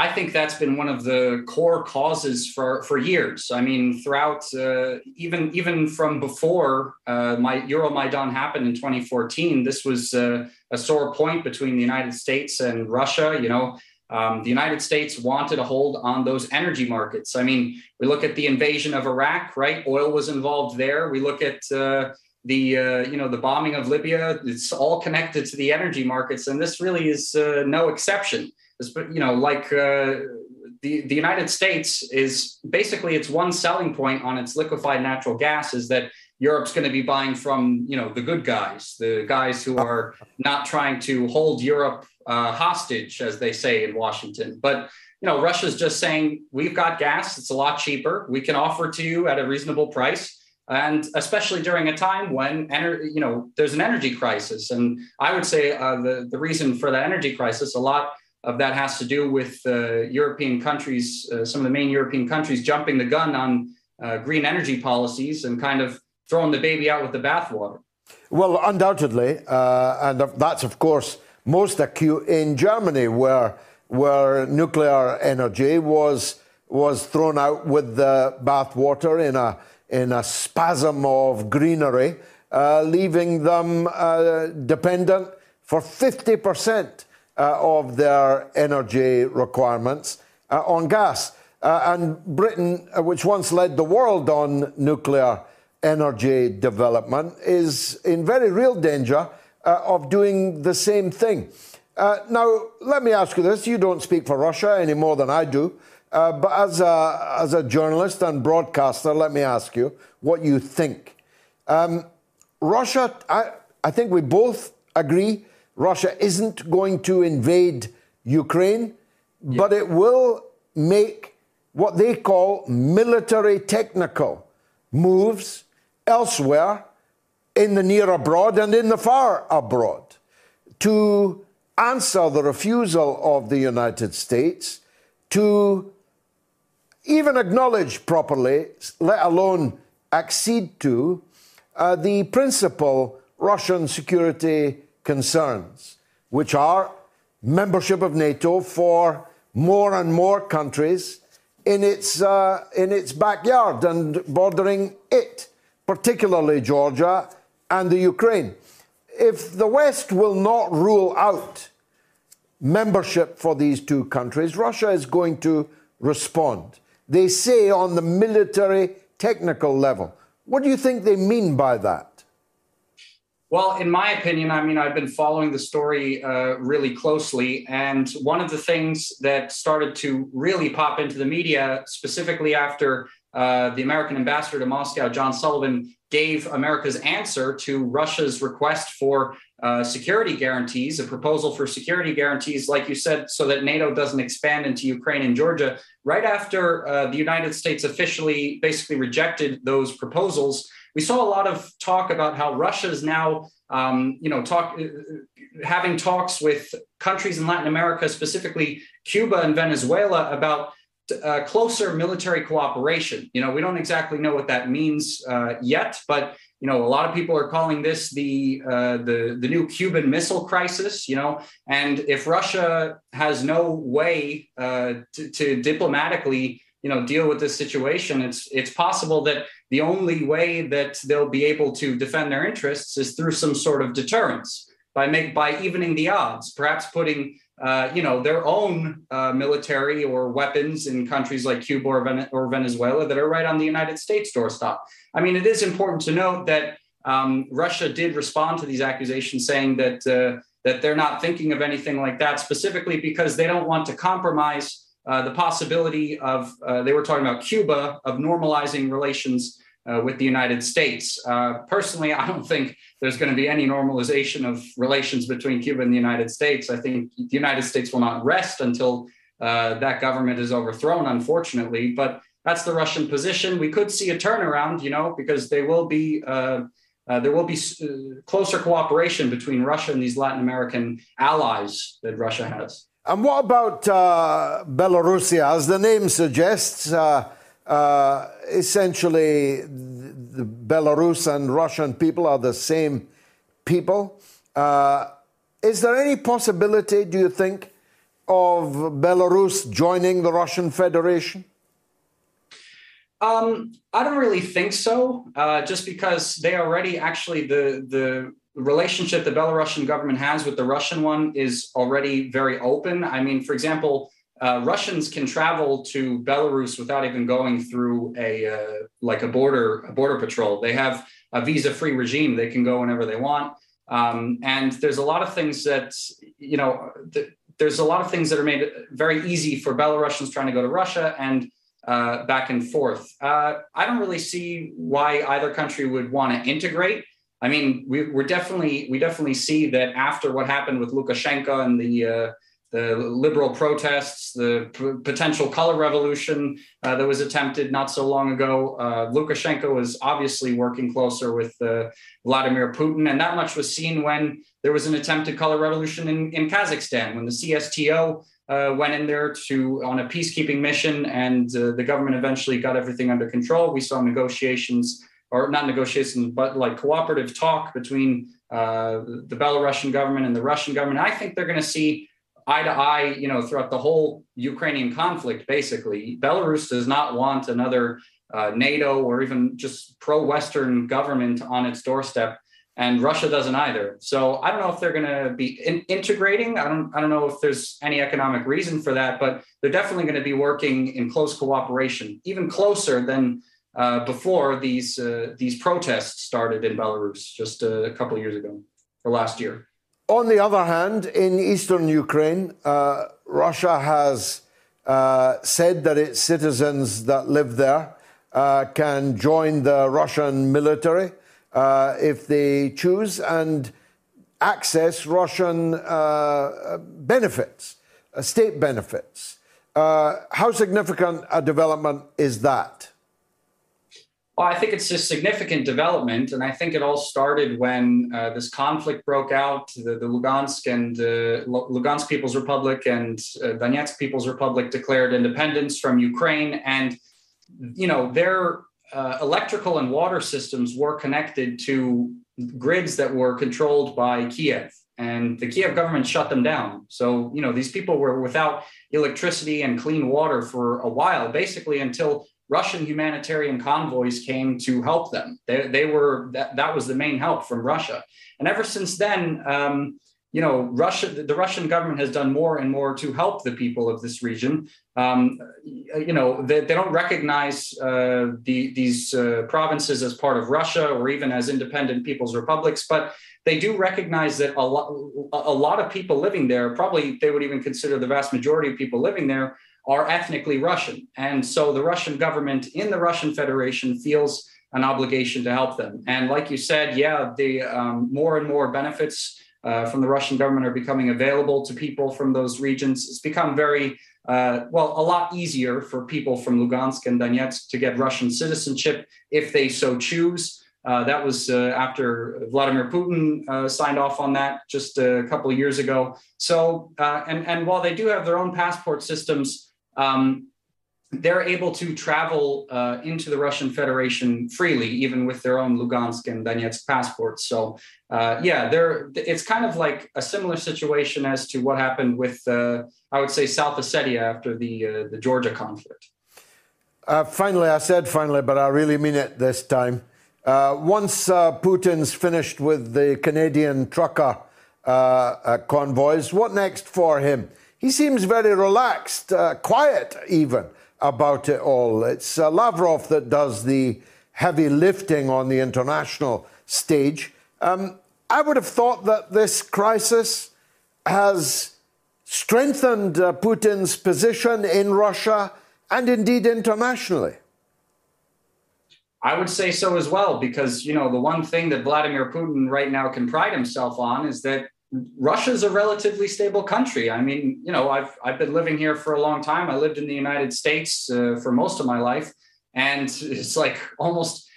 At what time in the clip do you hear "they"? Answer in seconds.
43.38-43.52, 121.96-122.14, 167.10-167.26, 171.02-171.16, 253.36-253.46, 256.84-256.92, 275.50-275.62, 306.36-306.54, 320.60-320.72, 322.36-322.48, 323.04-323.16, 412.26-412.70, 455.46-455.68, 455.68-455.86, 466.42-466.60, 466.60-466.74, 473.44-473.58, 477.20-477.30, 499.52-499.68, 507.82-507.94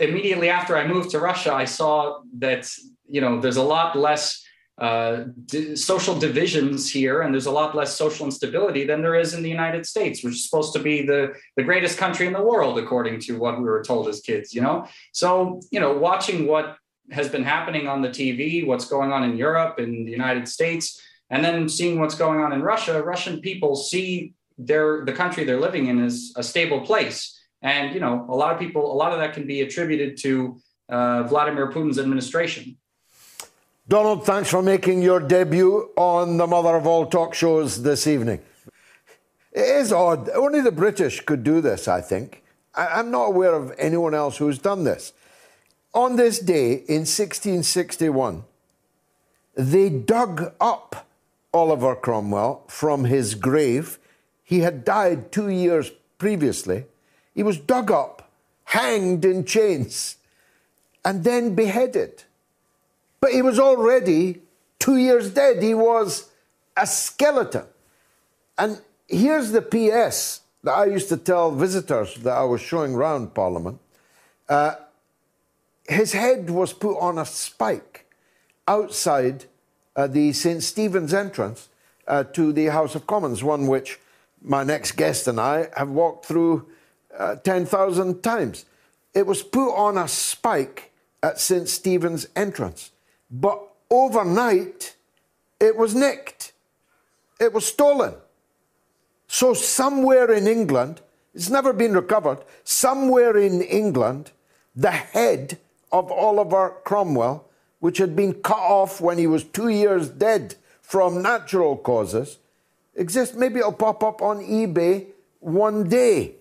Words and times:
immediately 0.00 0.48
after 0.48 0.76
I 0.76 0.86
moved 0.86 1.10
to 1.10 1.20
Russia, 1.20 1.52
I 1.52 1.66
saw 1.66 2.20
that 2.38 2.70
you 3.06 3.20
know 3.20 3.40
there's 3.40 3.58
a 3.58 3.62
lot 3.62 3.96
less 3.96 4.42
uh, 4.78 5.24
social 5.74 6.18
divisions 6.18 6.90
here, 6.90 7.20
and 7.20 7.34
there's 7.34 7.46
a 7.46 7.50
lot 7.50 7.74
less 7.74 7.96
social 7.96 8.24
instability 8.24 8.84
than 8.84 9.02
there 9.02 9.16
is 9.16 9.34
in 9.34 9.42
the 9.42 9.50
United 9.50 9.84
States, 9.84 10.24
which 10.24 10.34
is 10.34 10.44
supposed 10.48 10.72
to 10.72 10.78
be 10.78 11.04
the 11.04 11.34
the 11.56 11.62
greatest 11.62 11.98
country 11.98 12.26
in 12.26 12.32
the 12.32 12.42
world, 12.42 12.78
according 12.78 13.20
to 13.20 13.38
what 13.38 13.58
we 13.58 13.64
were 13.64 13.82
told 13.82 14.08
as 14.08 14.20
kids. 14.20 14.54
You 14.54 14.62
know, 14.62 14.86
so 15.12 15.60
you 15.70 15.80
know, 15.80 15.92
watching 15.92 16.46
what 16.46 16.76
has 17.10 17.28
been 17.28 17.44
happening 17.44 17.88
on 17.88 18.02
the 18.02 18.08
TV, 18.08 18.66
what's 18.66 18.84
going 18.84 19.12
on 19.12 19.22
in 19.24 19.36
Europe, 19.36 19.78
in 19.78 20.04
the 20.04 20.10
United 20.10 20.48
States, 20.48 21.00
and 21.30 21.44
then 21.44 21.68
seeing 21.68 21.98
what's 22.00 22.14
going 22.14 22.40
on 22.40 22.52
in 22.52 22.62
Russia, 22.62 23.02
Russian 23.02 23.40
people 23.40 23.76
see 23.76 24.34
their 24.58 25.04
the 25.04 25.12
country 25.12 25.44
they're 25.44 25.60
living 25.60 25.86
in 25.86 26.04
as 26.04 26.32
a 26.36 26.42
stable 26.42 26.80
place, 26.80 27.38
and 27.62 27.94
you 27.94 28.00
know, 28.00 28.26
a 28.28 28.34
lot 28.34 28.52
of 28.52 28.58
people, 28.58 28.92
a 28.92 28.96
lot 28.96 29.12
of 29.12 29.18
that 29.18 29.32
can 29.34 29.46
be 29.46 29.60
attributed 29.60 30.16
to 30.18 30.60
uh, 30.88 31.22
Vladimir 31.24 31.70
Putin's 31.70 31.98
administration. 31.98 32.76
Donald, 33.88 34.26
thanks 34.26 34.50
for 34.50 34.62
making 34.62 35.00
your 35.00 35.18
debut 35.18 35.90
on 35.96 36.36
the 36.36 36.46
mother 36.46 36.76
of 36.76 36.86
all 36.86 37.06
talk 37.06 37.32
shows 37.32 37.82
this 37.82 38.06
evening. 38.06 38.40
It 39.52 39.62
is 39.62 39.92
odd. 39.92 40.28
Only 40.30 40.60
the 40.60 40.72
British 40.72 41.20
could 41.22 41.42
do 41.42 41.60
this, 41.62 41.88
I 41.88 42.02
think. 42.02 42.42
I'm 42.74 43.10
not 43.10 43.28
aware 43.28 43.54
of 43.54 43.72
anyone 43.78 44.14
else 44.14 44.36
who's 44.36 44.58
done 44.58 44.84
this. 44.84 45.12
On 45.94 46.16
this 46.16 46.38
day 46.38 46.72
in 46.72 47.06
1661, 47.06 48.44
they 49.54 49.88
dug 49.88 50.52
up 50.60 51.06
Oliver 51.52 51.96
Cromwell 51.96 52.64
from 52.68 53.04
his 53.04 53.34
grave. 53.34 53.98
He 54.44 54.60
had 54.60 54.84
died 54.84 55.32
two 55.32 55.48
years 55.48 55.90
previously. 56.18 56.84
He 57.34 57.42
was 57.42 57.58
dug 57.58 57.90
up, 57.90 58.30
hanged 58.64 59.24
in 59.24 59.44
chains, 59.44 60.16
and 61.04 61.24
then 61.24 61.54
beheaded. 61.54 62.24
But 63.20 63.32
he 63.32 63.42
was 63.42 63.58
already 63.58 64.42
two 64.78 64.96
years 64.96 65.30
dead. 65.30 65.62
He 65.62 65.74
was 65.74 66.30
a 66.76 66.86
skeleton. 66.86 67.64
And 68.56 68.80
here's 69.06 69.50
the 69.50 69.62
PS 69.62 70.40
that 70.62 70.72
I 70.72 70.86
used 70.86 71.08
to 71.08 71.16
tell 71.16 71.50
visitors 71.50 72.14
that 72.16 72.36
I 72.36 72.44
was 72.44 72.60
showing 72.60 72.94
round 72.94 73.34
Parliament. 73.34 73.80
Uh, 74.48 74.74
his 75.88 76.12
head 76.12 76.50
was 76.50 76.72
put 76.72 76.98
on 76.98 77.18
a 77.18 77.24
spike 77.24 78.06
outside 78.68 79.46
uh, 79.96 80.06
the 80.06 80.32
St. 80.32 80.62
Stephen's 80.62 81.14
entrance 81.14 81.68
uh, 82.06 82.24
to 82.24 82.52
the 82.52 82.66
House 82.66 82.94
of 82.94 83.06
Commons, 83.06 83.42
one 83.42 83.66
which 83.66 83.98
my 84.42 84.62
next 84.62 84.92
guest 84.92 85.26
and 85.26 85.40
I 85.40 85.68
have 85.76 85.88
walked 85.88 86.26
through 86.26 86.68
uh, 87.18 87.36
10,000 87.36 88.22
times. 88.22 88.66
It 89.14 89.26
was 89.26 89.42
put 89.42 89.74
on 89.74 89.96
a 89.96 90.06
spike 90.06 90.92
at 91.22 91.40
St. 91.40 91.68
Stephen's 91.68 92.28
entrance. 92.36 92.92
But 93.30 93.60
overnight, 93.90 94.94
it 95.58 95.76
was 95.76 95.94
nicked, 95.94 96.52
it 97.40 97.52
was 97.52 97.66
stolen. 97.66 98.14
So, 99.26 99.52
somewhere 99.52 100.32
in 100.32 100.46
England, 100.46 101.00
it's 101.34 101.50
never 101.50 101.72
been 101.72 101.92
recovered, 101.92 102.38
somewhere 102.64 103.36
in 103.36 103.60
England, 103.60 104.30
the 104.74 104.90
head 104.90 105.58
of 105.92 106.10
Oliver 106.12 106.76
Cromwell, 106.84 107.46
which 107.80 107.98
had 107.98 108.16
been 108.16 108.34
cut 108.34 108.58
off 108.58 109.00
when 109.00 109.18
he 109.18 109.26
was 109.26 109.44
two 109.44 109.68
years 109.68 110.08
dead 110.08 110.54
from 110.82 111.22
natural 111.22 111.76
causes, 111.76 112.38
exists. 112.94 113.36
Maybe 113.36 113.60
it'll 113.60 113.72
pop 113.72 114.02
up 114.02 114.22
on 114.22 114.40
eBay 114.40 115.06
one 115.40 115.88
day. 115.88 116.32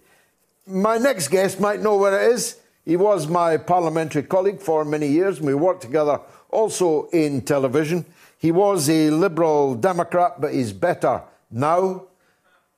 My 0.66 0.98
next 0.98 1.30
guest 1.30 1.60
might 1.60 1.82
know 1.82 1.98
where 1.98 2.20
it 2.20 2.34
is. 2.34 2.60
He 2.86 2.96
was 2.96 3.28
my 3.28 3.58
parliamentary 3.58 4.24
colleague 4.24 4.62
for 4.62 4.86
many 4.86 5.08
years, 5.08 5.38
and 5.38 5.48
we 5.48 5.54
worked 5.54 5.82
together 5.82 6.22
also 6.50 7.10
in 7.10 7.42
television. 7.42 8.06
He 8.38 8.52
was 8.52 8.90
a 8.90 9.10
Liberal 9.10 9.76
Democrat, 9.76 10.40
but 10.40 10.54
he's 10.54 10.72
better 10.72 11.22
now. 11.52 12.04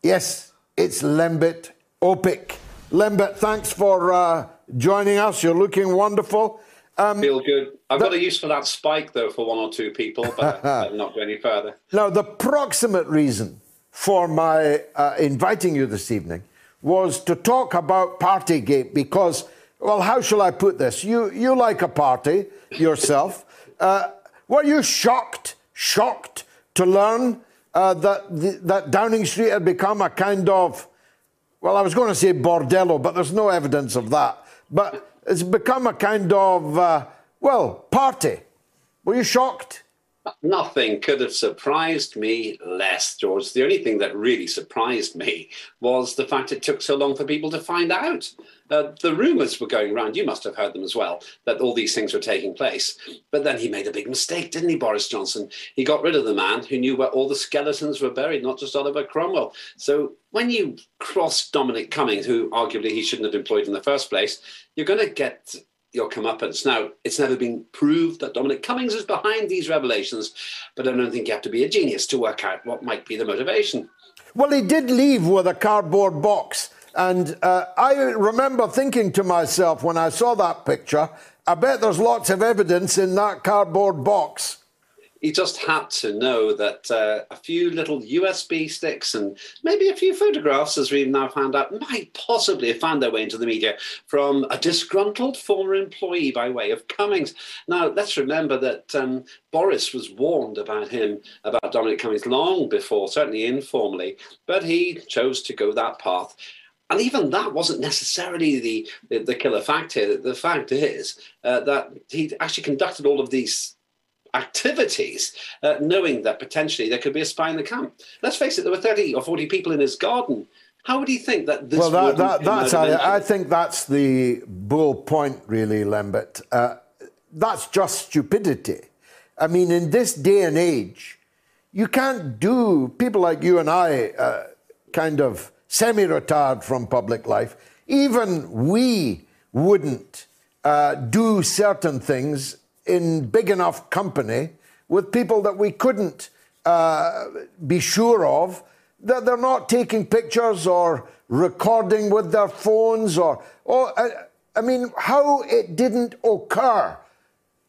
Yes, 0.02 0.54
it's 0.76 1.04
Lembit 1.04 1.72
Öpik. 2.02 2.56
Lembit, 2.92 3.36
thanks 3.36 3.72
for 3.72 4.14
uh, 4.14 4.48
joining 4.78 5.18
us. 5.18 5.44
You're 5.44 5.56
looking 5.56 5.94
wonderful. 5.94 6.62
Um, 6.98 7.22
Feel 7.22 7.40
good. 7.40 7.78
I've 7.90 8.00
the, 8.00 8.06
got 8.06 8.14
a 8.14 8.22
use 8.22 8.40
for 8.40 8.48
that 8.48 8.68
spike, 8.68 9.14
though, 9.14 9.30
for 9.30 9.46
one 9.46 9.58
or 9.58 9.72
two 9.72 9.92
people, 9.92 10.32
but 10.38 10.64
I'll 10.66 10.94
not 10.94 11.16
go 11.16 11.22
any 11.22 11.38
further. 11.38 11.78
Now, 11.94 12.10
the 12.10 12.24
proximate 12.24 13.08
reason 13.08 13.62
for 13.92 14.28
my 14.28 14.84
uh, 14.96 15.16
inviting 15.18 15.76
you 15.76 15.86
this 15.86 16.12
evening 16.12 16.44
was 16.82 17.24
to 17.24 17.36
talk 17.36 17.74
about 17.74 18.20
Partygate 18.20 18.94
because, 18.94 19.46
well, 19.80 20.02
how 20.02 20.22
shall 20.22 20.42
I 20.42 20.52
put 20.52 20.78
this? 20.78 21.04
You, 21.04 21.32
you 21.32 21.56
like 21.56 21.82
a 21.82 21.88
party 21.88 22.46
yourself. 22.72 23.46
Uh, 23.80 24.12
were 24.50 24.66
you 24.66 24.84
shocked, 24.84 25.56
shocked 25.72 26.44
to 26.76 26.86
learn 26.86 27.40
uh, 27.74 27.94
that, 27.94 28.30
the, 28.30 28.60
that 28.64 28.92
Downing 28.92 29.24
Street 29.24 29.52
had 29.52 29.64
become 29.64 30.02
a 30.02 30.10
kind 30.10 30.50
of, 30.50 30.86
well, 31.62 31.76
I 31.76 31.82
was 31.82 31.94
going 31.94 32.10
to 32.10 32.16
say 32.16 32.34
bordello, 32.34 33.02
but 33.02 33.16
there's 33.16 33.34
no 33.34 33.50
evidence 33.50 33.96
of 33.96 34.10
that. 34.12 34.46
But 34.72 35.12
it's 35.26 35.44
become 35.44 35.88
a 35.88 35.94
kind 35.94 36.32
of, 36.32 36.78
uh, 36.78 37.06
well, 37.40 37.86
party. 37.92 38.40
Were 39.04 39.16
you 39.16 39.24
shocked? 39.24 39.84
Nothing 40.44 41.02
could 41.02 41.22
have 41.22 41.34
surprised 41.34 42.16
me 42.16 42.60
less, 42.66 43.18
George. 43.18 43.54
The 43.54 43.64
only 43.64 43.84
thing 43.84 43.98
that 44.00 44.16
really 44.16 44.48
surprised 44.48 45.16
me 45.16 45.50
was 45.80 46.16
the 46.16 46.28
fact 46.28 46.52
it 46.52 46.62
took 46.62 46.82
so 46.82 46.96
long 46.96 47.16
for 47.16 47.24
people 47.24 47.50
to 47.52 47.60
find 47.60 47.92
out. 47.92 48.32
Uh, 48.70 48.92
the 49.02 49.16
rumours 49.16 49.60
were 49.60 49.68
going 49.68 49.94
around, 49.94 50.16
you 50.16 50.26
must 50.26 50.44
have 50.44 50.56
heard 50.56 50.74
them 50.74 50.84
as 50.84 50.96
well, 50.96 51.22
that 51.46 51.60
all 51.60 51.74
these 51.74 51.96
things 51.96 52.14
were 52.14 52.20
taking 52.20 52.54
place. 52.54 52.98
But 53.32 53.44
then 53.44 53.58
he 53.58 53.68
made 53.68 53.88
a 53.88 53.92
big 53.92 54.08
mistake, 54.08 54.52
didn't 54.52 54.70
he, 54.70 54.76
Boris 54.76 55.08
Johnson? 55.08 55.50
He 55.76 55.84
got 55.84 56.04
rid 56.04 56.16
of 56.16 56.26
the 56.26 56.34
man 56.34 56.64
who 56.64 56.78
knew 56.78 56.96
where 56.96 57.10
all 57.10 57.28
the 57.28 57.36
skeletons 57.36 58.02
were 58.02 58.12
buried, 58.12 58.44
not 58.44 58.60
just 58.60 58.76
Oliver 58.76 59.04
Cromwell. 59.04 59.54
So 59.78 60.14
when 60.32 60.50
you 60.50 60.78
cross 61.00 61.50
Dominic 61.50 61.92
Cummings, 61.92 62.26
who 62.26 62.50
arguably 62.52 62.92
he 62.92 63.04
shouldn't 63.04 63.26
have 63.26 63.40
employed 63.40 63.68
in 63.68 63.74
the 63.74 63.84
first 63.84 64.10
place, 64.10 64.40
you're 64.76 64.86
going 64.86 65.00
to 65.00 65.14
get 65.14 65.56
your 65.92 66.10
comeuppance. 66.10 66.66
Now, 66.66 66.90
it's 67.04 67.20
never 67.20 67.36
been 67.36 67.66
proved 67.72 68.22
that 68.22 68.34
Dominic 68.34 68.62
Cummings 68.62 68.94
is 68.94 69.06
behind 69.06 69.50
these 69.50 69.70
revelations, 69.70 70.34
but 70.76 70.88
I 70.88 70.92
don't 70.92 71.12
think 71.12 71.28
you 71.28 71.34
have 71.34 71.42
to 71.44 71.50
be 71.50 71.64
a 71.64 71.70
genius 71.70 72.06
to 72.08 72.20
work 72.20 72.44
out 72.44 72.66
what 72.66 72.84
might 72.84 73.06
be 73.06 73.16
the 73.16 73.26
motivation. 73.26 73.90
Well, 74.36 74.52
he 74.52 74.62
did 74.62 74.92
leave 74.92 75.26
with 75.26 75.48
a 75.48 75.56
cardboard 75.56 76.22
box. 76.22 76.70
And 77.00 77.38
uh, 77.42 77.66
I 77.78 77.94
remember 77.94 78.68
thinking 78.68 79.14
to 79.14 79.24
myself 79.24 79.84
when 79.84 79.96
I 79.96 80.10
saw 80.10 80.36
that 80.36 80.66
picture, 80.66 81.10
I 81.48 81.56
bet 81.56 81.80
there's 81.80 81.98
lots 81.98 82.30
of 82.30 82.44
evidence 82.44 82.98
in 82.98 83.16
that 83.16 83.42
cardboard 83.46 84.04
box 84.04 84.58
he 85.22 85.32
just 85.32 85.58
had 85.58 85.90
to 85.90 86.18
know 86.18 86.54
that 86.54 86.90
uh, 86.90 87.26
a 87.30 87.36
few 87.36 87.72
little 87.72 88.02
USB 88.02 88.70
sticks 88.70 89.16
and 89.16 89.38
maybe 89.64 89.90
a 89.90 89.96
few 89.96 90.14
photographs, 90.14 90.78
as 90.78 90.92
we've 90.92 91.08
now 91.10 91.28
found 91.28 91.56
out, 91.56 91.78
might 91.80 92.14
possibly 92.14 92.70
have 92.70 92.80
found 92.80 93.04
their 93.04 93.12
way 93.12 93.24
into 93.24 93.38
the 93.38 93.46
media 93.46 93.78
from 94.08 94.46
a 94.50 94.58
disgruntled 94.58 95.38
former 95.38 95.76
employee 95.76 96.32
by 96.32 96.50
way 96.50 96.72
of 96.72 96.88
Cummings. 96.88 97.34
Now, 97.68 97.88
let's 97.88 98.18
remember 98.18 98.58
that 98.60 98.96
um, 98.96 99.26
Boris 99.52 99.94
was 99.94 100.10
warned 100.12 100.58
about 100.58 100.88
him, 100.88 101.20
about 101.44 101.72
Dominic 101.72 102.00
Cummings, 102.00 102.26
long 102.26 102.70
before, 102.70 103.10
certainly 103.10 103.46
informally, 103.46 104.18
but 104.46 104.64
he 104.64 105.00
chose 105.08 105.42
to 105.44 105.54
go 105.54 105.74
that 105.74 106.00
path. 106.00 106.36
And 106.90 107.00
even 107.00 107.30
that 107.30 107.54
wasn't 107.54 107.82
necessarily 107.82 108.60
the, 108.60 108.90
the, 109.10 109.20
the 109.20 109.36
killer 109.36 109.62
fact 109.62 109.94
here. 109.94 110.18
The 110.18 110.34
fact 110.34 110.72
is 110.72 111.20
uh, 111.44 111.60
that 111.62 111.92
he 112.10 112.34
actually 112.40 112.64
conducted 112.64 113.06
all 113.06 113.20
of 113.20 113.30
these 113.30 113.76
activities, 114.34 115.34
uh, 115.64 115.76
knowing 115.82 116.24
that 116.24 116.40
potentially 116.40 116.90
there 116.90 117.00
could 117.00 117.14
be 117.14 117.22
a 117.22 117.26
spy 117.26 117.50
in 117.50 117.58
the 117.58 117.64
camp. 117.64 117.94
Let's 118.24 118.38
face 118.38 118.58
it, 118.58 118.64
there 118.64 118.72
were 118.72 118.82
30 118.82 119.14
or 119.14 119.22
40 119.22 119.46
people 119.48 119.72
in 119.72 119.80
his 119.80 119.96
garden. 119.96 120.48
How 120.84 121.00
would 121.00 121.08
he 121.08 121.18
think 121.18 121.46
that 121.46 121.70
this? 121.70 121.80
Well, 121.80 121.92
that, 121.92 122.18
that, 122.18 122.44
that's 122.44 122.74
I, 122.74 123.18
I, 123.18 123.20
think 123.20 123.50
that's 123.50 123.86
the 123.86 124.42
bull 124.48 124.96
point, 124.96 125.38
really, 125.46 125.84
Lembit. 125.84 126.42
Uh, 126.52 126.76
that's 127.34 127.68
just 127.68 128.08
stupidity. 128.08 128.82
I 129.38 129.48
mean, 129.48 129.72
in 129.72 129.92
this 129.92 130.14
day 130.14 130.44
and 130.44 130.58
age, 130.58 131.20
you 131.72 131.88
can't 131.88 132.40
do, 132.40 132.94
people 132.98 133.22
like 133.22 133.44
you 133.44 133.60
and 133.60 133.70
I, 133.70 134.10
uh, 134.18 134.48
kind 134.94 135.22
of 135.22 135.52
semi 135.70 136.04
retired 136.04 136.64
from 136.64 136.88
public 136.88 137.28
life, 137.28 137.56
even 137.88 138.52
we 138.52 139.22
wouldn't 139.54 140.28
uh, 140.66 140.96
do 140.96 141.42
certain 141.42 142.00
things 142.02 142.58
in 142.86 143.28
big 143.28 143.50
enough 143.50 143.90
company 143.90 144.50
with 144.90 145.12
people 145.12 145.42
that 145.44 145.58
we 145.58 145.72
couldn't 145.72 146.30
uh, 146.66 147.26
be 147.66 147.80
sure 147.80 148.26
of 148.26 148.62
that 149.00 149.26
they're 149.26 149.38
not 149.38 149.70
taking 149.70 150.06
pictures 150.06 150.68
or 150.68 151.08
recording 151.30 152.10
with 152.10 152.32
their 152.32 152.50
phones 152.50 153.18
or, 153.18 153.42
or 153.64 153.98
I, 153.98 154.10
I 154.56 154.62
mean, 154.62 154.92
how 154.98 155.44
it 155.44 155.76
didn't 155.76 156.16
occur 156.24 156.98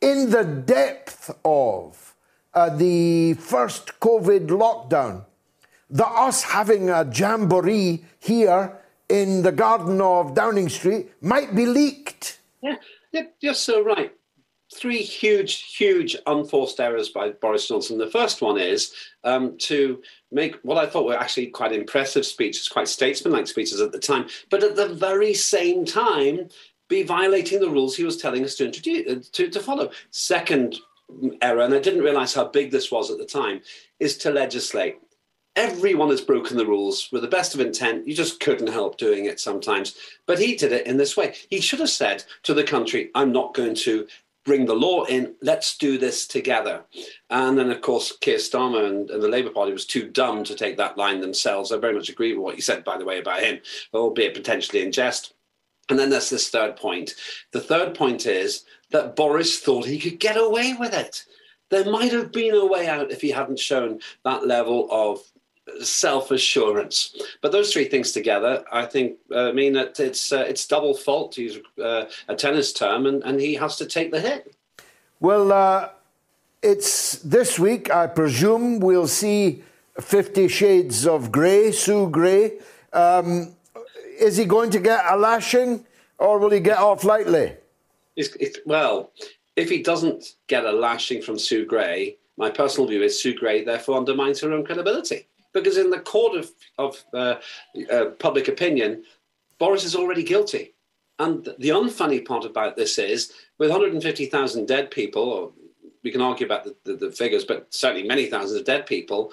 in 0.00 0.30
the 0.30 0.44
depth 0.44 1.30
of 1.44 2.14
uh, 2.54 2.70
the 2.70 3.34
first 3.34 4.00
COVID 4.00 4.48
lockdown, 4.48 5.24
the 5.90 6.06
us 6.06 6.42
having 6.42 6.88
a 6.88 7.10
jamboree 7.12 8.04
here 8.18 8.78
in 9.08 9.42
the 9.42 9.52
garden 9.52 10.00
of 10.00 10.34
Downing 10.34 10.68
Street 10.68 11.10
might 11.20 11.54
be 11.54 11.66
leaked. 11.66 12.38
Yeah, 12.62 12.76
you're 13.40 13.54
so 13.54 13.82
right. 13.82 14.12
Three 14.72 15.02
huge, 15.02 15.74
huge 15.76 16.16
unforced 16.26 16.78
errors 16.78 17.08
by 17.08 17.30
Boris 17.30 17.66
Johnson. 17.66 17.98
The 17.98 18.06
first 18.06 18.40
one 18.40 18.56
is 18.56 18.92
um, 19.24 19.58
to 19.58 20.00
make 20.30 20.54
what 20.62 20.78
I 20.78 20.86
thought 20.86 21.06
were 21.06 21.18
actually 21.18 21.48
quite 21.48 21.72
impressive 21.72 22.24
speeches, 22.24 22.68
quite 22.68 22.86
statesmanlike 22.86 23.48
speeches 23.48 23.80
at 23.80 23.90
the 23.90 23.98
time, 23.98 24.28
but 24.48 24.62
at 24.62 24.76
the 24.76 24.88
very 24.88 25.34
same 25.34 25.84
time, 25.84 26.48
be 26.88 27.02
violating 27.02 27.58
the 27.58 27.70
rules 27.70 27.96
he 27.96 28.04
was 28.04 28.16
telling 28.16 28.44
us 28.44 28.54
to 28.56 28.64
introduce 28.64 29.08
uh, 29.10 29.20
to, 29.32 29.48
to 29.48 29.60
follow. 29.60 29.90
Second 30.10 30.76
error, 31.42 31.62
and 31.62 31.74
I 31.74 31.80
didn't 31.80 32.02
realize 32.02 32.34
how 32.34 32.46
big 32.46 32.70
this 32.70 32.92
was 32.92 33.10
at 33.10 33.18
the 33.18 33.24
time, 33.24 33.62
is 33.98 34.16
to 34.18 34.30
legislate. 34.30 34.98
Everyone 35.56 36.10
has 36.10 36.20
broken 36.20 36.56
the 36.56 36.66
rules 36.66 37.08
with 37.10 37.22
the 37.22 37.28
best 37.28 37.54
of 37.54 37.60
intent. 37.60 38.06
You 38.06 38.14
just 38.14 38.40
couldn't 38.40 38.68
help 38.68 38.98
doing 38.98 39.24
it 39.24 39.40
sometimes. 39.40 39.96
But 40.26 40.38
he 40.38 40.54
did 40.54 40.72
it 40.72 40.86
in 40.86 40.96
this 40.96 41.16
way. 41.16 41.34
He 41.50 41.60
should 41.60 41.80
have 41.80 41.90
said 41.90 42.24
to 42.44 42.54
the 42.54 42.62
country, 42.62 43.10
I'm 43.14 43.32
not 43.32 43.54
going 43.54 43.74
to 43.76 44.06
bring 44.44 44.64
the 44.64 44.74
law 44.74 45.04
in. 45.04 45.34
Let's 45.42 45.76
do 45.76 45.98
this 45.98 46.26
together. 46.26 46.84
And 47.30 47.58
then, 47.58 47.70
of 47.70 47.80
course, 47.80 48.16
Keir 48.20 48.38
Starmer 48.38 48.88
and, 48.88 49.10
and, 49.10 49.22
the 49.22 49.28
Labour 49.28 49.50
Party 49.50 49.72
was 49.72 49.84
too 49.84 50.08
dumb 50.08 50.44
to 50.44 50.54
take 50.54 50.76
that 50.76 50.96
line 50.96 51.20
themselves. 51.20 51.72
I 51.72 51.78
very 51.78 51.94
much 51.94 52.08
agree 52.08 52.32
with 52.32 52.42
what 52.42 52.56
you 52.56 52.62
said, 52.62 52.84
by 52.84 52.96
the 52.96 53.04
way, 53.04 53.18
about 53.18 53.42
him, 53.42 53.60
albeit 53.92 54.34
potentially 54.34 54.82
in 54.82 54.92
jest. 54.92 55.34
And 55.88 55.98
then 55.98 56.10
there's 56.10 56.30
this 56.30 56.48
third 56.48 56.76
point. 56.76 57.14
The 57.52 57.60
third 57.60 57.94
point 57.94 58.24
is 58.26 58.64
that 58.92 59.16
Boris 59.16 59.58
thought 59.58 59.84
he 59.84 59.98
could 59.98 60.20
get 60.20 60.36
away 60.36 60.74
with 60.78 60.94
it. 60.94 61.24
There 61.70 61.84
might 61.84 62.12
have 62.12 62.32
been 62.32 62.54
a 62.54 62.66
way 62.66 62.88
out 62.88 63.12
if 63.12 63.20
he 63.20 63.30
hadn't 63.30 63.58
shown 63.58 64.00
that 64.24 64.46
level 64.46 64.88
of 64.90 65.22
self 65.82 66.30
assurance. 66.30 67.16
But 67.40 67.52
those 67.52 67.72
three 67.72 67.86
things 67.86 68.12
together, 68.12 68.64
I 68.72 68.86
think, 68.86 69.18
uh, 69.34 69.52
mean 69.52 69.72
that 69.74 69.98
it's 70.00 70.32
uh, 70.32 70.44
it's 70.48 70.66
double 70.66 70.94
fault 70.94 71.32
to 71.32 71.42
use 71.42 71.58
uh, 71.82 72.04
a 72.28 72.34
tennis 72.34 72.72
term, 72.72 73.06
and, 73.06 73.22
and 73.24 73.40
he 73.40 73.54
has 73.54 73.76
to 73.76 73.86
take 73.86 74.10
the 74.10 74.20
hit. 74.20 74.54
Well, 75.20 75.52
uh, 75.52 75.90
it's 76.62 77.16
this 77.16 77.58
week, 77.58 77.90
I 77.90 78.06
presume, 78.06 78.80
we'll 78.80 79.08
see 79.08 79.62
Fifty 80.00 80.48
Shades 80.48 81.06
of 81.06 81.30
Grey, 81.30 81.72
Sue 81.72 82.08
Gray. 82.08 82.58
Um, 82.92 83.54
is 84.20 84.36
he 84.36 84.44
going 84.44 84.70
to 84.70 84.80
get 84.80 85.04
a 85.08 85.16
lashing 85.16 85.86
or 86.20 86.38
will 86.38 86.50
he 86.50 86.60
get 86.60 86.78
off 86.78 87.02
lightly? 87.02 87.54
It's, 88.14 88.36
it's, 88.36 88.58
well, 88.66 89.10
if 89.56 89.70
he 89.70 89.82
doesn't 89.82 90.34
get 90.46 90.64
a 90.64 90.72
lashing 90.72 91.22
from 91.22 91.38
Sue 91.38 91.64
Gray, 91.64 92.18
my 92.36 92.50
personal 92.50 92.88
view 92.88 93.02
is 93.02 93.20
Sue 93.20 93.34
Gray 93.34 93.64
therefore 93.64 93.96
undermines 93.96 94.40
her 94.40 94.52
own 94.52 94.64
credibility. 94.64 95.26
Because 95.52 95.76
in 95.76 95.90
the 95.90 96.00
court 96.00 96.36
of, 96.36 96.50
of 96.78 97.04
uh, 97.12 97.36
uh, 97.90 98.06
public 98.18 98.48
opinion, 98.48 99.04
Boris 99.58 99.84
is 99.84 99.96
already 99.96 100.22
guilty. 100.22 100.74
And 101.18 101.44
the 101.58 101.68
unfunny 101.68 102.24
part 102.24 102.44
about 102.44 102.76
this 102.76 102.98
is 102.98 103.32
with 103.58 103.70
150,000 103.70 104.66
dead 104.66 104.90
people, 104.90 105.22
or 105.22 105.52
we 106.02 106.10
can 106.10 106.22
argue 106.22 106.46
about 106.46 106.64
the, 106.64 106.76
the, 106.84 106.94
the 106.94 107.12
figures, 107.12 107.44
but 107.44 107.72
certainly 107.74 108.06
many 108.06 108.26
thousands 108.26 108.58
of 108.58 108.64
dead 108.64 108.86
people, 108.86 109.32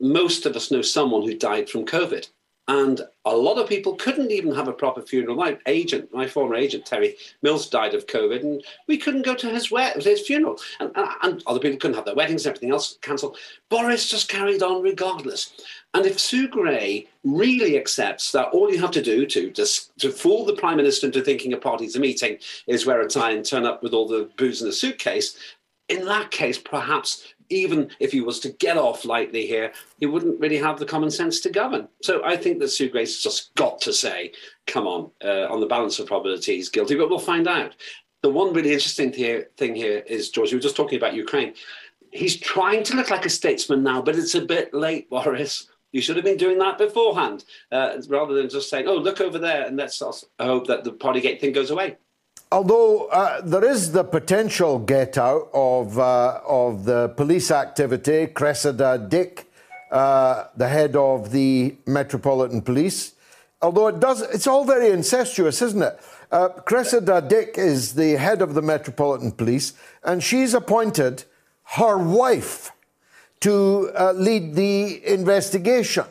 most 0.00 0.46
of 0.46 0.56
us 0.56 0.70
know 0.70 0.82
someone 0.82 1.22
who 1.22 1.36
died 1.36 1.68
from 1.68 1.84
COVID. 1.84 2.28
And 2.70 3.00
a 3.24 3.36
lot 3.36 3.58
of 3.58 3.68
people 3.68 3.96
couldn't 3.96 4.30
even 4.30 4.54
have 4.54 4.68
a 4.68 4.72
proper 4.72 5.02
funeral. 5.02 5.34
My 5.34 5.58
agent, 5.66 6.08
my 6.14 6.28
former 6.28 6.54
agent, 6.54 6.86
Terry 6.86 7.16
Mills, 7.42 7.68
died 7.68 7.94
of 7.94 8.06
COVID, 8.06 8.42
and 8.42 8.62
we 8.86 8.96
couldn't 8.96 9.26
go 9.26 9.34
to 9.34 9.48
his, 9.48 9.72
his 9.96 10.20
funeral. 10.20 10.56
And, 10.78 10.92
and 11.22 11.42
other 11.48 11.58
people 11.58 11.80
couldn't 11.80 11.96
have 11.96 12.04
their 12.04 12.14
weddings 12.14 12.46
and 12.46 12.50
everything 12.50 12.70
else 12.70 12.96
cancelled. 13.02 13.38
Boris 13.70 14.08
just 14.08 14.28
carried 14.28 14.62
on 14.62 14.82
regardless. 14.82 15.52
And 15.94 16.06
if 16.06 16.20
Sue 16.20 16.46
Gray 16.46 17.08
really 17.24 17.76
accepts 17.76 18.30
that 18.30 18.50
all 18.50 18.70
you 18.70 18.78
have 18.78 18.92
to 18.92 19.02
do 19.02 19.26
to, 19.26 19.50
to, 19.50 19.66
to 19.98 20.12
fool 20.12 20.44
the 20.44 20.52
Prime 20.52 20.76
Minister 20.76 21.08
into 21.08 21.22
thinking 21.22 21.52
a 21.52 21.56
party's 21.56 21.96
a 21.96 22.00
meeting 22.00 22.38
is 22.68 22.86
wear 22.86 23.00
a 23.00 23.08
tie 23.08 23.32
and 23.32 23.44
turn 23.44 23.66
up 23.66 23.82
with 23.82 23.94
all 23.94 24.06
the 24.06 24.30
booze 24.36 24.62
in 24.62 24.68
a 24.68 24.72
suitcase, 24.72 25.36
in 25.88 26.04
that 26.04 26.30
case, 26.30 26.56
perhaps 26.56 27.34
even 27.50 27.90
if 27.98 28.12
he 28.12 28.20
was 28.20 28.38
to 28.40 28.50
get 28.50 28.76
off 28.76 29.04
lightly 29.04 29.46
here, 29.46 29.72
he 29.98 30.06
wouldn't 30.06 30.40
really 30.40 30.56
have 30.56 30.78
the 30.78 30.86
common 30.86 31.10
sense 31.10 31.40
to 31.40 31.50
govern. 31.50 31.88
So 32.02 32.24
I 32.24 32.36
think 32.36 32.60
that 32.60 32.68
Sue 32.68 32.88
Gray's 32.88 33.22
just 33.22 33.54
got 33.56 33.80
to 33.82 33.92
say, 33.92 34.32
come 34.66 34.86
on, 34.86 35.10
uh, 35.22 35.46
on 35.50 35.60
the 35.60 35.66
balance 35.66 35.98
of 35.98 36.06
probability, 36.06 36.56
he's 36.56 36.68
guilty, 36.68 36.94
but 36.94 37.10
we'll 37.10 37.18
find 37.18 37.48
out. 37.48 37.74
The 38.22 38.30
one 38.30 38.52
really 38.52 38.72
interesting 38.72 39.12
thing 39.12 39.74
here 39.74 39.98
is, 40.06 40.30
George, 40.30 40.52
you 40.52 40.58
were 40.58 40.62
just 40.62 40.76
talking 40.76 40.98
about 40.98 41.14
Ukraine. 41.14 41.54
He's 42.12 42.38
trying 42.38 42.82
to 42.84 42.96
look 42.96 43.10
like 43.10 43.26
a 43.26 43.30
statesman 43.30 43.82
now, 43.82 44.02
but 44.02 44.16
it's 44.16 44.34
a 44.34 44.40
bit 44.40 44.72
late, 44.72 45.10
Boris. 45.10 45.68
You 45.92 46.00
should 46.00 46.16
have 46.16 46.24
been 46.24 46.36
doing 46.36 46.58
that 46.58 46.78
beforehand, 46.78 47.44
uh, 47.72 47.96
rather 48.08 48.34
than 48.34 48.48
just 48.48 48.70
saying, 48.70 48.86
"Oh, 48.86 48.94
look 48.94 49.20
over 49.20 49.40
there," 49.40 49.66
and 49.66 49.76
let's 49.76 50.00
hope 50.00 50.66
that 50.68 50.84
the 50.84 50.92
Partygate 50.92 51.40
thing 51.40 51.50
goes 51.50 51.72
away 51.72 51.96
although 52.52 53.06
uh, 53.06 53.40
there 53.42 53.64
is 53.64 53.92
the 53.92 54.04
potential 54.04 54.78
get 54.78 55.16
out 55.16 55.48
of, 55.52 55.98
uh, 55.98 56.40
of 56.46 56.84
the 56.84 57.08
police 57.10 57.50
activity, 57.50 58.26
Cressida 58.26 58.98
Dick, 59.08 59.46
uh, 59.90 60.44
the 60.56 60.68
head 60.68 60.96
of 60.96 61.30
the 61.30 61.74
Metropolitan 61.86 62.62
Police, 62.62 63.14
although 63.62 63.88
it 63.88 64.00
does, 64.00 64.22
it's 64.22 64.46
all 64.46 64.64
very 64.64 64.90
incestuous, 64.90 65.62
isn't 65.62 65.82
it? 65.82 65.98
Uh, 66.30 66.48
Cressida 66.48 67.20
Dick 67.20 67.54
is 67.56 67.94
the 67.94 68.12
head 68.12 68.40
of 68.40 68.54
the 68.54 68.62
Metropolitan 68.62 69.32
Police, 69.32 69.72
and 70.04 70.22
she's 70.22 70.54
appointed 70.54 71.24
her 71.76 71.98
wife 71.98 72.72
to 73.40 73.90
uh, 73.98 74.12
lead 74.12 74.54
the 74.54 75.04
investigation. 75.06 76.04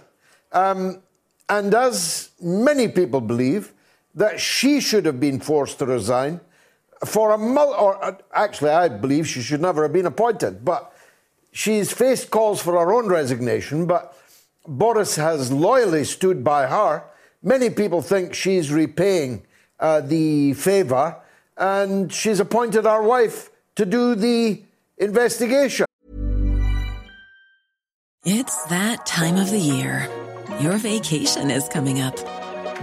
Um, 0.51 1.01
and 1.47 1.73
as 1.73 2.31
many 2.41 2.87
people 2.87 3.21
believe, 3.21 3.73
that 4.19 4.37
she 4.39 4.81
should 4.81 5.05
have 5.05 5.19
been 5.19 5.39
forced 5.39 5.79
to 5.79 5.85
resign 5.85 6.41
for 7.05 7.31
a 7.31 7.37
mul- 7.37 7.73
or 7.73 8.03
uh, 8.03 8.11
actually 8.33 8.71
I 8.71 8.89
believe 8.89 9.25
she 9.25 9.41
should 9.41 9.61
never 9.61 9.83
have 9.83 9.93
been 9.93 10.05
appointed 10.05 10.65
but 10.65 10.93
she's 11.53 11.93
faced 11.93 12.29
calls 12.29 12.61
for 12.61 12.73
her 12.73 12.93
own 12.93 13.07
resignation 13.07 13.85
but 13.85 14.13
Boris 14.67 15.15
has 15.15 15.51
loyally 15.51 16.03
stood 16.03 16.43
by 16.43 16.67
her. 16.67 17.05
Many 17.41 17.69
people 17.69 18.01
think 18.01 18.33
she's 18.33 18.71
repaying 18.71 19.43
uh, 19.79 20.01
the 20.01 20.53
favor 20.53 21.15
and 21.55 22.11
she's 22.11 22.41
appointed 22.41 22.85
our 22.85 23.01
wife 23.01 23.49
to 23.75 23.85
do 23.85 24.15
the 24.15 24.61
investigation. 24.97 25.85
It's 28.25 28.65
that 28.65 29.05
time 29.05 29.37
of 29.37 29.49
the 29.49 29.59
year. 29.59 30.09
Your 30.59 30.75
vacation 30.77 31.49
is 31.49 31.69
coming 31.69 32.01
up 32.01 32.19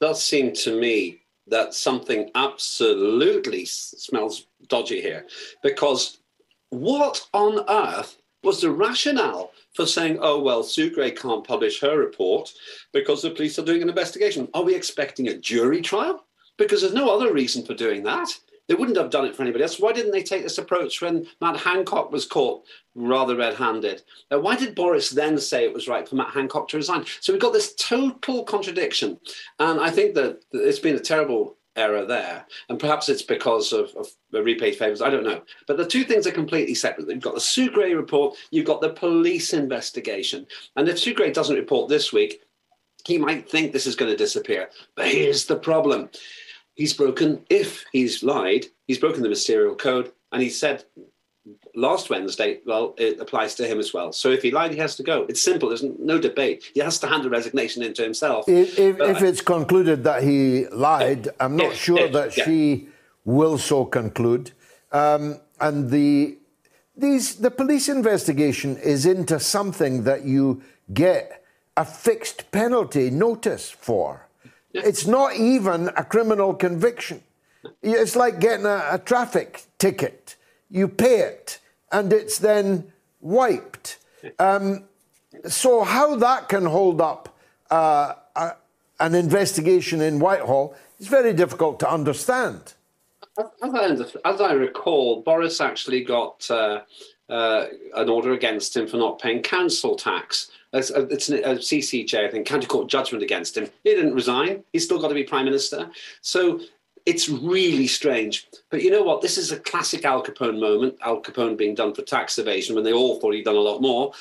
Does 0.00 0.22
seem 0.22 0.52
to 0.52 0.78
me 0.78 1.20
that 1.48 1.74
something 1.74 2.30
absolutely 2.34 3.64
smells 3.64 4.46
dodgy 4.68 5.00
here 5.00 5.26
because 5.62 6.18
what 6.70 7.26
on 7.32 7.64
earth 7.68 8.16
was 8.42 8.60
the 8.60 8.70
rationale 8.70 9.52
for 9.74 9.86
saying, 9.86 10.18
oh, 10.20 10.40
well, 10.40 10.62
Sue 10.62 10.90
Gray 10.90 11.10
can't 11.10 11.46
publish 11.46 11.80
her 11.80 11.98
report 11.98 12.52
because 12.92 13.22
the 13.22 13.30
police 13.30 13.58
are 13.58 13.64
doing 13.64 13.82
an 13.82 13.88
investigation? 13.88 14.48
Are 14.54 14.62
we 14.62 14.74
expecting 14.74 15.28
a 15.28 15.36
jury 15.36 15.82
trial? 15.82 16.24
Because 16.56 16.80
there's 16.80 16.94
no 16.94 17.14
other 17.14 17.32
reason 17.32 17.64
for 17.64 17.74
doing 17.74 18.02
that. 18.04 18.28
They 18.68 18.74
wouldn't 18.74 18.96
have 18.96 19.10
done 19.10 19.24
it 19.24 19.36
for 19.36 19.42
anybody 19.42 19.62
else. 19.62 19.78
Why 19.78 19.92
didn't 19.92 20.12
they 20.12 20.22
take 20.22 20.42
this 20.42 20.58
approach 20.58 21.00
when 21.00 21.26
Matt 21.40 21.56
Hancock 21.56 22.10
was 22.10 22.26
caught 22.26 22.64
rather 22.94 23.36
red 23.36 23.54
handed? 23.54 24.02
Uh, 24.32 24.40
why 24.40 24.56
did 24.56 24.74
Boris 24.74 25.10
then 25.10 25.38
say 25.38 25.64
it 25.64 25.72
was 25.72 25.88
right 25.88 26.08
for 26.08 26.16
Matt 26.16 26.34
Hancock 26.34 26.68
to 26.68 26.76
resign? 26.76 27.04
So 27.20 27.32
we've 27.32 27.42
got 27.42 27.52
this 27.52 27.74
total 27.76 28.42
contradiction. 28.44 29.20
And 29.60 29.80
I 29.80 29.90
think 29.90 30.14
that 30.14 30.40
it's 30.52 30.80
been 30.80 30.96
a 30.96 31.00
terrible 31.00 31.56
error 31.76 32.04
there. 32.04 32.46
And 32.68 32.78
perhaps 32.78 33.08
it's 33.08 33.22
because 33.22 33.72
of, 33.72 33.94
of 33.96 34.08
repaid 34.32 34.76
favours, 34.76 35.02
I 35.02 35.10
don't 35.10 35.24
know. 35.24 35.42
But 35.66 35.76
the 35.76 35.86
two 35.86 36.04
things 36.04 36.26
are 36.26 36.32
completely 36.32 36.74
separate. 36.74 37.08
You've 37.08 37.20
got 37.20 37.34
the 37.34 37.40
Sue 37.40 37.70
Gray 37.70 37.94
report, 37.94 38.36
you've 38.50 38.66
got 38.66 38.80
the 38.80 38.90
police 38.90 39.52
investigation. 39.52 40.46
And 40.74 40.88
if 40.88 40.98
Sue 40.98 41.14
Gray 41.14 41.30
doesn't 41.30 41.56
report 41.56 41.88
this 41.88 42.12
week, 42.12 42.40
he 43.04 43.18
might 43.18 43.48
think 43.48 43.72
this 43.72 43.86
is 43.86 43.94
going 43.94 44.10
to 44.10 44.16
disappear. 44.16 44.70
But 44.96 45.08
here's 45.08 45.44
the 45.44 45.56
problem 45.56 46.10
he's 46.76 46.94
broken, 46.94 47.44
if 47.50 47.84
he's 47.92 48.22
lied, 48.22 48.66
he's 48.86 48.98
broken 48.98 49.22
the 49.22 49.28
ministerial 49.28 49.74
code. 49.74 50.12
And 50.30 50.42
he 50.42 50.48
said 50.48 50.84
last 51.74 52.10
Wednesday, 52.10 52.60
well, 52.66 52.94
it 52.98 53.20
applies 53.20 53.54
to 53.56 53.66
him 53.66 53.78
as 53.78 53.92
well. 53.92 54.12
So 54.12 54.30
if 54.30 54.42
he 54.42 54.50
lied, 54.50 54.72
he 54.72 54.78
has 54.78 54.96
to 54.96 55.02
go. 55.02 55.26
It's 55.28 55.42
simple. 55.42 55.68
There's 55.68 55.82
no 55.82 56.18
debate. 56.18 56.70
He 56.74 56.80
has 56.80 56.98
to 57.00 57.06
hand 57.06 57.24
the 57.24 57.30
resignation 57.30 57.82
into 57.82 58.02
himself. 58.02 58.48
If, 58.48 58.78
if, 58.78 59.00
if 59.00 59.22
it's 59.22 59.40
concluded 59.40 60.04
that 60.04 60.22
he 60.22 60.66
lied, 60.68 61.28
I'm 61.40 61.56
not 61.56 61.74
sure 61.74 62.08
that 62.08 62.36
yeah. 62.36 62.44
she 62.44 62.88
will 63.24 63.58
so 63.58 63.84
conclude. 63.84 64.52
Um, 64.92 65.40
and 65.60 65.90
the 65.90 66.38
these 66.96 67.36
the 67.36 67.50
police 67.50 67.88
investigation 67.88 68.78
is 68.78 69.04
into 69.04 69.38
something 69.38 70.04
that 70.04 70.24
you 70.24 70.62
get 70.92 71.44
a 71.76 71.84
fixed 71.84 72.50
penalty 72.50 73.10
notice 73.10 73.70
for. 73.70 74.25
It's 74.84 75.06
not 75.06 75.36
even 75.36 75.88
a 75.96 76.04
criminal 76.04 76.54
conviction. 76.54 77.22
It's 77.82 78.16
like 78.16 78.40
getting 78.40 78.66
a, 78.66 78.86
a 78.92 78.98
traffic 78.98 79.64
ticket. 79.78 80.36
You 80.70 80.88
pay 80.88 81.20
it, 81.20 81.58
and 81.92 82.12
it's 82.12 82.38
then 82.38 82.92
wiped. 83.20 83.98
Um, 84.38 84.84
so, 85.46 85.84
how 85.84 86.16
that 86.16 86.48
can 86.48 86.64
hold 86.64 87.00
up 87.00 87.36
uh, 87.70 88.14
a, 88.34 88.52
an 89.00 89.14
investigation 89.14 90.00
in 90.00 90.18
Whitehall 90.18 90.74
is 90.98 91.08
very 91.08 91.32
difficult 91.32 91.80
to 91.80 91.90
understand. 91.90 92.74
As 93.38 93.74
I, 93.74 93.96
as 94.24 94.40
I 94.40 94.52
recall, 94.52 95.22
Boris 95.22 95.60
actually 95.60 96.04
got 96.04 96.50
uh, 96.50 96.80
uh, 97.28 97.66
an 97.94 98.08
order 98.08 98.32
against 98.32 98.76
him 98.76 98.86
for 98.86 98.96
not 98.96 99.18
paying 99.20 99.42
council 99.42 99.96
tax 99.96 100.50
it's 100.76 100.90
a, 101.30 101.38
a 101.42 101.54
CCJ, 101.56 102.26
I 102.26 102.30
think, 102.30 102.46
county 102.46 102.66
court 102.66 102.88
judgment 102.88 103.22
against 103.22 103.56
him. 103.56 103.68
He 103.84 103.94
didn't 103.94 104.14
resign. 104.14 104.64
He's 104.72 104.84
still 104.84 105.00
got 105.00 105.08
to 105.08 105.14
be 105.14 105.24
prime 105.24 105.44
minister. 105.44 105.90
So 106.20 106.60
it's 107.04 107.28
really 107.28 107.86
strange. 107.86 108.48
But 108.70 108.82
you 108.82 108.90
know 108.90 109.02
what? 109.02 109.22
This 109.22 109.38
is 109.38 109.52
a 109.52 109.60
classic 109.60 110.04
Al 110.04 110.22
Capone 110.22 110.60
moment. 110.60 110.96
Al 111.02 111.22
Capone 111.22 111.56
being 111.56 111.74
done 111.74 111.94
for 111.94 112.02
tax 112.02 112.38
evasion 112.38 112.74
when 112.74 112.84
they 112.84 112.92
all 112.92 113.20
thought 113.20 113.34
he'd 113.34 113.44
done 113.44 113.56
a 113.56 113.60
lot 113.60 113.80
more. 113.80 114.12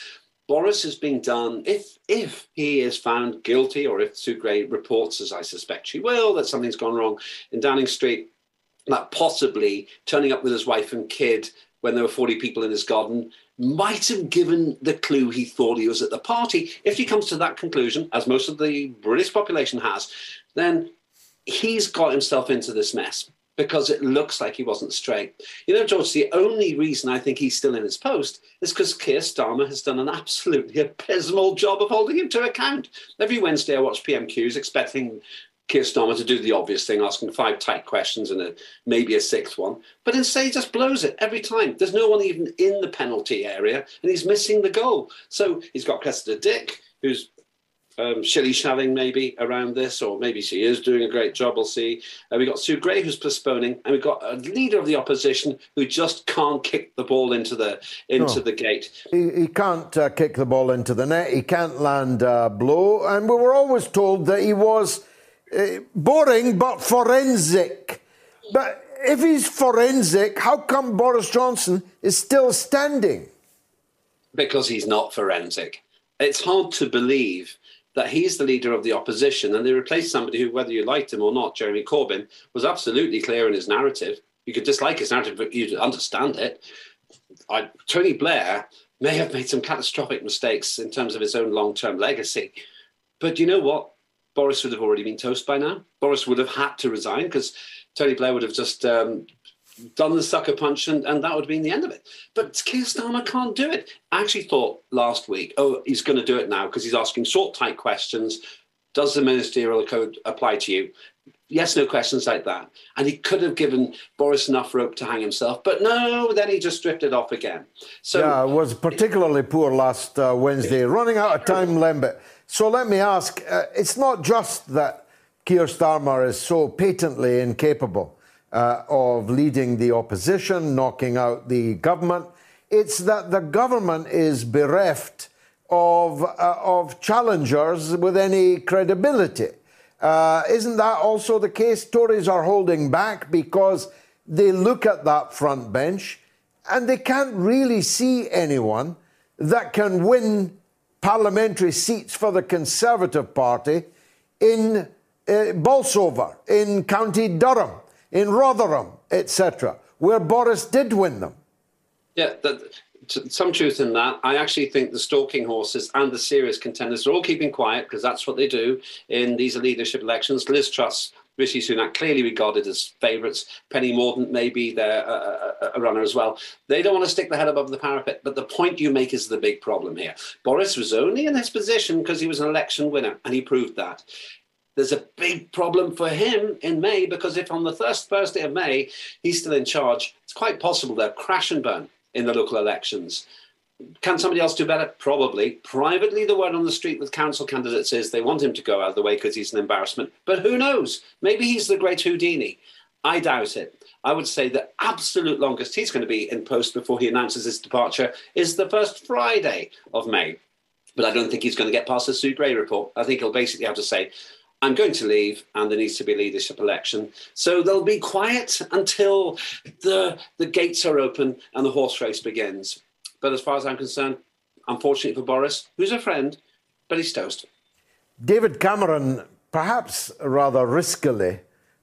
Boris 0.48 0.86
is 0.86 0.96
being 0.96 1.22
done 1.22 1.64
if 1.66 1.98
if 2.08 2.48
he 2.54 2.82
is 2.82 2.96
found 2.96 3.44
guilty 3.44 3.88
or 3.88 4.00
if 4.00 4.16
Sue 4.16 4.40
reports, 4.70 5.20
as 5.20 5.34
I 5.34 5.42
suspect 5.42 5.88
she 5.88 6.00
will, 6.00 6.36
that 6.36 6.46
something's 6.46 6.76
gone 6.76 6.94
wrong 6.94 7.18
in 7.52 7.60
Downing 7.60 7.88
Street, 7.88 8.30
that 8.86 9.10
possibly 9.10 9.88
turning 10.06 10.32
up 10.32 10.44
with 10.44 10.54
his 10.54 10.68
wife 10.68 10.94
and 10.94 11.10
kid 11.10 11.50
when 11.86 11.94
there 11.94 12.04
were 12.04 12.10
40 12.10 12.38
people 12.38 12.64
in 12.64 12.72
his 12.72 12.84
garden 12.84 13.30
might 13.60 14.08
have 14.08 14.32
given 14.32 14.76
the 14.82 14.96
clue 14.96 15.30
he 15.30 15.46
thought 15.46 15.78
he 15.78 15.88
was 15.88 16.02
at 16.02 16.10
the 16.10 16.18
party. 16.18 16.72
If 16.84 16.98
he 16.98 17.06
comes 17.06 17.28
to 17.28 17.38
that 17.38 17.58
conclusion, 17.58 18.10
as 18.12 18.26
most 18.26 18.50
of 18.50 18.58
the 18.58 18.88
British 19.04 19.32
population 19.32 19.80
has, 19.80 20.12
then 20.56 20.90
he's 21.46 21.86
got 21.86 22.12
himself 22.12 22.50
into 22.50 22.74
this 22.74 22.96
mess 22.96 23.30
because 23.56 23.92
it 23.92 24.02
looks 24.02 24.42
like 24.42 24.56
he 24.56 24.64
wasn't 24.64 24.94
straight. 24.94 25.44
You 25.68 25.76
know, 25.76 25.86
George, 25.86 26.12
the 26.12 26.28
only 26.32 26.76
reason 26.76 27.12
I 27.12 27.20
think 27.20 27.38
he's 27.38 27.56
still 27.56 27.76
in 27.76 27.84
his 27.84 27.98
post 27.98 28.44
is 28.62 28.72
because 28.74 28.96
Keir 28.96 29.20
Starmer 29.20 29.68
has 29.68 29.84
done 29.84 30.00
an 30.00 30.10
absolutely 30.10 30.82
abysmal 30.82 31.54
job 31.54 31.84
of 31.84 31.90
holding 31.90 32.18
him 32.18 32.30
to 32.30 32.46
account. 32.46 32.90
Every 33.20 33.38
Wednesday 33.38 33.78
I 33.78 33.80
watch 33.80 34.04
PMQs 34.04 34.58
expecting 34.58 35.22
Keir 35.68 35.82
Starmer 35.82 36.16
to 36.16 36.24
do 36.24 36.40
the 36.40 36.52
obvious 36.52 36.86
thing, 36.86 37.02
asking 37.02 37.32
five 37.32 37.60
tight 37.60 37.86
questions 37.86 38.32
and 38.32 38.42
a, 38.42 38.54
maybe 38.86 39.16
a 39.16 39.22
sixth 39.22 39.58
one. 39.58 39.78
But 40.04 40.16
instead, 40.16 40.46
he 40.46 40.52
just 40.52 40.72
blows 40.72 41.04
it 41.04 41.16
every 41.20 41.40
time. 41.40 41.76
There's 41.78 41.94
no 41.94 42.08
one 42.08 42.22
even 42.22 42.54
in 42.58 42.82
the 42.82 42.88
penalty 42.88 43.46
area, 43.46 43.78
and 43.78 44.12
he's 44.12 44.26
missing 44.26 44.62
the 44.62 44.70
goal. 44.70 45.12
So 45.30 45.62
he's 45.74 45.86
got 45.86 46.02
Cressida 46.02 46.40
Dick, 46.40 46.82
who's 47.02 47.30
um, 47.98 48.24
shilly 48.24 48.54
shallying 48.54 48.94
maybe 48.94 49.36
around 49.40 49.76
this, 49.76 50.02
or 50.02 50.20
maybe 50.20 50.42
she 50.42 50.64
is 50.64 50.82
doing 50.82 51.04
a 51.04 51.10
great 51.10 51.34
job. 51.34 51.56
We'll 51.56 51.66
see. 51.66 52.02
Uh, 52.32 52.38
we've 52.38 52.48
got 52.48 52.60
Sue 52.60 52.78
Gray 52.78 53.02
who's 53.02 53.16
postponing, 53.16 53.80
and 53.86 53.92
we've 53.94 54.04
got 54.04 54.22
a 54.24 54.36
leader 54.36 54.80
of 54.80 54.86
the 54.86 54.98
opposition 54.98 55.58
who 55.76 55.86
just 55.86 56.28
can't 56.28 56.64
kick 56.64 56.96
the 56.96 57.04
ball 57.04 57.34
into 57.34 57.56
the 57.56 57.80
into 58.10 58.36
no. 58.36 58.42
the 58.42 58.52
gate. 58.52 58.92
He, 59.12 59.32
he 59.32 59.48
can't 59.48 59.96
uh, 59.98 60.10
kick 60.10 60.36
the 60.36 60.46
ball 60.46 60.72
into 60.72 60.94
the 60.94 61.06
net. 61.06 61.32
He 61.32 61.42
can't 61.42 61.80
land 61.80 62.22
a 62.22 62.50
blow, 62.50 63.08
and 63.08 63.30
we 63.30 63.36
were 63.36 63.54
always 63.54 63.88
told 63.88 64.26
that 64.28 64.44
he 64.44 64.54
was 64.54 65.06
uh, 65.56 65.80
boring 65.94 66.58
but 66.58 66.82
forensic. 66.82 68.04
But 68.54 68.84
if 69.00 69.20
he's 69.20 69.48
forensic, 69.48 70.40
how 70.40 70.58
come 70.58 70.98
Boris 70.98 71.30
Johnson 71.30 71.84
is 72.02 72.18
still 72.18 72.54
standing? 72.54 73.30
Because 74.34 74.68
he's 74.68 74.88
not 74.88 75.14
forensic. 75.14 75.84
It's 76.20 76.44
hard 76.44 76.72
to 76.74 76.90
believe 76.90 77.58
that 77.96 78.10
he's 78.10 78.38
the 78.38 78.44
leader 78.44 78.74
of 78.74 78.84
the 78.84 78.92
opposition 78.92 79.56
and 79.56 79.66
they 79.66 79.72
replaced 79.72 80.12
somebody 80.12 80.40
who, 80.42 80.52
whether 80.52 80.72
you 80.72 80.84
liked 80.84 81.14
him 81.14 81.22
or 81.22 81.34
not, 81.34 81.56
Jeremy 81.56 81.84
Corbyn, 81.84 82.28
was 82.54 82.66
absolutely 82.66 83.22
clear 83.22 83.48
in 83.48 83.54
his 83.54 83.68
narrative. 83.68 84.20
You 84.46 84.54
could 84.54 84.64
dislike 84.64 85.00
his 85.00 85.12
narrative, 85.12 85.38
but 85.38 85.54
you'd 85.54 85.76
understand 85.76 86.36
it. 86.36 86.64
I, 87.50 87.70
Tony 87.88 88.14
Blair 88.14 88.68
may 89.00 89.16
have 89.18 89.34
made 89.34 89.50
some 89.50 89.62
catastrophic 89.62 90.24
mistakes 90.24 90.80
in 90.80 90.92
terms 90.92 91.16
of 91.16 91.22
his 91.22 91.36
own 91.36 91.52
long 91.52 91.74
term 91.74 91.98
legacy. 91.98 92.54
But 93.20 93.40
you 93.40 93.46
know 93.46 93.60
what? 93.60 93.92
Boris 94.36 94.64
would 94.64 94.74
have 94.74 94.82
already 94.82 95.04
been 95.04 95.18
toast 95.18 95.48
by 95.48 95.58
now. 95.58 95.84
Boris 96.02 96.28
would 96.28 96.38
have 96.38 96.50
had 96.50 96.78
to 96.80 96.90
resign 96.90 97.24
because 97.24 97.54
Tony 97.96 98.14
Blair 98.14 98.34
would 98.34 98.44
have 98.44 98.54
just 98.54 98.86
um, 98.86 99.26
done 99.96 100.16
the 100.16 100.24
sucker 100.24 100.54
punch 100.54 100.88
and, 100.88 101.06
and 101.06 101.24
that 101.24 101.34
would 101.34 101.46
have 101.46 101.50
been 101.50 101.64
the 101.64 101.72
end 101.72 101.84
of 101.84 101.92
it. 101.92 102.08
But 102.34 102.62
Keir 102.66 102.84
Starmer 102.84 103.26
can't 103.26 103.56
do 103.56 103.72
it. 103.72 103.90
I 104.12 104.22
actually 104.22 104.44
thought 104.44 104.84
last 104.92 105.28
week, 105.28 105.54
oh, 105.58 105.82
he's 105.86 106.02
going 106.02 106.20
to 106.20 106.26
do 106.26 106.38
it 106.38 106.50
now 106.50 106.68
because 106.68 106.84
he's 106.84 106.94
asking 106.94 107.24
short, 107.24 107.56
tight 107.56 107.78
questions. 107.78 108.40
Does 108.94 109.14
the 109.14 109.22
ministerial 109.22 109.86
code 109.86 110.18
apply 110.26 110.58
to 110.58 110.72
you? 110.72 110.92
Yes, 111.48 111.76
no 111.76 111.86
questions 111.86 112.26
like 112.26 112.44
that. 112.46 112.72
And 112.98 113.06
he 113.06 113.18
could 113.18 113.42
have 113.42 113.56
given 113.56 113.94
Boris 114.18 114.50
enough 114.50 114.74
rope 114.74 114.96
to 114.96 115.06
hang 115.06 115.22
himself, 115.22 115.64
but 115.64 115.82
no, 115.82 116.34
then 116.34 116.50
he 116.50 116.60
just 116.60 116.82
drifted 116.82 117.14
off 117.14 117.32
again. 117.32 117.66
So 118.02 118.20
yeah, 118.20 118.44
it 118.44 118.50
was 118.50 118.74
particularly 118.74 119.44
poor 119.44 119.72
last 119.72 120.18
uh, 120.18 120.34
Wednesday, 120.36 120.84
running 120.84 121.18
out 121.18 121.36
of 121.36 121.46
time 121.46 121.76
limit. 121.76 122.20
So 122.48 122.70
let 122.70 122.88
me 122.88 122.98
ask 122.98 123.42
uh, 123.50 123.64
it's 123.76 123.98
not 123.98 124.24
just 124.24 124.68
that 124.74 125.08
Keir 125.46 125.66
Starmer 125.66 126.28
is 126.28 126.40
so 126.40 126.68
patently 126.68 127.40
incapable 127.40 128.18
uh, 128.52 128.84
of 128.90 129.30
leading 129.30 129.78
the 129.78 129.92
opposition, 129.92 130.76
knocking 130.76 131.18
out 131.18 131.50
the 131.50 131.76
government, 131.76 132.26
it's 132.70 133.00
that 133.00 133.32
the 133.32 133.40
government 133.40 134.08
is 134.08 134.44
bereft 134.44 135.30
of, 135.70 136.24
uh, 136.24 136.56
of 136.62 137.00
challengers 137.00 137.96
with 137.96 138.18
any 138.18 138.60
credibility. 138.60 139.50
Uh, 140.02 140.44
isn't 140.50 140.78
that 140.78 140.98
also 141.00 141.40
the 141.40 141.50
case? 141.50 141.86
Tories 141.86 142.28
are 142.28 142.44
holding 142.44 142.92
back 142.92 143.32
because 143.32 143.88
they 144.28 144.52
look 144.52 144.86
at 144.86 145.06
that 145.06 145.34
front 145.34 145.72
bench 145.72 146.20
and 146.70 146.90
they 146.90 146.98
can't 146.98 147.34
really 147.36 147.82
see 147.82 148.30
anyone 148.32 148.96
that 149.38 149.74
can 149.74 150.04
win 150.04 150.58
parliamentary 151.06 151.72
seats 151.72 152.16
for 152.16 152.32
the 152.32 152.42
Conservative 152.42 153.32
Party 153.36 153.84
in 154.40 154.88
uh, 155.28 155.54
Bolsover, 155.54 156.36
in 156.48 156.84
County 156.84 157.28
Durham, 157.28 157.70
in 158.12 158.32
Rotherham, 158.32 158.88
etc., 159.12 159.78
where 160.00 160.20
Boris 160.20 160.66
did 160.66 160.92
win 160.92 161.20
them. 161.20 161.36
Yeah, 162.16 162.34
that, 162.42 162.82
some 163.08 163.52
truth 163.52 163.80
in 163.80 163.94
that. 163.94 164.20
I 164.24 164.38
actually 164.38 164.66
think 164.72 164.92
the 164.92 164.98
stalking 164.98 165.46
horses 165.46 165.92
and 165.94 166.12
the 166.12 166.18
serious 166.18 166.58
contenders 166.58 167.06
are 167.06 167.12
all 167.12 167.22
keeping 167.22 167.52
quiet 167.52 167.86
because 167.86 168.02
that's 168.02 168.26
what 168.26 168.36
they 168.36 168.48
do 168.48 168.82
in 169.10 169.38
these 169.38 169.56
leadership 169.56 170.02
elections. 170.02 170.50
Liz 170.50 170.72
Truss 170.72 171.12
Rishi 171.38 171.60
Sunak 171.60 171.94
clearly 171.94 172.24
regarded 172.24 172.66
as 172.68 172.94
favourites. 173.02 173.46
Penny 173.70 173.94
Mordaunt 173.94 174.30
maybe 174.30 174.74
they're 174.74 175.04
a, 175.04 175.08
uh, 175.08 175.12
uh, 175.12 175.66
uh, 175.66 175.72
a, 175.76 175.82
runner 175.82 176.02
as 176.02 176.16
well. 176.16 176.38
They 176.68 176.82
don't 176.82 176.94
want 176.94 177.06
to 177.06 177.12
stick 177.12 177.30
their 177.30 177.40
head 177.40 177.48
above 177.48 177.72
the 177.72 177.78
parapet. 177.78 178.22
But 178.24 178.36
the 178.36 178.44
point 178.44 178.80
you 178.80 178.90
make 178.90 179.14
is 179.14 179.28
the 179.28 179.38
big 179.38 179.62
problem 179.62 179.96
here. 179.96 180.16
Boris 180.44 180.78
was 180.78 180.94
only 180.94 181.26
in 181.26 181.36
his 181.36 181.50
position 181.50 182.00
because 182.00 182.22
he 182.22 182.28
was 182.28 182.40
an 182.40 182.48
election 182.48 182.90
winner, 182.92 183.18
and 183.26 183.34
he 183.34 183.42
proved 183.42 183.76
that. 183.76 184.04
There's 184.76 184.92
a 184.92 185.06
big 185.16 185.52
problem 185.54 185.96
for 185.96 186.10
him 186.10 186.58
in 186.62 186.82
May 186.82 187.06
because 187.06 187.38
if 187.38 187.50
on 187.50 187.64
the 187.64 187.74
first 187.74 188.10
Thursday 188.10 188.42
of 188.42 188.52
May 188.52 188.90
he's 189.24 189.40
still 189.40 189.54
in 189.54 189.66
charge, 189.66 190.16
it's 190.24 190.34
quite 190.34 190.60
possible 190.60 190.96
they'll 190.96 191.12
crash 191.12 191.52
and 191.52 191.64
burn 191.64 191.90
in 192.14 192.26
the 192.26 192.34
local 192.34 192.58
elections. 192.58 193.26
Can 194.02 194.18
somebody 194.18 194.40
else 194.40 194.56
do 194.56 194.66
better? 194.66 194.94
Probably. 195.00 195.52
Privately, 195.52 196.26
the 196.26 196.38
word 196.38 196.56
on 196.56 196.64
the 196.64 196.72
street 196.72 197.00
with 197.00 197.12
council 197.12 197.46
candidates 197.46 197.92
is 197.92 198.10
they 198.10 198.22
want 198.22 198.42
him 198.42 198.54
to 198.54 198.62
go 198.62 198.82
out 198.82 198.90
of 198.90 198.96
the 198.96 199.02
way 199.02 199.16
because 199.16 199.36
he's 199.36 199.54
an 199.54 199.60
embarrassment. 199.60 200.14
But 200.26 200.40
who 200.40 200.58
knows? 200.58 201.02
Maybe 201.22 201.46
he's 201.46 201.68
the 201.68 201.78
great 201.78 202.02
Houdini. 202.02 202.60
I 203.04 203.20
doubt 203.20 203.58
it. 203.58 203.84
I 204.04 204.14
would 204.14 204.28
say 204.28 204.50
the 204.50 204.70
absolute 204.80 205.40
longest 205.40 205.76
he's 205.76 205.92
going 205.92 206.02
to 206.02 206.08
be 206.08 206.32
in 206.32 206.46
post 206.46 206.74
before 206.74 207.00
he 207.00 207.08
announces 207.08 207.46
his 207.46 207.60
departure 207.60 208.14
is 208.34 208.56
the 208.56 208.70
first 208.70 209.06
Friday 209.06 209.72
of 209.94 210.08
May. 210.08 210.38
But 210.96 211.06
I 211.06 211.12
don't 211.12 211.30
think 211.30 211.44
he's 211.44 211.56
going 211.56 211.68
to 211.68 211.78
get 211.78 211.88
past 211.88 212.08
the 212.08 212.14
Sue 212.14 212.34
Gray 212.34 212.54
report. 212.54 212.92
I 212.96 213.04
think 213.04 213.20
he'll 213.20 213.32
basically 213.32 213.66
have 213.66 213.76
to 213.76 213.84
say, 213.84 214.12
I'm 214.62 214.76
going 214.76 214.94
to 214.94 215.08
leave 215.08 215.44
and 215.54 215.70
there 215.70 215.78
needs 215.78 215.98
to 215.98 216.04
be 216.04 216.14
a 216.14 216.18
leadership 216.18 216.60
election. 216.60 217.12
So 217.34 217.62
they'll 217.62 217.84
be 217.84 218.00
quiet 218.00 218.62
until 218.72 219.38
the, 219.82 220.18
the 220.38 220.46
gates 220.46 220.86
are 220.86 220.98
open 220.98 221.36
and 221.54 221.66
the 221.66 221.72
horse 221.72 222.00
race 222.00 222.22
begins. 222.22 222.80
But 223.26 223.34
as 223.34 223.42
far 223.42 223.58
as 223.58 223.66
I'm 223.66 223.76
concerned, 223.76 224.18
unfortunately 224.68 225.20
for 225.20 225.26
Boris, 225.26 225.70
who's 225.78 225.92
a 225.92 225.98
friend, 225.98 226.38
but 226.88 227.00
he's 227.00 227.12
toast. 227.12 227.48
David 228.24 228.60
Cameron, 228.60 229.24
perhaps 229.52 230.12
rather 230.24 230.60
riskily, 230.60 231.40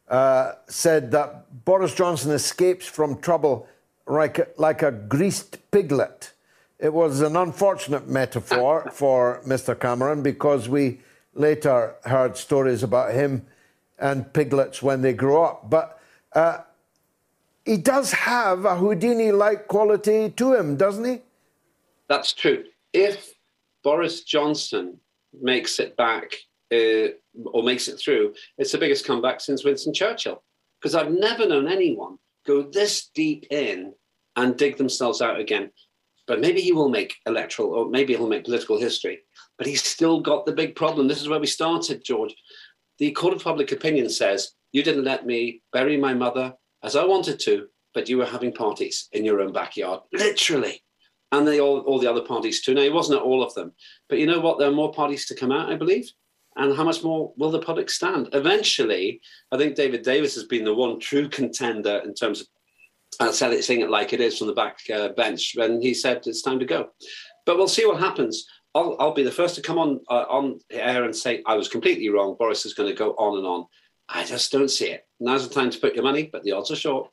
uh, 0.07 0.53
said 0.69 1.11
that 1.11 1.65
Boris 1.65 1.97
Johnson 1.97 2.31
escapes 2.31 2.87
from 2.87 3.21
trouble 3.21 3.67
like 4.07 4.39
a, 4.39 4.47
like 4.57 4.83
a 4.85 4.93
greased 4.93 5.59
piglet. 5.73 6.33
It 6.79 6.93
was 6.93 7.21
an 7.23 7.35
unfortunate 7.35 8.07
metaphor 8.07 8.89
for 8.93 9.43
Mr. 9.45 9.77
Cameron 9.77 10.23
because 10.23 10.69
we 10.69 11.01
later 11.35 11.97
heard 12.05 12.37
stories 12.37 12.85
about 12.85 13.15
him 13.15 13.47
and 13.99 14.33
piglets 14.33 14.81
when 14.81 15.03
they 15.03 15.13
grow 15.13 15.43
up. 15.43 15.69
But 15.69 16.01
uh, 16.35 16.59
he 17.65 17.79
does 17.79 18.13
have 18.13 18.65
a 18.65 18.77
Houdini 18.77 19.33
like 19.33 19.67
quality 19.67 20.31
to 20.31 20.55
him, 20.55 20.77
doesn't 20.77 21.05
he? 21.05 21.21
That's 22.13 22.35
true. 22.35 22.65
If 22.93 23.33
Boris 23.83 24.25
Johnson 24.25 24.99
makes 25.33 25.81
it 25.81 25.97
back 25.97 26.35
uh, 26.71 27.09
or 27.47 27.63
makes 27.63 27.89
it 27.89 27.99
through, 27.99 28.35
it's 28.59 28.73
the 28.73 28.77
biggest 28.77 29.07
comeback 29.07 29.41
since 29.41 29.65
Winston 29.65 29.95
Churchill. 29.95 30.43
Because 30.79 30.95
I've 30.95 31.11
never 31.11 31.49
known 31.49 31.69
anyone 31.69 32.19
go 32.47 32.65
this 32.71 33.09
deep 33.15 33.47
in 33.51 33.95
and 34.37 34.59
dig 34.59 34.77
themselves 34.77 35.23
out 35.23 35.41
again. 35.41 35.71
But 36.27 36.41
maybe 36.41 36.61
he 36.61 36.73
will 36.73 36.91
make 36.91 37.15
electoral, 37.25 37.71
or 37.71 37.89
maybe 37.89 38.15
he'll 38.15 38.29
make 38.29 38.45
political 38.45 38.79
history. 38.79 39.21
But 39.57 39.67
he's 39.67 39.83
still 39.83 40.21
got 40.21 40.45
the 40.45 40.53
big 40.53 40.77
problem. 40.77 41.09
This 41.09 41.23
is 41.23 41.31
where 41.31 41.41
we 41.41 41.47
started, 41.47 42.05
George. 42.05 42.35
The 42.99 43.13
Court 43.13 43.33
of 43.33 43.43
Public 43.43 43.73
Opinion 43.73 44.11
says, 44.11 44.53
You 44.73 44.83
didn't 44.83 45.05
let 45.05 45.25
me 45.25 45.63
bury 45.73 45.97
my 45.97 46.13
mother 46.13 46.53
as 46.85 46.95
I 46.95 47.07
wanted 47.07 47.41
to, 47.45 47.69
but 47.95 48.11
you 48.11 48.19
were 48.19 48.27
having 48.27 48.53
parties 48.53 49.09
in 49.13 49.25
your 49.25 49.41
own 49.41 49.55
backyard. 49.55 50.01
Literally. 50.13 50.83
And 51.33 51.49
they 51.49 51.61
all, 51.61 51.81
all 51.81 51.99
the 51.99 52.11
other 52.11 52.21
parties 52.21 52.63
too. 52.63 52.75
Now, 52.75 52.83
it 52.83 52.93
wasn't 52.93 53.19
at 53.19 53.25
all 53.25 53.43
of 53.43 53.55
them. 53.55 53.73
But 54.09 54.19
you 54.19 54.27
know 54.27 54.41
what? 54.41 54.59
There 54.59 54.69
are 54.69 54.73
more 54.73 54.93
parties 54.93 55.27
to 55.27 55.35
come 55.35 55.51
out, 55.51 55.73
I 55.73 55.77
believe. 55.77 56.11
And 56.57 56.77
how 56.77 56.85
much 56.85 57.03
more 57.03 57.33
will 57.39 57.51
the 57.51 57.59
public 57.59 57.89
stand? 57.89 58.29
Eventually, 58.35 59.21
I 59.51 59.57
think 59.57 59.75
David 59.75 60.03
Davis 60.03 60.35
has 60.35 60.45
been 60.45 60.65
the 60.65 60.75
one 60.75 61.01
true 61.01 61.29
contender 61.29 62.03
in 62.05 62.15
terms 62.15 62.43
of 62.43 62.47
uh, 63.21 63.33
saying 63.33 63.81
it 63.81 63.91
like 63.91 64.13
it 64.13 64.21
is 64.21 64.39
from 64.39 64.49
the 64.49 64.55
back 64.55 64.79
uh, 64.95 65.09
bench 65.09 65.53
when 65.55 65.81
he 65.81 65.95
said 65.95 66.23
it's 66.27 66.43
time 66.43 66.59
to 66.59 66.67
go. 66.67 66.91
But 67.47 67.57
we'll 67.57 67.69
see 67.69 67.87
what 67.87 68.01
happens. 68.01 68.47
I'll, 68.75 68.97
I'll 68.99 69.15
be 69.15 69.23
the 69.23 69.31
first 69.31 69.55
to 69.57 69.63
come 69.63 69.79
on 69.79 70.01
uh, 70.11 70.25
on 70.29 70.61
air 70.71 71.05
and 71.05 71.15
say 71.15 71.43
I 71.47 71.55
was 71.55 71.69
completely 71.69 72.09
wrong. 72.09 72.37
Boris 72.39 72.67
is 72.67 72.75
going 72.75 72.89
to 72.89 72.97
go 72.97 73.13
on 73.13 73.39
and 73.39 73.47
on. 73.47 73.67
I 74.09 74.25
just 74.25 74.53
don't 74.53 74.71
see 74.71 74.91
it. 74.91 75.07
Now's 75.21 75.49
the 75.49 75.55
time 75.55 75.71
to 75.71 75.79
put 75.79 75.95
your 75.95 76.05
money, 76.05 76.29
but 76.31 76.43
the 76.43 76.53
odds 76.53 76.71
are 76.71 76.77
short. 76.77 77.11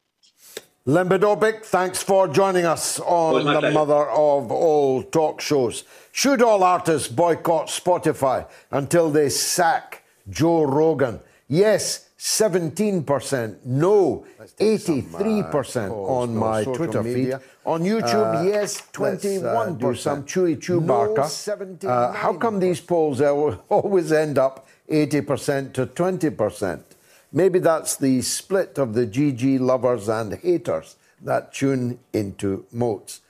Lembit 0.89 1.63
thanks 1.63 2.01
for 2.01 2.27
joining 2.27 2.65
us 2.65 2.99
on 3.01 3.45
the 3.45 3.59
pleasure. 3.59 3.71
mother 3.71 4.09
of 4.09 4.51
all 4.51 5.03
talk 5.03 5.39
shows. 5.39 5.83
Should 6.11 6.41
all 6.41 6.63
artists 6.63 7.07
boycott 7.07 7.67
Spotify 7.67 8.47
until 8.71 9.11
they 9.11 9.29
sack 9.29 10.03
Joe 10.31 10.63
Rogan? 10.63 11.19
Yes, 11.47 12.09
17%. 12.17 13.57
No, 13.65 14.25
83% 14.59 15.91
on 15.91 16.35
my 16.35 16.63
Twitter 16.63 17.03
feed. 17.03 17.35
On 17.67 17.83
YouTube, 17.83 18.39
uh, 18.39 18.49
yes, 18.49 18.81
21%. 18.91 19.45
Uh, 19.45 19.69
do 19.73 19.93
some 19.93 20.23
chewy 20.23 20.57
Chewbacca. 20.57 21.83
No, 21.83 21.89
uh, 21.89 22.13
how 22.13 22.33
come 22.33 22.59
these 22.59 22.81
polls 22.81 23.21
always 23.69 24.11
end 24.11 24.39
up 24.39 24.67
80% 24.89 25.71
to 25.73 25.85
20%? 25.85 26.81
Maybe 27.31 27.59
that's 27.59 27.95
the 27.95 28.21
split 28.21 28.77
of 28.77 28.93
the 28.93 29.05
GG 29.05 29.59
lovers 29.59 30.09
and 30.09 30.33
haters 30.33 30.95
that 31.21 31.53
tune 31.53 31.99
into 32.11 32.65
MOATS. 32.71 33.21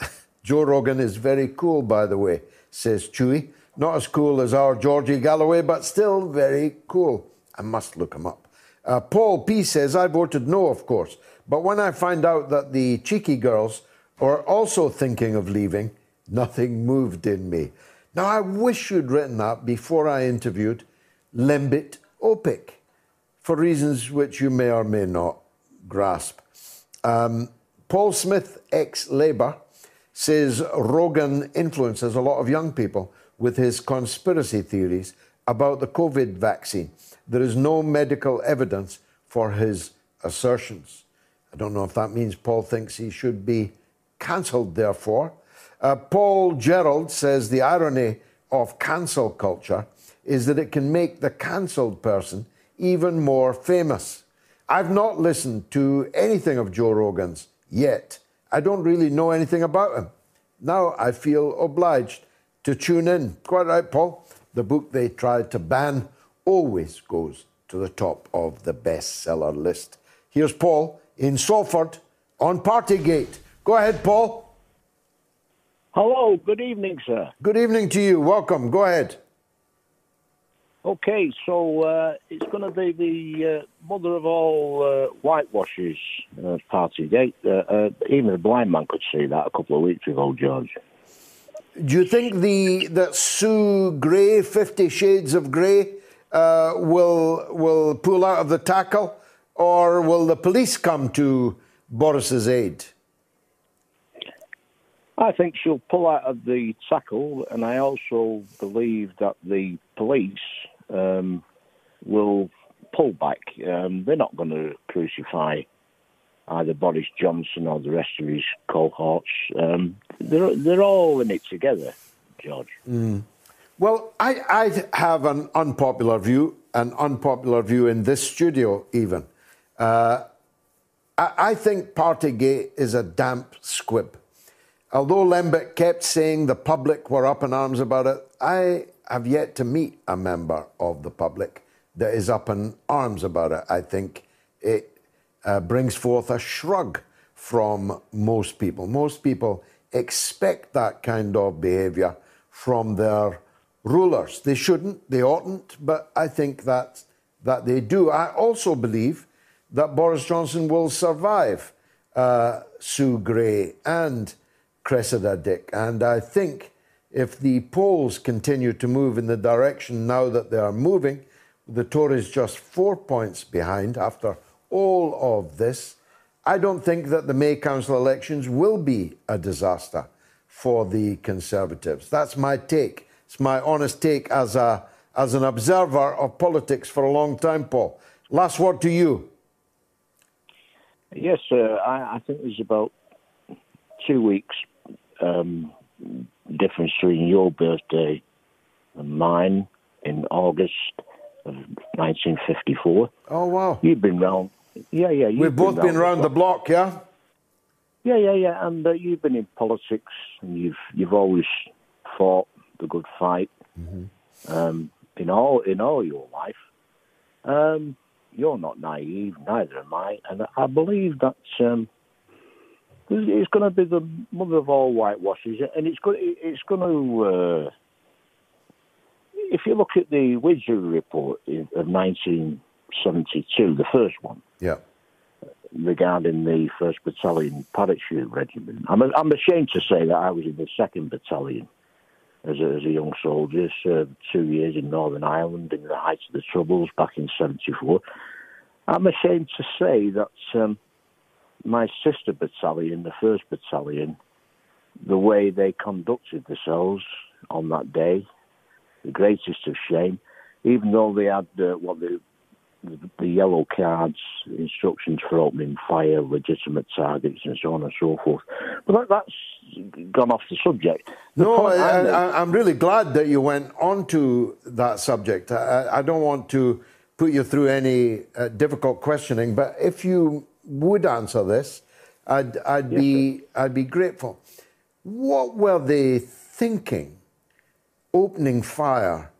Joe 0.42 0.62
Rogan 0.62 0.98
is 0.98 1.16
very 1.16 1.48
cool, 1.56 1.82
by 1.82 2.06
the 2.06 2.18
way, 2.18 2.42
says 2.70 3.08
Chewy. 3.08 3.48
Not 3.76 3.94
as 3.94 4.08
cool 4.08 4.40
as 4.40 4.52
our 4.52 4.74
Georgie 4.74 5.20
Galloway, 5.20 5.62
but 5.62 5.84
still 5.84 6.28
very 6.28 6.76
cool. 6.88 7.26
I 7.54 7.62
must 7.62 7.96
look 7.96 8.14
him 8.14 8.26
up. 8.26 8.48
Uh, 8.84 8.98
Paul 8.98 9.44
P 9.44 9.62
says, 9.62 9.94
I 9.94 10.08
voted 10.08 10.48
no, 10.48 10.66
of 10.66 10.84
course, 10.84 11.16
but 11.48 11.62
when 11.62 11.78
I 11.78 11.92
find 11.92 12.24
out 12.24 12.50
that 12.50 12.72
the 12.72 12.98
cheeky 12.98 13.36
girls 13.36 13.82
are 14.20 14.42
also 14.42 14.88
thinking 14.88 15.36
of 15.36 15.48
leaving, 15.48 15.92
nothing 16.26 16.84
moved 16.86 17.26
in 17.26 17.48
me. 17.48 17.70
Now, 18.14 18.24
I 18.24 18.40
wish 18.40 18.90
you'd 18.90 19.10
written 19.10 19.36
that 19.38 19.64
before 19.64 20.08
I 20.08 20.26
interviewed 20.26 20.84
Lembit 21.34 21.98
Öpik, 22.20 22.70
for 23.48 23.56
reasons 23.56 24.10
which 24.10 24.42
you 24.42 24.50
may 24.50 24.70
or 24.70 24.84
may 24.84 25.06
not 25.06 25.38
grasp. 25.88 26.40
Um, 27.02 27.48
Paul 27.88 28.12
Smith, 28.12 28.60
ex 28.70 29.08
Labour, 29.08 29.56
says 30.12 30.62
Rogan 30.76 31.50
influences 31.54 32.14
a 32.14 32.20
lot 32.20 32.40
of 32.40 32.50
young 32.50 32.74
people 32.74 33.10
with 33.38 33.56
his 33.56 33.80
conspiracy 33.80 34.60
theories 34.60 35.14
about 35.46 35.80
the 35.80 35.86
COVID 35.86 36.34
vaccine. 36.34 36.90
There 37.26 37.40
is 37.40 37.56
no 37.56 37.82
medical 37.82 38.42
evidence 38.44 38.98
for 39.26 39.52
his 39.52 39.92
assertions. 40.22 41.04
I 41.50 41.56
don't 41.56 41.72
know 41.72 41.84
if 41.84 41.94
that 41.94 42.10
means 42.10 42.34
Paul 42.34 42.60
thinks 42.60 42.98
he 42.98 43.08
should 43.08 43.46
be 43.46 43.72
cancelled, 44.18 44.74
therefore. 44.74 45.32
Uh, 45.80 45.96
Paul 45.96 46.52
Gerald 46.52 47.10
says 47.10 47.48
the 47.48 47.62
irony 47.62 48.18
of 48.52 48.78
cancel 48.78 49.30
culture 49.30 49.86
is 50.26 50.44
that 50.44 50.58
it 50.58 50.70
can 50.70 50.92
make 50.92 51.20
the 51.20 51.30
cancelled 51.30 52.02
person 52.02 52.44
even 52.78 53.20
more 53.20 53.52
famous. 53.52 54.24
I've 54.68 54.90
not 54.90 55.18
listened 55.18 55.70
to 55.72 56.10
anything 56.14 56.58
of 56.58 56.72
Joe 56.72 56.92
Rogan's 56.92 57.48
yet. 57.70 58.18
I 58.52 58.60
don't 58.60 58.82
really 58.82 59.10
know 59.10 59.30
anything 59.30 59.62
about 59.62 59.96
him. 59.96 60.08
Now 60.60 60.94
I 60.98 61.12
feel 61.12 61.58
obliged 61.60 62.24
to 62.64 62.74
tune 62.74 63.08
in. 63.08 63.36
Quite 63.46 63.66
right, 63.66 63.90
Paul. 63.90 64.26
The 64.54 64.62
book 64.62 64.92
they 64.92 65.08
tried 65.08 65.50
to 65.52 65.58
ban 65.58 66.08
always 66.44 67.00
goes 67.00 67.44
to 67.68 67.76
the 67.76 67.88
top 67.88 68.28
of 68.32 68.62
the 68.64 68.74
bestseller 68.74 69.54
list. 69.54 69.98
Here's 70.30 70.52
Paul 70.52 71.00
in 71.16 71.38
Salford 71.38 71.98
on 72.40 72.60
Partygate. 72.60 73.38
Go 73.64 73.76
ahead, 73.76 74.02
Paul. 74.02 74.48
Hello, 75.92 76.36
good 76.36 76.60
evening, 76.60 76.98
sir. 77.06 77.30
Good 77.42 77.56
evening 77.56 77.88
to 77.90 78.00
you. 78.00 78.20
Welcome. 78.20 78.70
Go 78.70 78.84
ahead. 78.84 79.16
Okay, 80.84 81.32
so 81.44 81.82
uh, 81.82 82.14
it's 82.30 82.46
going 82.52 82.62
to 82.62 82.70
be 82.70 82.92
the 82.92 83.58
uh, 83.58 83.66
mother 83.88 84.14
of 84.14 84.24
all 84.24 84.84
uh, 84.84 85.12
whitewashes, 85.22 85.96
uh, 86.38 86.58
Partygate. 86.72 87.34
Uh, 87.44 87.50
uh, 87.50 87.90
even 88.08 88.30
a 88.30 88.38
blind 88.38 88.70
man 88.70 88.86
could 88.88 89.02
see 89.12 89.26
that 89.26 89.46
a 89.46 89.50
couple 89.50 89.76
of 89.76 89.82
weeks 89.82 90.06
ago, 90.06 90.34
George. 90.38 90.70
Do 91.84 91.94
you 91.94 92.04
think 92.04 92.36
the 92.36 92.86
that 92.88 93.14
Sue 93.14 93.92
Gray, 93.98 94.42
Fifty 94.42 94.88
Shades 94.88 95.34
of 95.34 95.50
Grey, 95.50 95.94
will 96.32 97.46
will 97.50 97.94
pull 97.94 98.24
out 98.24 98.38
of 98.38 98.48
the 98.48 98.58
tackle, 98.58 99.16
or 99.54 100.00
will 100.00 100.26
the 100.26 100.36
police 100.36 100.76
come 100.76 101.08
to 101.10 101.56
Boris's 101.88 102.48
aid? 102.48 102.84
I 105.18 105.32
think 105.32 105.56
she'll 105.56 105.82
pull 105.90 106.06
out 106.06 106.24
of 106.24 106.44
the 106.44 106.76
tackle, 106.88 107.46
and 107.50 107.64
I 107.64 107.78
also 107.78 108.44
believe 108.60 109.12
that 109.18 109.36
the 109.42 109.76
police 109.96 110.38
um, 110.88 111.42
will 112.04 112.50
pull 112.94 113.12
back. 113.12 113.40
Um, 113.66 114.04
they're 114.04 114.16
not 114.16 114.36
going 114.36 114.50
to 114.50 114.74
crucify 114.86 115.62
either 116.46 116.72
Boris 116.72 117.06
Johnson 117.20 117.66
or 117.66 117.80
the 117.80 117.90
rest 117.90 118.10
of 118.20 118.28
his 118.28 118.44
cohorts. 118.68 119.28
Um, 119.58 119.96
they're 120.20 120.54
they're 120.54 120.82
all 120.82 121.20
in 121.20 121.30
it 121.32 121.42
together, 121.44 121.94
George. 122.42 122.68
Mm. 122.88 123.24
Well, 123.78 124.12
I, 124.18 124.40
I 124.48 124.84
have 124.96 125.24
an 125.24 125.50
unpopular 125.54 126.18
view, 126.18 126.56
an 126.74 126.92
unpopular 126.94 127.62
view 127.62 127.86
in 127.86 128.04
this 128.04 128.28
studio, 128.28 128.86
even. 128.92 129.26
Uh, 129.78 130.24
I, 131.16 131.32
I 131.38 131.54
think 131.54 131.94
Partygate 131.94 132.70
is 132.76 132.94
a 132.94 133.02
damp 133.02 133.54
squib. 133.60 134.16
Although 134.90 135.24
Lembit 135.24 135.76
kept 135.76 136.02
saying 136.02 136.46
the 136.46 136.54
public 136.54 137.10
were 137.10 137.26
up 137.26 137.42
in 137.42 137.52
arms 137.52 137.78
about 137.78 138.06
it, 138.06 138.26
I 138.40 138.86
have 139.08 139.26
yet 139.26 139.54
to 139.56 139.64
meet 139.64 139.98
a 140.08 140.16
member 140.16 140.66
of 140.80 141.02
the 141.02 141.10
public 141.10 141.66
that 141.96 142.14
is 142.14 142.30
up 142.30 142.48
in 142.48 142.74
arms 142.88 143.22
about 143.22 143.52
it. 143.52 143.64
I 143.68 143.82
think 143.82 144.24
it 144.60 144.98
uh, 145.44 145.60
brings 145.60 145.94
forth 145.94 146.30
a 146.30 146.38
shrug 146.38 147.00
from 147.34 148.00
most 148.12 148.58
people. 148.58 148.86
Most 148.86 149.22
people 149.22 149.62
expect 149.92 150.72
that 150.72 151.02
kind 151.02 151.36
of 151.36 151.60
behaviour 151.60 152.16
from 152.50 152.96
their 152.96 153.40
rulers. 153.84 154.40
They 154.40 154.54
shouldn't, 154.54 155.10
they 155.10 155.22
oughtn't, 155.22 155.76
but 155.80 156.10
I 156.16 156.28
think 156.28 156.64
that, 156.64 157.02
that 157.44 157.66
they 157.66 157.80
do. 157.80 158.10
I 158.10 158.32
also 158.34 158.74
believe 158.74 159.26
that 159.70 159.94
Boris 159.94 160.24
Johnson 160.24 160.66
will 160.66 160.88
survive 160.88 161.72
uh, 162.16 162.60
Sue 162.80 163.18
Gray 163.18 163.74
and 163.84 164.34
Cressida 164.88 165.36
Dick. 165.36 165.68
And 165.74 166.02
I 166.02 166.18
think 166.18 166.72
if 167.10 167.38
the 167.38 167.60
polls 167.60 168.18
continue 168.18 168.72
to 168.72 168.88
move 168.88 169.18
in 169.18 169.26
the 169.26 169.36
direction 169.36 170.06
now 170.06 170.30
that 170.30 170.50
they 170.50 170.56
are 170.56 170.72
moving, 170.72 171.26
the 171.68 171.84
Tories 171.84 172.30
just 172.30 172.56
four 172.56 172.96
points 172.96 173.44
behind 173.44 173.98
after 173.98 174.38
all 174.70 175.14
of 175.20 175.58
this. 175.58 175.96
I 176.46 176.56
don't 176.56 176.82
think 176.82 177.08
that 177.08 177.26
the 177.26 177.34
May 177.34 177.56
Council 177.56 177.98
elections 177.98 178.48
will 178.48 178.78
be 178.78 179.18
a 179.28 179.36
disaster 179.36 180.08
for 180.46 180.86
the 180.86 181.16
Conservatives. 181.16 182.08
That's 182.08 182.38
my 182.38 182.56
take. 182.56 183.10
It's 183.26 183.38
my 183.38 183.60
honest 183.60 184.00
take 184.00 184.30
as, 184.30 184.56
a, 184.56 184.86
as 185.14 185.34
an 185.34 185.44
observer 185.44 186.14
of 186.14 186.38
politics 186.38 186.88
for 186.88 187.04
a 187.04 187.12
long 187.12 187.38
time, 187.38 187.66
Paul. 187.66 188.00
Last 188.30 188.58
word 188.58 188.80
to 188.80 188.90
you. 188.90 189.28
Yes, 191.14 191.40
sir. 191.46 191.78
I, 191.78 192.16
I 192.16 192.18
think 192.20 192.40
there's 192.40 192.58
about 192.58 192.90
two 194.06 194.22
weeks 194.22 194.56
um, 195.20 195.72
difference 196.56 196.92
between 197.00 197.26
your 197.26 197.50
birthday 197.50 198.22
and 198.96 199.18
mine 199.18 199.68
in 200.02 200.24
August 200.26 200.72
of 201.44 201.54
1954. 201.94 203.10
Oh 203.28 203.46
wow! 203.46 203.78
You've 203.82 204.00
been 204.00 204.18
round. 204.18 204.50
Yeah, 204.90 205.10
yeah. 205.10 205.28
We've 205.28 205.54
both 205.54 205.76
been, 205.76 205.86
been 205.86 205.98
round 205.98 206.22
the 206.22 206.28
block. 206.28 206.66
the 206.66 206.72
block, 206.74 206.92
yeah. 206.94 207.00
Yeah, 208.04 208.16
yeah, 208.16 208.34
yeah. 208.34 208.66
And 208.66 208.86
uh, 208.86 208.92
you've 208.92 209.20
been 209.20 209.36
in 209.36 209.46
politics, 209.56 210.12
and 210.40 210.58
you've 210.58 210.76
you've 210.94 211.12
always 211.12 211.46
fought 212.16 212.48
the 212.80 212.86
good 212.86 213.06
fight 213.18 213.50
mm-hmm. 213.78 214.52
um, 214.52 214.90
in 215.16 215.30
all 215.30 215.60
in 215.60 215.80
all 215.80 216.04
your 216.04 216.26
life. 216.32 216.56
Um, 217.44 217.96
you're 218.32 218.58
not 218.58 218.78
naive, 218.78 219.34
neither 219.46 219.78
am 219.78 219.92
I, 219.92 220.18
and 220.30 220.46
I 220.56 220.66
believe 220.66 221.18
that 221.20 221.36
um, 221.60 221.88
it's 223.10 223.48
going 223.48 223.62
to 223.62 223.70
be 223.70 223.84
the 223.84 224.06
mother 224.32 224.56
of 224.56 224.68
all 224.68 224.92
whitewashes, 224.92 225.60
and 225.76 225.86
it's 225.86 225.98
going 225.98 226.18
it's 226.20 226.62
going 226.68 226.80
to. 226.80 227.24
Uh, 227.24 227.70
if 229.50 229.62
you 229.64 229.74
look 229.74 229.96
at 229.96 230.10
the 230.10 230.36
Widgery 230.36 230.76
report 230.76 231.40
of 231.48 231.86
1972, 231.86 233.74
the 233.74 233.84
first 233.90 234.16
one, 234.20 234.42
yeah, 234.60 234.76
regarding 235.74 236.44
the 236.44 236.68
First 236.78 236.98
Battalion 237.04 237.64
Parachute 237.74 238.30
Regiment, 238.30 238.84
I'm 238.88 239.02
I'm 239.02 239.32
ashamed 239.32 239.70
to 239.72 239.80
say 239.80 240.04
that 240.06 240.14
I 240.14 240.30
was 240.30 240.44
in 240.44 240.56
the 240.56 240.68
Second 240.76 241.08
Battalion 241.10 241.66
as 242.44 242.60
a, 242.60 242.76
as 242.76 242.84
a 242.84 242.90
young 242.90 243.12
soldier, 243.22 243.68
served 243.82 244.14
two 244.32 244.44
years 244.44 244.76
in 244.76 244.90
Northern 244.90 245.24
Ireland 245.24 245.72
in 245.72 245.82
the 245.84 245.96
height 245.96 246.20
of 246.28 246.34
the 246.34 246.42
Troubles 246.52 246.90
back 246.96 247.16
in 247.16 247.28
'74. 247.38 248.00
I'm 248.86 249.06
ashamed 249.06 249.48
to 249.56 249.64
say 249.78 250.10
that. 250.10 250.28
Um, 250.54 250.78
my 251.64 251.88
sister 252.04 252.32
battalion, 252.32 253.02
the 253.02 253.12
first 253.20 253.44
battalion, 253.50 254.16
the 255.06 255.18
way 255.18 255.50
they 255.50 255.72
conducted 255.72 256.44
themselves 256.46 257.04
on 257.50 257.68
that 257.68 257.92
day, 257.92 258.26
the 259.04 259.10
greatest 259.10 259.66
of 259.66 259.74
shame, 259.90 260.18
even 260.64 260.92
though 260.92 261.14
they 261.14 261.26
had 261.26 261.46
uh, 261.58 261.76
what 261.76 262.00
the, 262.00 262.20
the, 262.82 262.98
the 263.18 263.28
yellow 263.28 263.66
cards, 263.74 264.18
instructions 264.46 265.20
for 265.28 265.38
opening 265.38 265.76
fire, 265.88 266.20
legitimate 266.20 266.86
targets, 266.94 267.40
and 267.44 267.58
so 267.62 267.74
on 267.74 267.82
and 267.82 267.92
so 268.00 268.18
forth. 268.24 268.42
But 268.86 268.92
that, 268.94 269.08
that's 269.08 270.12
gone 270.12 270.30
off 270.30 270.42
the 270.50 270.56
subject. 270.64 271.10
The 271.36 271.44
no, 271.44 271.66
I, 271.66 272.40
am 272.40 272.50
really 272.50 272.74
glad 272.74 273.14
that 273.14 273.28
you 273.28 273.40
went 273.40 273.72
on 273.80 274.06
to 274.06 274.56
that 274.66 275.00
subject. 275.00 275.52
I, 275.52 275.88
I 275.90 276.02
don't 276.02 276.22
want 276.22 276.48
to 276.50 276.84
put 277.16 277.32
you 277.32 277.44
through 277.44 277.68
any 277.68 278.22
uh, 278.36 278.48
difficult 278.48 279.00
questioning, 279.00 279.54
but 279.54 279.76
if 279.80 280.04
you 280.04 280.46
would 280.68 281.06
answer 281.06 281.42
this, 281.42 281.82
I'd, 282.26 282.58
I'd 282.58 282.92
yes, 282.92 283.00
be 283.00 283.38
sir. 283.38 283.44
I'd 283.56 283.74
be 283.74 283.84
grateful. 283.84 284.38
What 285.02 285.56
were 285.56 285.78
they 285.78 286.18
thinking? 286.18 287.18
Opening 288.12 288.62
fire. 288.62 289.32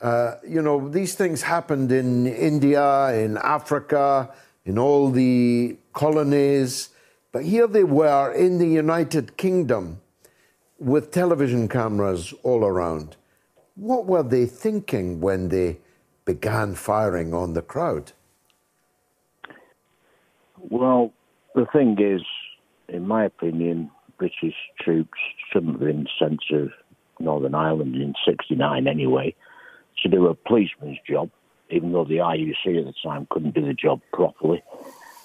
Uh, 0.00 0.34
you 0.46 0.62
know, 0.62 0.88
these 0.88 1.14
things 1.14 1.42
happened 1.42 1.90
in 1.90 2.26
India, 2.26 3.12
in 3.14 3.36
Africa, 3.38 4.32
in 4.64 4.78
all 4.78 5.10
the 5.10 5.76
colonies, 5.92 6.90
but 7.32 7.44
here 7.44 7.66
they 7.66 7.84
were 7.84 8.32
in 8.32 8.58
the 8.58 8.68
United 8.68 9.36
Kingdom 9.36 10.00
with 10.78 11.10
television 11.10 11.68
cameras 11.68 12.34
all 12.42 12.64
around. 12.64 13.16
What 13.74 14.06
were 14.06 14.22
they 14.22 14.46
thinking 14.46 15.20
when 15.20 15.48
they 15.48 15.78
began 16.24 16.74
firing 16.74 17.32
on 17.32 17.54
the 17.54 17.62
crowd? 17.62 18.12
Well, 20.68 21.12
the 21.54 21.66
thing 21.72 21.96
is, 22.00 22.22
in 22.88 23.06
my 23.06 23.24
opinion, 23.24 23.90
British 24.18 24.54
troops 24.80 25.18
shouldn't 25.52 25.72
have 25.72 25.80
been 25.80 26.06
sent 26.18 26.40
to 26.50 26.70
Northern 27.20 27.54
Ireland 27.54 27.94
in 27.96 28.14
'69 28.24 28.86
anyway 28.86 29.34
to 30.02 30.08
do 30.08 30.26
a 30.26 30.34
policeman's 30.34 30.98
job, 31.08 31.30
even 31.70 31.92
though 31.92 32.04
the 32.04 32.16
RUC 32.16 32.78
at 32.78 32.84
the 32.84 32.94
time 33.02 33.26
couldn't 33.30 33.54
do 33.54 33.64
the 33.64 33.74
job 33.74 34.00
properly. 34.12 34.62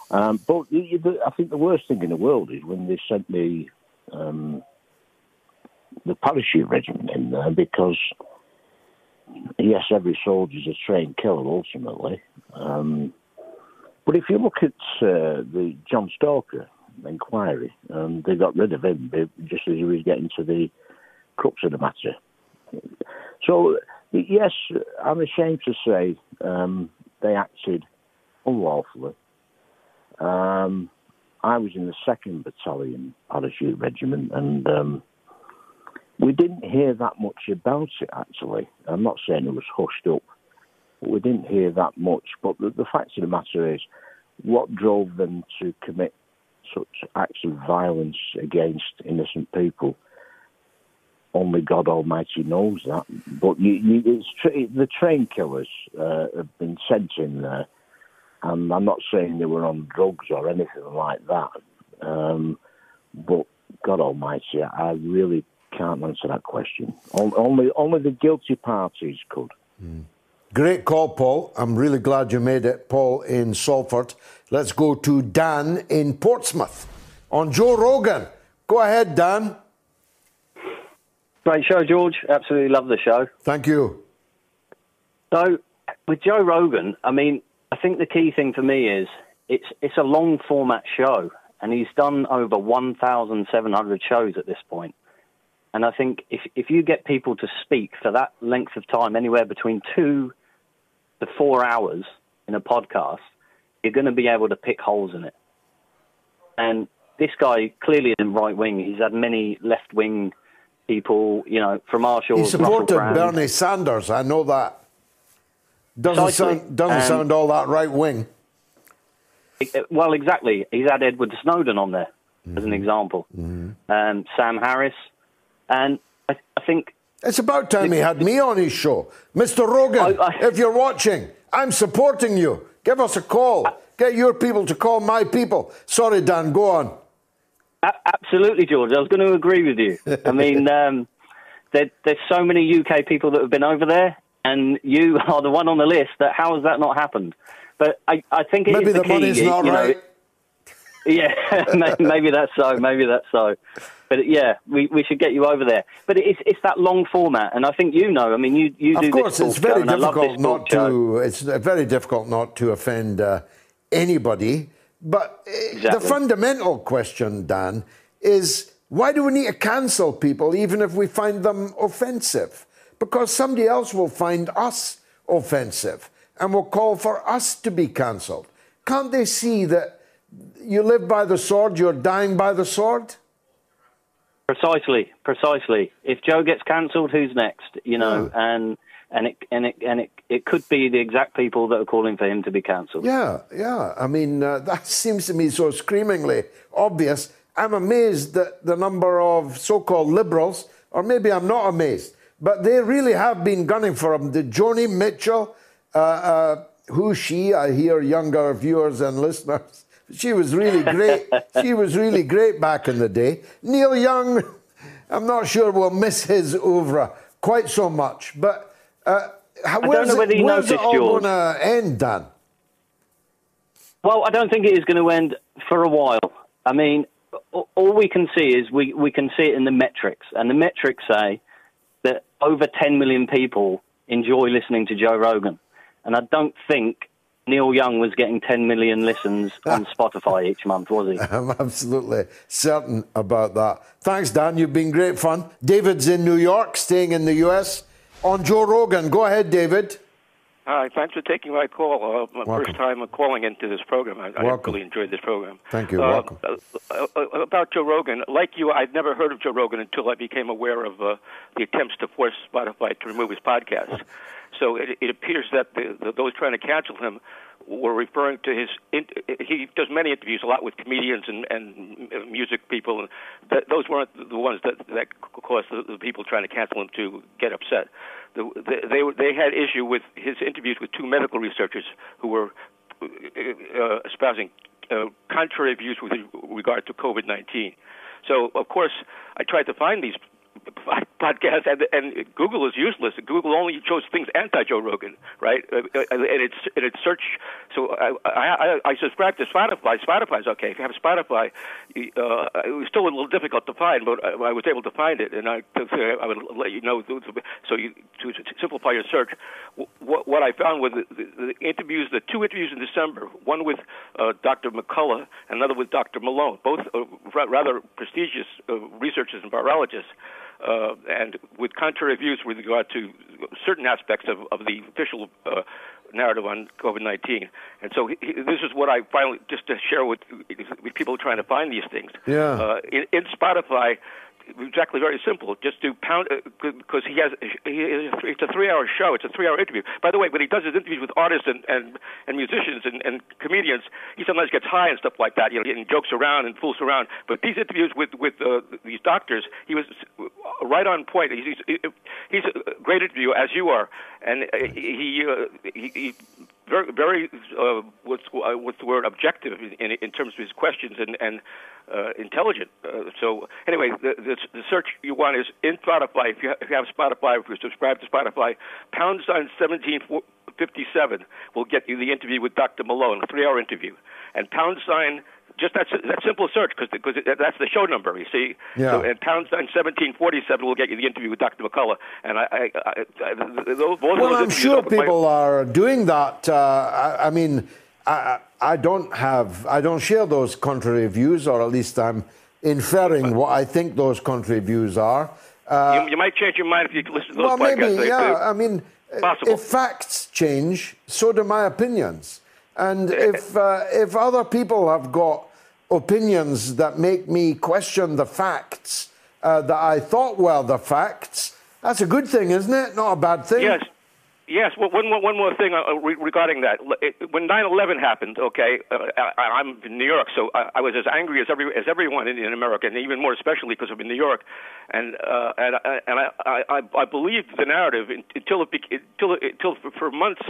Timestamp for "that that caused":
274.64-275.68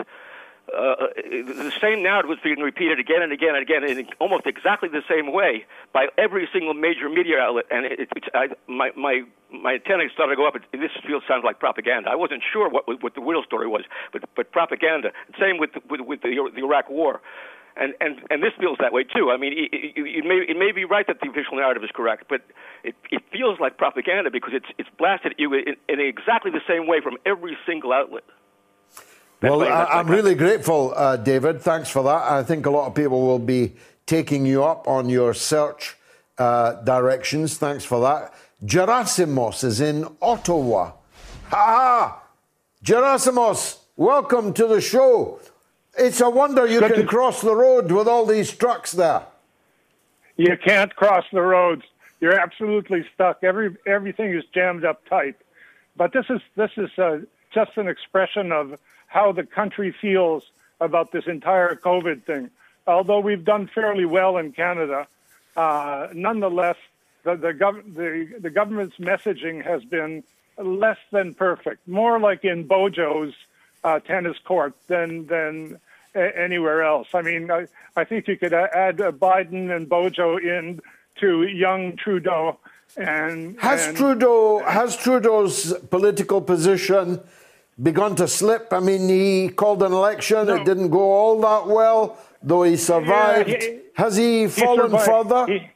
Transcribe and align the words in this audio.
uh, 0.70 1.07
the 1.18 1.74
same 1.82 2.01
narrative 2.01 2.30
was 2.30 2.39
being 2.43 2.59
repeated 2.59 2.99
again 2.99 3.22
and 3.22 3.34
again 3.34 3.55
and 3.55 3.62
again 3.62 3.84
in 3.84 4.07
almost 4.20 4.45
exactly 4.45 4.88
the 4.88 5.03
same 5.09 5.34
way 5.34 5.66
by 5.91 6.07
every 6.18 6.47
single 6.53 6.74
major 6.74 7.09
media 7.09 7.39
outlet. 7.39 7.66
And 7.72 7.86
it, 7.86 7.99
it, 7.99 8.24
I, 8.34 8.47
my 8.68 8.91
my 8.95 9.24
my 9.51 9.74
antennas 9.74 10.12
started 10.14 10.34
to 10.34 10.38
go 10.38 10.47
up. 10.47 10.55
It, 10.55 10.64
this 10.72 10.91
feels 11.05 11.24
sounds 11.28 11.43
like 11.43 11.59
propaganda. 11.59 12.09
I 12.09 12.16
wasn't 12.16 12.43
sure 12.53 12.70
what 12.70 12.88
what 13.03 13.16
the 13.16 13.22
real 13.22 13.43
story 13.43 13.68
was, 13.68 13.84
but 14.14 14.24
but 14.36 14.51
propaganda. 14.51 15.12
Same 15.39 15.57
with 15.57 15.72
with, 15.89 16.01
with 16.01 16.22
the, 16.22 16.51
the 16.55 16.64
Iraq 16.64 16.89
War. 16.89 17.22
And, 17.76 17.93
and 18.01 18.22
and 18.30 18.43
this 18.43 18.51
feels 18.59 18.78
that 18.80 18.93
way 18.93 19.03
too. 19.03 19.32
I 19.32 19.38
mean, 19.38 19.53
it, 19.53 19.93
it, 19.95 20.26
may 20.26 20.45
it 20.47 20.57
may 20.57 20.72
be 20.72 20.86
right 20.86 21.07
that 21.07 21.20
the 21.22 21.30
official 21.30 21.55
narrative 21.55 21.84
is 21.84 21.89
correct, 21.93 22.26
but 22.30 22.41
it, 22.84 22.95
it 23.12 23.24
feels 23.32 23.59
like 23.59 23.78
propaganda 23.78 24.30
because 24.30 24.51
it's 24.53 24.68
it's 24.78 24.89
blasted 24.97 25.36
you 25.38 25.53
in, 25.53 25.76
in 25.89 25.99
exactly 25.99 26.51
the 26.51 26.62
same 26.68 26.88
way 26.88 27.01
from 27.01 27.18
every 27.26 27.57
single 27.66 27.93
outlet 27.93 28.24
well, 29.42 29.64
I, 29.64 30.00
am 30.00 30.08
really 30.08 30.36
grateful, 30.36 30.94
uh, 30.96 31.18
David. 31.18 31.62
Thanks 31.62 31.89
for 31.89 32.04
that. 32.04 32.32
I 32.32 32.44
think 32.44 32.66
a 32.66 32.70
lot 32.70 32.88
of 32.88 32.96
people 32.96 33.26
will 33.26 33.39
be 33.39 33.74
taking 34.06 34.46
you 34.46 34.64
up 34.64 34.88
on 34.88 35.10
your 35.10 35.34
search 35.34 35.98
uh, 36.38 36.74
directions. 36.84 37.58
Thanks 37.58 37.84
for 37.84 38.02
that. 38.02 38.34
Gerasimos 38.64 39.64
is 39.64 39.82
in 39.82 40.08
Ottawa. 40.22 40.92
Ha 41.50 41.58
ha! 41.58 42.24
Gerasimos, 42.84 43.80
welcome 43.96 44.54
to 44.54 44.68
the 44.68 44.80
show. 44.80 45.39
It's 45.98 46.22
a 46.22 46.30
wonder 46.30 46.68
you 46.68 46.80
Good 46.80 46.94
can 46.94 47.02
to... 47.02 47.08
cross 47.08 47.42
the 47.42 47.56
road 47.56 47.92
with 47.92 48.08
all 48.08 48.26
these 48.26 48.52
trucks 48.52 48.92
there. 48.92 49.24
You 50.38 50.56
can't 50.64 50.96
cross 50.96 51.26
the 51.34 51.42
roads. 51.42 51.84
You're 52.20 52.39
absolutely 52.39 53.06
stuck. 53.14 53.44
Every 53.44 53.76
everything 53.86 54.34
is 54.34 54.44
jammed 54.54 54.86
up 54.86 55.04
tight. 55.08 55.36
But 55.98 56.14
this 56.14 56.26
is 56.30 56.42
this 56.56 56.72
is 56.78 56.89
uh, 56.98 57.20
just 57.54 57.72
an 57.76 57.88
expression 57.88 58.52
of 58.52 58.80
how 59.12 59.34
the 59.34 59.43
country 59.43 59.93
feels 60.05 60.41
about 60.80 61.12
this 61.12 61.26
entire 61.28 61.76
COVID 61.76 62.24
thing. 62.24 62.49
Although 62.88 63.20
we've 63.20 63.43
done 63.43 63.70
fairly 63.76 64.05
well 64.05 64.38
in 64.38 64.53
Canada, 64.53 65.05
uh, 65.57 66.07
nonetheless, 66.14 66.78
the, 67.26 67.36
the, 67.36 67.53
gov- 67.53 67.93
the, 67.93 68.39
the 68.39 68.49
government's 68.49 68.97
messaging 68.97 69.64
has 69.64 69.84
been 69.84 70.24
less 70.57 70.97
than 71.12 71.34
perfect, 71.34 71.86
more 71.88 72.20
like 72.20 72.45
in 72.45 72.64
Bojo's 72.64 73.34
uh, 73.84 73.99
tennis 73.99 74.38
court 74.45 74.74
than, 74.88 75.28
than 75.28 75.80
a- 76.16 76.39
anywhere 76.39 76.82
else. 76.82 77.09
I 77.14 77.22
mean, 77.22 77.51
I, 77.51 77.68
I 77.97 78.05
think 78.05 78.30
you 78.30 78.38
could 78.38 78.53
add 78.53 78.97
Biden 78.97 79.76
and 79.76 79.89
Bojo 79.89 80.38
in 80.38 80.80
to 81.20 81.43
young 81.43 81.97
Trudeau. 81.97 82.59
And 82.95 83.59
has 83.59 83.88
and, 83.88 83.97
Trudeau 83.97 84.64
has 84.66 84.95
Trudeau's 84.95 85.74
political 85.89 86.41
position 86.41 87.20
begun 87.82 88.16
to 88.16 88.28
slip. 88.28 88.72
I 88.72 88.80
mean, 88.80 89.08
he 89.08 89.50
called 89.50 89.84
an 89.84 89.92
election, 89.92 90.48
no. 90.48 90.56
it 90.56 90.66
didn't 90.66 90.90
go 90.90 91.12
all 91.12 91.40
that 91.42 91.68
well, 91.68 92.18
though 92.42 92.64
he 92.64 92.76
survived. 92.76 93.50
Yeah, 93.50 93.60
he, 93.60 93.80
Has 93.96 94.16
he, 94.18 94.42
he 94.42 94.48
fallen 94.48 94.92
survived. 94.92 95.06
further? 95.06 95.54
He, 95.54 95.70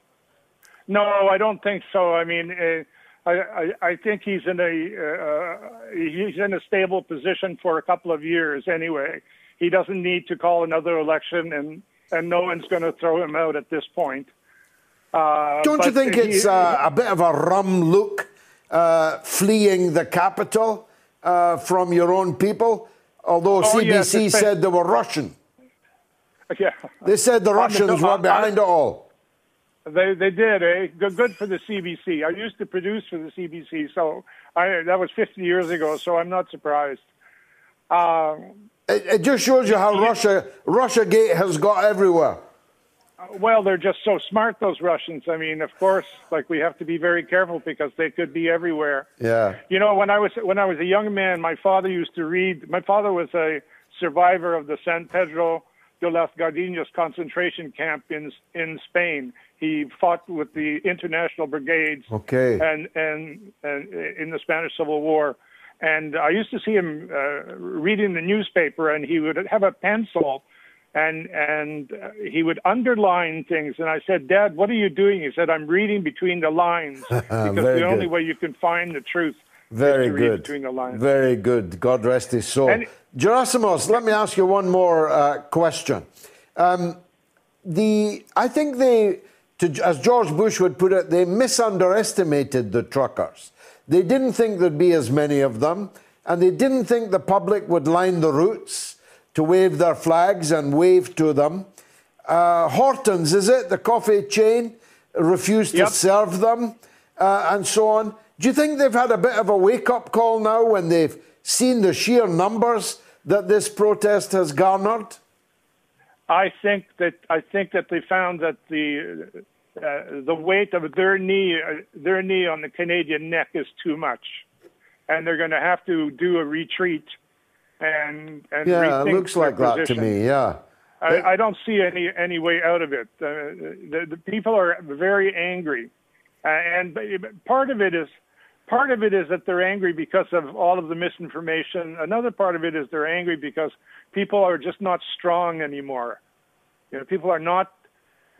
no, 0.87 1.03
I 1.03 1.37
don't 1.37 1.61
think 1.63 1.83
so. 1.91 2.13
I 2.13 2.23
mean, 2.23 2.51
uh, 2.51 2.83
I, 3.29 3.31
I, 3.31 3.71
I, 3.81 3.95
think 3.95 4.21
he's 4.23 4.41
in 4.45 4.59
a 4.59 4.63
uh, 4.63 5.57
he's 5.95 6.37
in 6.37 6.53
a 6.53 6.59
stable 6.67 7.01
position 7.01 7.57
for 7.61 7.79
a 7.79 7.81
couple 7.81 8.11
of 8.11 8.23
years 8.23 8.67
anyway. 8.67 9.21
He 9.57 9.69
doesn't 9.69 10.01
need 10.01 10.27
to 10.27 10.35
call 10.35 10.63
another 10.63 10.99
election, 10.99 11.53
and 11.53 11.81
and 12.11 12.29
no 12.29 12.41
one's 12.41 12.67
going 12.67 12.83
to 12.83 12.91
throw 12.91 13.23
him 13.23 13.35
out 13.35 13.55
at 13.55 13.69
this 13.69 13.83
point. 13.95 14.27
Uh, 15.11 15.63
don't 15.63 15.83
you 15.85 15.91
think 15.91 16.15
it's 16.17 16.45
uh, 16.45 16.77
a 16.83 16.91
bit 16.91 17.07
of 17.07 17.19
a 17.19 17.31
rum 17.31 17.81
look 17.85 18.27
uh, 18.69 19.19
fleeing 19.19 19.93
the 19.93 20.05
capital? 20.05 20.87
Uh, 21.25 21.57
from 21.57 21.91
your 21.91 22.13
own 22.13 22.35
people, 22.35 22.87
although 23.23 23.57
oh, 23.57 23.73
CBC 23.73 24.23
yes, 24.25 24.39
said 24.39 24.61
they 24.61 24.67
were 24.67 24.83
Russian. 24.83 25.35
Yeah. 26.59 26.71
They 27.05 27.17
said 27.17 27.43
the 27.43 27.53
Russians 27.63 28.01
were 28.01 28.17
behind 28.17 28.53
it 28.53 28.59
all. 28.59 29.11
They 29.85 30.13
they 30.15 30.31
did, 30.31 30.63
eh? 30.63 30.87
Good, 30.97 31.15
good 31.15 31.35
for 31.35 31.45
the 31.45 31.59
CBC. 31.67 32.25
I 32.25 32.29
used 32.29 32.57
to 32.59 32.65
produce 32.65 33.03
for 33.09 33.17
the 33.17 33.31
CBC, 33.31 33.93
so 33.93 34.23
I, 34.55 34.81
that 34.83 34.99
was 34.99 35.11
50 35.15 35.41
years 35.41 35.69
ago. 35.69 35.97
So 35.97 36.17
I'm 36.17 36.29
not 36.29 36.49
surprised. 36.49 37.01
Uh, 37.89 38.37
it, 38.89 39.05
it, 39.05 39.21
just 39.21 39.43
shows 39.43 39.69
you 39.69 39.77
how 39.77 39.99
Russia 39.99 40.47
Russia 40.65 41.05
Gate 41.05 41.35
has 41.35 41.57
got 41.57 41.83
everywhere. 41.85 42.37
Well, 43.39 43.63
they're 43.63 43.77
just 43.77 43.99
so 44.03 44.17
smart, 44.17 44.59
those 44.59 44.81
Russians. 44.81 45.23
I 45.29 45.37
mean, 45.37 45.61
of 45.61 45.71
course, 45.79 46.05
like 46.31 46.49
we 46.49 46.59
have 46.59 46.77
to 46.79 46.85
be 46.85 46.97
very 46.97 47.23
careful 47.23 47.59
because 47.59 47.91
they 47.97 48.11
could 48.11 48.33
be 48.33 48.49
everywhere. 48.49 49.07
Yeah. 49.19 49.55
You 49.69 49.79
know, 49.79 49.95
when 49.95 50.09
I 50.09 50.19
was 50.19 50.31
when 50.41 50.57
I 50.57 50.65
was 50.65 50.79
a 50.79 50.85
young 50.85 51.13
man, 51.13 51.39
my 51.39 51.55
father 51.55 51.89
used 51.89 52.13
to 52.15 52.25
read. 52.25 52.69
My 52.69 52.81
father 52.81 53.13
was 53.13 53.29
a 53.33 53.61
survivor 53.99 54.53
of 54.53 54.67
the 54.67 54.77
San 54.83 55.05
Pedro 55.05 55.63
de 56.01 56.09
las 56.09 56.29
Gardenias 56.37 56.87
concentration 56.93 57.71
camp 57.71 58.03
in 58.09 58.31
in 58.53 58.79
Spain. 58.89 59.31
He 59.57 59.85
fought 60.01 60.29
with 60.29 60.53
the 60.53 60.79
international 60.83 61.47
brigades. 61.47 62.03
Okay. 62.11 62.59
And 62.59 62.89
and, 62.95 63.53
and 63.63 63.93
in 63.93 64.29
the 64.31 64.39
Spanish 64.41 64.73
Civil 64.77 65.01
War. 65.01 65.37
And 65.81 66.17
I 66.17 66.29
used 66.29 66.51
to 66.51 66.59
see 66.59 66.71
him 66.71 67.09
uh, 67.11 67.53
reading 67.55 68.13
the 68.13 68.21
newspaper, 68.21 68.89
and 68.93 69.05
he 69.05 69.19
would 69.19 69.37
have 69.49 69.63
a 69.63 69.73
pencil 69.73 70.43
and 70.95 71.27
and 71.27 71.91
uh, 71.91 72.09
he 72.31 72.41
would 72.41 72.59
underline 72.65 73.43
things. 73.43 73.75
And 73.77 73.89
i 73.89 73.99
said 74.07 74.27
dad 74.27 74.55
what 74.55 74.69
are 74.69 74.79
you 74.85 74.89
doing? 74.89 75.21
He 75.21 75.29
said 75.35 75.49
i'm 75.49 75.67
reading 75.67 76.01
between 76.01 76.39
the 76.39 76.49
lines. 76.49 77.03
Because 77.09 77.55
the 77.55 77.61
good. 77.61 77.83
only 77.83 78.07
way 78.07 78.21
you 78.21 78.35
can 78.35 78.53
find 78.53 78.95
the 78.95 79.01
truth 79.01 79.35
very 79.71 80.09
good. 80.09 80.43
between 80.43 80.63
the 80.63 80.71
lines. 80.71 81.01
Very 81.01 81.35
good. 81.35 81.79
God 81.79 82.05
rest 82.05 82.31
his 82.31 82.47
soul. 82.47 82.69
And, 82.69 82.87
gerasimos 83.17 83.89
let 83.89 84.03
me 84.03 84.11
ask 84.11 84.37
you 84.37 84.45
one 84.45 84.69
more 84.69 85.09
uh, 85.09 85.41
question. 85.41 86.05
Um, 86.55 86.97
the 87.65 88.23
i 88.35 88.47
think 88.47 88.77
they 88.77 89.19
to, 89.57 89.67
as 89.83 89.99
george 89.99 90.29
bush 90.29 90.59
would 90.59 90.77
put 90.77 90.93
it 90.93 91.09
they 91.09 91.25
misunderestimated 91.25 92.71
the 92.71 92.83
truckers. 92.83 93.51
They 93.87 94.01
didn't 94.01 94.33
think 94.33 94.59
there'd 94.59 94.77
be 94.77 94.93
as 94.93 95.11
many 95.11 95.41
of 95.41 95.59
them 95.59 95.91
and 96.25 96.41
they 96.41 96.51
didn't 96.51 96.85
think 96.85 97.11
the 97.11 97.19
public 97.19 97.67
would 97.67 97.87
line 97.87 98.21
the 98.21 98.31
routes 98.31 98.94
to 99.35 99.43
wave 99.43 99.77
their 99.77 99.95
flags 99.95 100.51
and 100.51 100.73
wave 100.73 101.15
to 101.15 101.33
them. 101.33 101.65
Uh, 102.27 102.67
Hortons, 102.69 103.33
is 103.33 103.47
it, 103.49 103.69
the 103.69 103.77
coffee 103.77 104.23
chain, 104.23 104.75
refused 105.13 105.75
yep. 105.75 105.89
to 105.89 105.93
serve 105.93 106.39
them 106.39 106.75
uh, 107.17 107.49
and 107.51 107.67
so 107.67 107.87
on. 107.87 108.15
Do 108.39 108.47
you 108.47 108.53
think 108.53 108.79
they've 108.79 108.91
had 108.91 109.11
a 109.11 109.17
bit 109.17 109.35
of 109.35 109.49
a 109.49 109.55
wake 109.55 109.89
up 109.89 110.11
call 110.11 110.39
now 110.39 110.65
when 110.65 110.89
they've 110.89 111.17
seen 111.43 111.81
the 111.81 111.93
sheer 111.93 112.27
numbers 112.27 112.99
that 113.25 113.47
this 113.47 113.69
protest 113.69 114.31
has 114.31 114.51
garnered? 114.51 115.15
I 116.27 116.51
think 116.61 116.85
that 116.97 117.13
I 117.29 117.41
think 117.41 117.71
that 117.71 117.89
they 117.89 118.01
found 118.01 118.39
that 118.39 118.57
the 118.67 119.43
uh, 119.77 120.21
the 120.25 120.33
weight 120.33 120.73
of 120.73 120.91
their 120.93 121.19
knee 121.19 121.59
uh, 121.61 121.81
their 121.93 122.23
knee 122.23 122.47
on 122.47 122.61
the 122.61 122.69
Canadian 122.69 123.29
neck 123.29 123.49
is 123.53 123.67
too 123.83 123.95
much, 123.95 124.25
and 125.07 125.25
they're 125.25 125.37
going 125.37 125.51
to 125.51 125.59
have 125.59 125.85
to 125.85 126.09
do 126.09 126.39
a 126.39 126.43
retreat 126.43 127.05
and 127.85 128.45
and 128.51 128.67
yeah, 128.67 129.01
it 129.01 129.13
looks 129.13 129.35
like 129.35 129.57
that 129.57 129.85
to 129.87 129.95
me. 129.95 130.25
Yeah. 130.25 130.57
I, 131.01 131.33
I, 131.33 131.35
don't 131.35 131.57
see 131.65 131.81
any 131.81 132.09
any 132.17 132.39
way 132.39 132.61
out 132.63 132.81
of 132.81 132.93
it. 132.93 133.07
Uh, 133.21 133.53
the, 133.91 134.05
the 134.09 134.17
people 134.17 134.55
are 134.55 134.77
very 134.81 135.35
angry, 135.35 135.91
uh, 136.43 136.47
and 136.47 136.97
part 137.45 137.69
of 137.69 137.81
it 137.81 137.93
is 137.93 138.07
part 138.67 138.91
of 138.91 139.03
it 139.03 139.13
is 139.13 139.27
that 139.29 139.45
they're 139.45 139.61
angry 139.61 139.93
because 139.93 140.25
of 140.31 140.55
all 140.55 140.79
of 140.79 140.87
the 140.87 140.95
misinformation. 140.95 141.97
Another 141.99 142.31
part 142.31 142.55
of 142.55 142.63
it 142.63 142.75
is 142.75 142.87
they're 142.91 143.07
angry 143.07 143.35
because 143.35 143.71
people 144.13 144.39
are 144.39 144.57
just 144.57 144.81
not 144.81 145.01
strong 145.17 145.61
anymore. 145.61 146.21
You 146.91 146.99
know, 146.99 147.05
people 147.05 147.29
are 147.29 147.39
not 147.39 147.73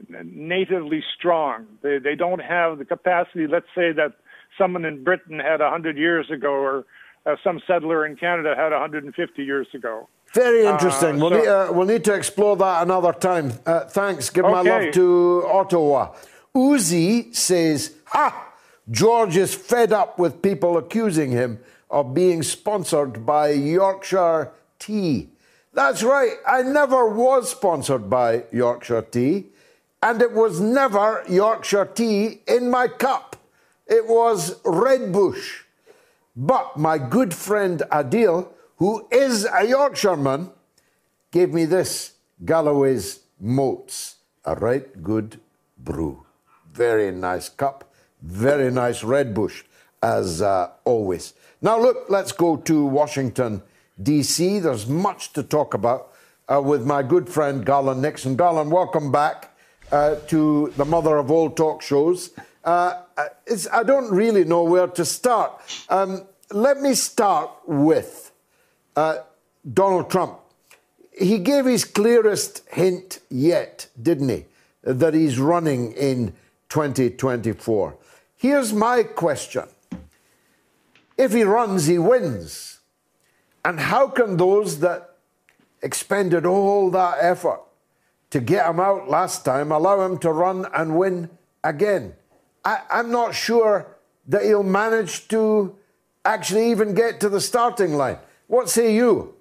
natively 0.10 1.04
strong. 1.18 1.66
They 1.82 2.00
they 2.00 2.16
don't 2.16 2.42
have 2.42 2.78
the 2.80 2.86
capacity. 2.86 3.48
Let's 3.48 3.68
say 3.76 3.92
that 3.94 4.14
someone 4.58 4.86
in 4.86 5.04
Britain 5.04 5.40
had 5.40 5.62
a 5.62 5.70
hundred 5.70 5.98
years 5.98 6.30
ago, 6.32 6.52
or 6.52 6.86
uh, 7.26 7.36
some 7.44 7.62
settler 7.68 8.06
in 8.06 8.16
Canada 8.16 8.54
had 8.56 8.72
150 8.72 9.44
years 9.44 9.68
ago. 9.74 10.08
Very 10.34 10.68
uh, 10.68 10.74
interesting. 10.74 11.20
We'll, 11.20 11.30
so, 11.32 11.38
need, 11.38 11.48
uh, 11.48 11.70
we'll, 11.72 11.88
need, 11.88 12.04
to 12.06 12.14
explore 12.14 12.56
that 12.58 12.84
another 12.84 13.14
time. 13.14 13.54
Uh, 13.66 13.82
thanks. 13.82 14.30
Give 14.30 14.46
okay. 14.46 14.54
my 14.54 14.62
love 14.62 14.94
to 14.94 15.44
Ottawa. 15.48 16.14
Uzi 16.56 17.36
says, 17.36 17.96
Ha! 18.06 18.54
George 18.90 19.36
is 19.36 19.56
fed 19.56 19.92
up 19.92 20.20
with 20.20 20.42
people 20.42 20.78
accusing 20.78 21.32
him 21.32 21.60
of 21.90 22.14
being 22.14 22.44
sponsored 22.44 23.26
by 23.26 23.50
Yorkshire 23.50 24.52
Tea. 24.80 25.30
That's 25.74 26.04
right, 26.04 26.36
I 26.48 26.62
never 26.62 27.10
was 27.10 27.52
sponsored 27.52 28.10
by 28.10 28.44
Yorkshire 28.52 29.02
Tea, 29.02 29.48
and 30.02 30.22
it 30.22 30.32
was 30.32 30.62
never 30.62 31.24
Yorkshire 31.28 31.88
Tea 31.88 32.40
in 32.48 32.70
my 32.70 32.88
cup. 32.88 33.36
It 33.88 34.08
was 34.08 34.56
Red 34.64 35.12
Bush. 35.12 35.65
But 36.36 36.78
my 36.78 36.98
good 36.98 37.34
friend 37.34 37.82
Adil, 37.92 38.50
who 38.78 39.08
is 39.10 39.46
a 39.46 39.66
Yorkshireman, 39.66 40.52
gave 41.32 41.54
me 41.54 41.64
this 41.66 42.14
Galloway's 42.44 43.22
MOATS, 43.40 44.16
a 44.44 44.56
right 44.56 45.02
good 45.02 45.40
brew. 45.78 46.26
Very 46.74 47.12
nice 47.12 47.48
cup, 47.48 47.90
very 48.22 48.70
nice 48.70 49.02
Red 49.04 49.34
Bush, 49.34 49.64
as 50.04 50.42
uh, 50.42 50.72
always. 50.84 51.34
Now, 51.62 51.80
look, 51.80 52.06
let's 52.10 52.34
go 52.34 52.58
to 52.58 52.86
Washington, 52.86 53.62
D.C. 54.02 54.60
There's 54.60 54.88
much 54.88 55.32
to 55.34 55.44
talk 55.44 55.74
about 55.74 56.12
uh, 56.54 56.62
with 56.62 56.86
my 56.86 57.02
good 57.02 57.30
friend 57.30 57.66
Garland 57.66 58.02
Nixon. 58.02 58.36
Garland, 58.36 58.72
welcome 58.72 59.10
back 59.10 59.56
uh, 59.92 60.16
to 60.28 60.74
the 60.76 60.86
mother 60.86 61.16
of 61.16 61.32
all 61.32 61.50
talk 61.50 61.82
shows. 61.82 62.32
Uh, 62.66 63.04
uh, 63.16 63.26
I 63.72 63.84
don't 63.84 64.10
really 64.12 64.44
know 64.44 64.64
where 64.64 64.88
to 64.88 65.06
start. 65.06 65.62
Um, 65.88 66.24
let 66.52 66.82
me 66.82 66.96
start 66.96 67.52
with 67.68 68.32
uh, 68.96 69.20
Donald 69.72 70.10
Trump. 70.10 70.40
He 71.18 71.38
gave 71.38 71.66
his 71.66 71.86
clearest 71.86 72.64
hint 72.72 73.20
yet, 73.30 73.88
didn't 74.02 74.30
he, 74.30 74.46
that 74.82 75.14
he's 75.14 75.40
running 75.40 75.94
in 75.94 76.34
2024. 76.70 77.98
Here's 78.36 78.74
my 78.74 79.04
question 79.04 79.66
If 81.18 81.34
he 81.34 81.44
runs, 81.44 81.86
he 81.86 82.00
wins. 82.00 82.80
And 83.64 83.80
how 83.80 84.08
can 84.08 84.38
those 84.38 84.80
that 84.80 85.18
expended 85.82 86.46
all 86.46 86.90
that 86.92 87.18
effort 87.22 87.62
to 88.32 88.40
get 88.40 88.68
him 88.68 88.80
out 88.80 89.08
last 89.08 89.46
time 89.46 89.72
allow 89.72 90.02
him 90.02 90.18
to 90.20 90.32
run 90.32 90.68
and 90.74 90.98
win 90.98 91.30
again? 91.64 92.14
I, 92.66 92.82
am 92.90 93.12
not 93.12 93.36
sure 93.36 93.88
that 94.28 94.44
he'll 94.44 94.64
manage 94.64 95.28
to 95.30 95.76
actually 96.26 96.72
even 96.72 96.96
get 96.96 97.20
to 97.20 97.30
the 97.30 97.40
starting 97.40 97.94
line. 97.94 98.18
What 98.48 98.70
say 98.70 98.96
you? 98.96 99.35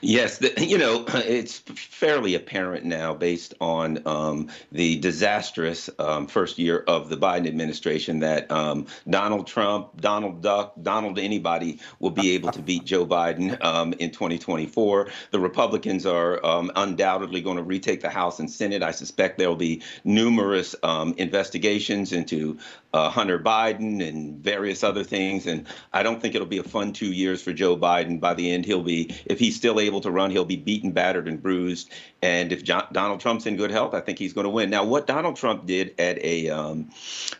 Yes, 0.00 0.38
the, 0.38 0.52
you 0.64 0.78
know, 0.78 1.04
it's 1.14 1.58
fairly 1.58 2.34
apparent 2.34 2.84
now 2.84 3.14
based 3.14 3.54
on 3.60 4.06
um, 4.06 4.48
the 4.70 4.96
disastrous 4.96 5.88
um, 5.98 6.26
first 6.26 6.58
year 6.58 6.84
of 6.86 7.08
the 7.08 7.16
Biden 7.16 7.46
administration 7.46 8.20
that 8.20 8.50
um, 8.50 8.86
Donald 9.08 9.46
Trump, 9.46 10.00
Donald 10.00 10.42
Duck, 10.42 10.74
Donald 10.82 11.18
anybody 11.18 11.80
will 12.00 12.10
be 12.10 12.32
able 12.32 12.50
to 12.52 12.60
beat 12.60 12.84
Joe 12.84 13.06
Biden 13.06 13.62
um, 13.64 13.92
in 13.94 14.10
2024. 14.10 15.08
The 15.30 15.40
Republicans 15.40 16.06
are 16.06 16.44
um, 16.44 16.70
undoubtedly 16.76 17.40
going 17.40 17.56
to 17.56 17.62
retake 17.62 18.00
the 18.00 18.10
House 18.10 18.38
and 18.38 18.50
Senate. 18.50 18.82
I 18.82 18.90
suspect 18.90 19.38
there 19.38 19.48
will 19.48 19.56
be 19.56 19.82
numerous 20.04 20.74
um, 20.82 21.14
investigations 21.16 22.12
into 22.12 22.58
uh, 22.92 23.08
Hunter 23.08 23.38
Biden 23.38 24.06
and 24.06 24.38
various 24.38 24.84
other 24.84 25.04
things. 25.04 25.46
And 25.46 25.66
I 25.92 26.02
don't 26.02 26.20
think 26.20 26.34
it'll 26.34 26.46
be 26.46 26.58
a 26.58 26.62
fun 26.64 26.92
two 26.92 27.12
years 27.12 27.42
for 27.42 27.52
Joe 27.52 27.76
Biden. 27.76 28.20
By 28.20 28.34
the 28.34 28.50
end, 28.50 28.66
he'll 28.66 28.82
be, 28.82 29.14
if 29.26 29.38
he's 29.38 29.56
still 29.56 29.80
able 29.80 30.00
to 30.02 30.10
run, 30.10 30.30
he'll 30.30 30.44
be 30.44 30.56
beaten, 30.56 30.92
battered, 30.92 31.28
and 31.28 31.42
bruised. 31.42 31.90
And 32.20 32.52
if 32.52 32.62
John, 32.62 32.86
Donald 32.92 33.20
Trump's 33.20 33.46
in 33.46 33.56
good 33.56 33.70
health, 33.70 33.94
I 33.94 34.00
think 34.00 34.18
he's 34.18 34.32
going 34.32 34.44
to 34.44 34.50
win. 34.50 34.70
Now, 34.70 34.84
what 34.84 35.06
Donald 35.06 35.36
Trump 35.36 35.66
did 35.66 35.94
at 35.98 36.18
a 36.22 36.50
um, 36.50 36.90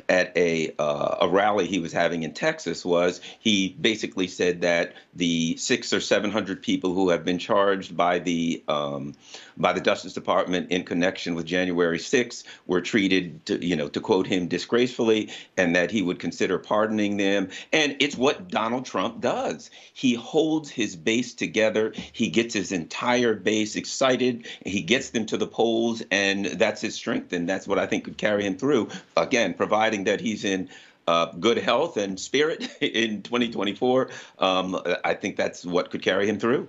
at 0.08 0.36
a 0.36 0.74
uh, 0.78 1.18
a 1.20 1.28
rally 1.28 1.66
he 1.68 1.78
was 1.78 1.92
having 1.92 2.24
in 2.24 2.32
Texas 2.32 2.84
was 2.84 3.20
he 3.38 3.76
basically 3.80 4.26
said 4.26 4.62
that 4.62 4.94
the 5.14 5.56
six 5.56 5.92
or 5.92 6.00
seven 6.00 6.32
hundred 6.32 6.62
people 6.62 6.94
who 6.94 7.10
have 7.10 7.24
been 7.24 7.38
charged 7.38 7.96
by 7.96 8.18
the 8.18 8.64
um, 8.66 9.14
by 9.56 9.72
the 9.72 9.80
Justice 9.80 10.12
Department 10.12 10.70
in 10.70 10.84
connection 10.84 11.34
with 11.34 11.46
January 11.46 11.98
6th 11.98 12.44
were 12.66 12.80
treated, 12.80 13.44
to, 13.46 13.64
you 13.64 13.76
know, 13.76 13.88
to 13.88 14.00
quote 14.00 14.26
him, 14.26 14.48
disgracefully, 14.48 15.30
and 15.56 15.76
that 15.76 15.90
he 15.90 16.02
would 16.02 16.18
consider 16.18 16.58
pardoning 16.58 17.16
them. 17.16 17.48
And 17.72 17.96
it's 18.00 18.16
what 18.16 18.48
Donald 18.48 18.84
Trump 18.84 19.20
does. 19.20 19.70
He 19.92 20.14
holds 20.14 20.70
his 20.70 20.96
base 20.96 21.34
together. 21.34 21.92
He 22.12 22.28
gets 22.28 22.54
his 22.54 22.72
entire 22.72 23.34
base 23.34 23.76
excited. 23.76 24.46
He 24.64 24.82
gets 24.82 25.10
them 25.10 25.26
to 25.26 25.36
the 25.36 25.46
polls, 25.46 26.02
and 26.10 26.46
that's 26.46 26.80
his 26.80 26.94
strength. 26.94 27.32
And 27.32 27.48
that's 27.48 27.66
what 27.66 27.78
I 27.78 27.86
think 27.86 28.04
could 28.04 28.18
carry 28.18 28.44
him 28.44 28.56
through. 28.56 28.88
Again, 29.16 29.54
providing 29.54 30.04
that 30.04 30.20
he's 30.20 30.44
in 30.44 30.68
uh, 31.06 31.26
good 31.32 31.58
health 31.58 31.96
and 31.96 32.18
spirit 32.18 32.62
in 32.80 33.22
2024. 33.22 34.10
Um, 34.38 34.80
I 35.04 35.14
think 35.14 35.36
that's 35.36 35.64
what 35.64 35.90
could 35.90 36.02
carry 36.02 36.28
him 36.28 36.38
through. 36.38 36.68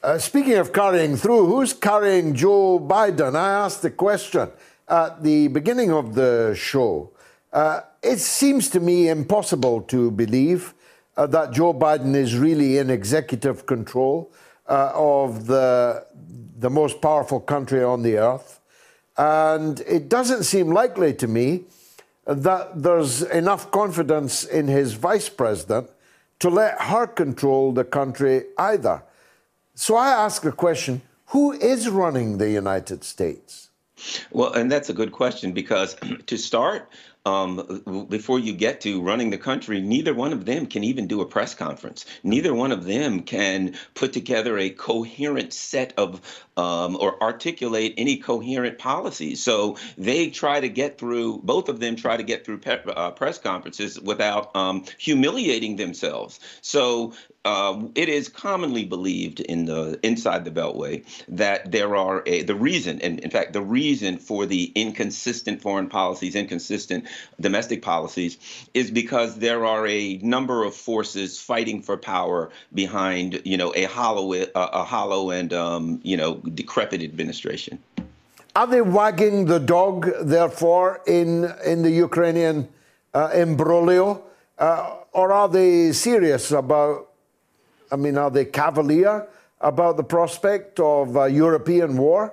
Uh, 0.00 0.16
speaking 0.16 0.54
of 0.54 0.72
carrying 0.72 1.16
through, 1.16 1.44
who's 1.46 1.72
carrying 1.72 2.32
Joe 2.32 2.78
Biden? 2.78 3.34
I 3.34 3.64
asked 3.64 3.82
the 3.82 3.90
question 3.90 4.48
at 4.86 5.24
the 5.24 5.48
beginning 5.48 5.90
of 5.90 6.14
the 6.14 6.54
show. 6.56 7.10
Uh, 7.52 7.80
it 8.00 8.20
seems 8.20 8.70
to 8.70 8.78
me 8.78 9.08
impossible 9.08 9.80
to 9.82 10.12
believe 10.12 10.72
uh, 11.16 11.26
that 11.26 11.50
Joe 11.50 11.74
Biden 11.74 12.14
is 12.14 12.38
really 12.38 12.78
in 12.78 12.90
executive 12.90 13.66
control 13.66 14.30
uh, 14.68 14.92
of 14.94 15.48
the, 15.48 16.06
the 16.56 16.70
most 16.70 17.02
powerful 17.02 17.40
country 17.40 17.82
on 17.82 18.02
the 18.02 18.18
earth. 18.18 18.60
And 19.16 19.80
it 19.80 20.08
doesn't 20.08 20.44
seem 20.44 20.70
likely 20.70 21.12
to 21.14 21.26
me 21.26 21.64
that 22.24 22.84
there's 22.84 23.22
enough 23.22 23.72
confidence 23.72 24.44
in 24.44 24.68
his 24.68 24.92
vice 24.92 25.28
president 25.28 25.90
to 26.38 26.50
let 26.50 26.80
her 26.82 27.08
control 27.08 27.72
the 27.72 27.82
country 27.82 28.44
either. 28.58 29.02
So 29.80 29.94
I 29.94 30.08
ask 30.08 30.44
a 30.44 30.50
question 30.50 31.02
who 31.26 31.52
is 31.52 31.88
running 31.88 32.38
the 32.38 32.50
United 32.50 33.04
States? 33.04 33.70
Well, 34.32 34.52
and 34.52 34.72
that's 34.72 34.88
a 34.88 34.92
good 34.92 35.12
question 35.12 35.52
because 35.52 35.96
to 36.26 36.36
start, 36.36 36.90
um, 37.24 38.06
before 38.08 38.40
you 38.40 38.54
get 38.54 38.80
to 38.80 39.00
running 39.00 39.30
the 39.30 39.38
country, 39.38 39.80
neither 39.80 40.14
one 40.14 40.32
of 40.32 40.46
them 40.46 40.66
can 40.66 40.82
even 40.82 41.06
do 41.06 41.20
a 41.20 41.26
press 41.26 41.54
conference. 41.54 42.06
Neither 42.24 42.54
one 42.54 42.72
of 42.72 42.86
them 42.86 43.22
can 43.22 43.76
put 43.94 44.12
together 44.12 44.58
a 44.58 44.70
coherent 44.70 45.52
set 45.52 45.92
of 45.96 46.22
um, 46.56 46.96
or 46.96 47.22
articulate 47.22 47.94
any 47.98 48.16
coherent 48.16 48.78
policies. 48.78 49.42
So 49.42 49.76
they 49.96 50.30
try 50.30 50.58
to 50.58 50.68
get 50.68 50.98
through, 50.98 51.38
both 51.44 51.68
of 51.68 51.78
them 51.78 51.94
try 51.94 52.16
to 52.16 52.24
get 52.24 52.44
through 52.44 52.58
pe- 52.58 52.82
uh, 52.84 53.12
press 53.12 53.38
conferences 53.38 54.00
without 54.00 54.56
um, 54.56 54.84
humiliating 54.98 55.76
themselves. 55.76 56.40
So 56.62 57.12
uh, 57.48 57.88
it 57.94 58.10
is 58.10 58.28
commonly 58.28 58.84
believed 58.84 59.40
in 59.40 59.64
the 59.64 59.98
inside 60.02 60.44
the 60.44 60.50
Beltway 60.50 61.02
that 61.28 61.72
there 61.72 61.96
are 61.96 62.22
a 62.26 62.42
the 62.42 62.54
reason, 62.54 63.00
and 63.00 63.20
in 63.20 63.30
fact, 63.30 63.54
the 63.54 63.62
reason 63.62 64.18
for 64.18 64.44
the 64.44 64.70
inconsistent 64.74 65.62
foreign 65.62 65.88
policies, 65.88 66.36
inconsistent 66.36 67.06
domestic 67.40 67.80
policies, 67.80 68.36
is 68.74 68.90
because 68.90 69.36
there 69.36 69.64
are 69.64 69.86
a 69.86 70.18
number 70.18 70.62
of 70.62 70.74
forces 70.74 71.40
fighting 71.40 71.80
for 71.80 71.96
power 71.96 72.50
behind, 72.74 73.40
you 73.46 73.56
know, 73.56 73.72
a 73.74 73.84
hollow, 73.84 74.34
a, 74.34 74.46
a 74.54 74.84
hollow 74.84 75.30
and 75.30 75.54
um, 75.54 76.00
you 76.02 76.18
know 76.18 76.34
decrepit 76.52 77.02
administration. 77.02 77.78
Are 78.56 78.66
they 78.66 78.82
wagging 78.82 79.46
the 79.46 79.58
dog, 79.58 80.10
therefore, 80.20 81.00
in 81.06 81.50
in 81.64 81.80
the 81.80 81.92
Ukrainian 82.08 82.68
uh, 83.14 83.30
imbroglio, 83.32 84.20
uh, 84.58 84.96
or 85.12 85.32
are 85.32 85.48
they 85.48 85.92
serious 85.92 86.50
about? 86.50 87.07
I 87.90 87.96
mean, 87.96 88.18
are 88.18 88.30
they 88.30 88.44
cavalier 88.44 89.26
about 89.60 89.96
the 89.96 90.04
prospect 90.04 90.80
of 90.80 91.16
a 91.16 91.28
European 91.28 91.96
war? 91.96 92.32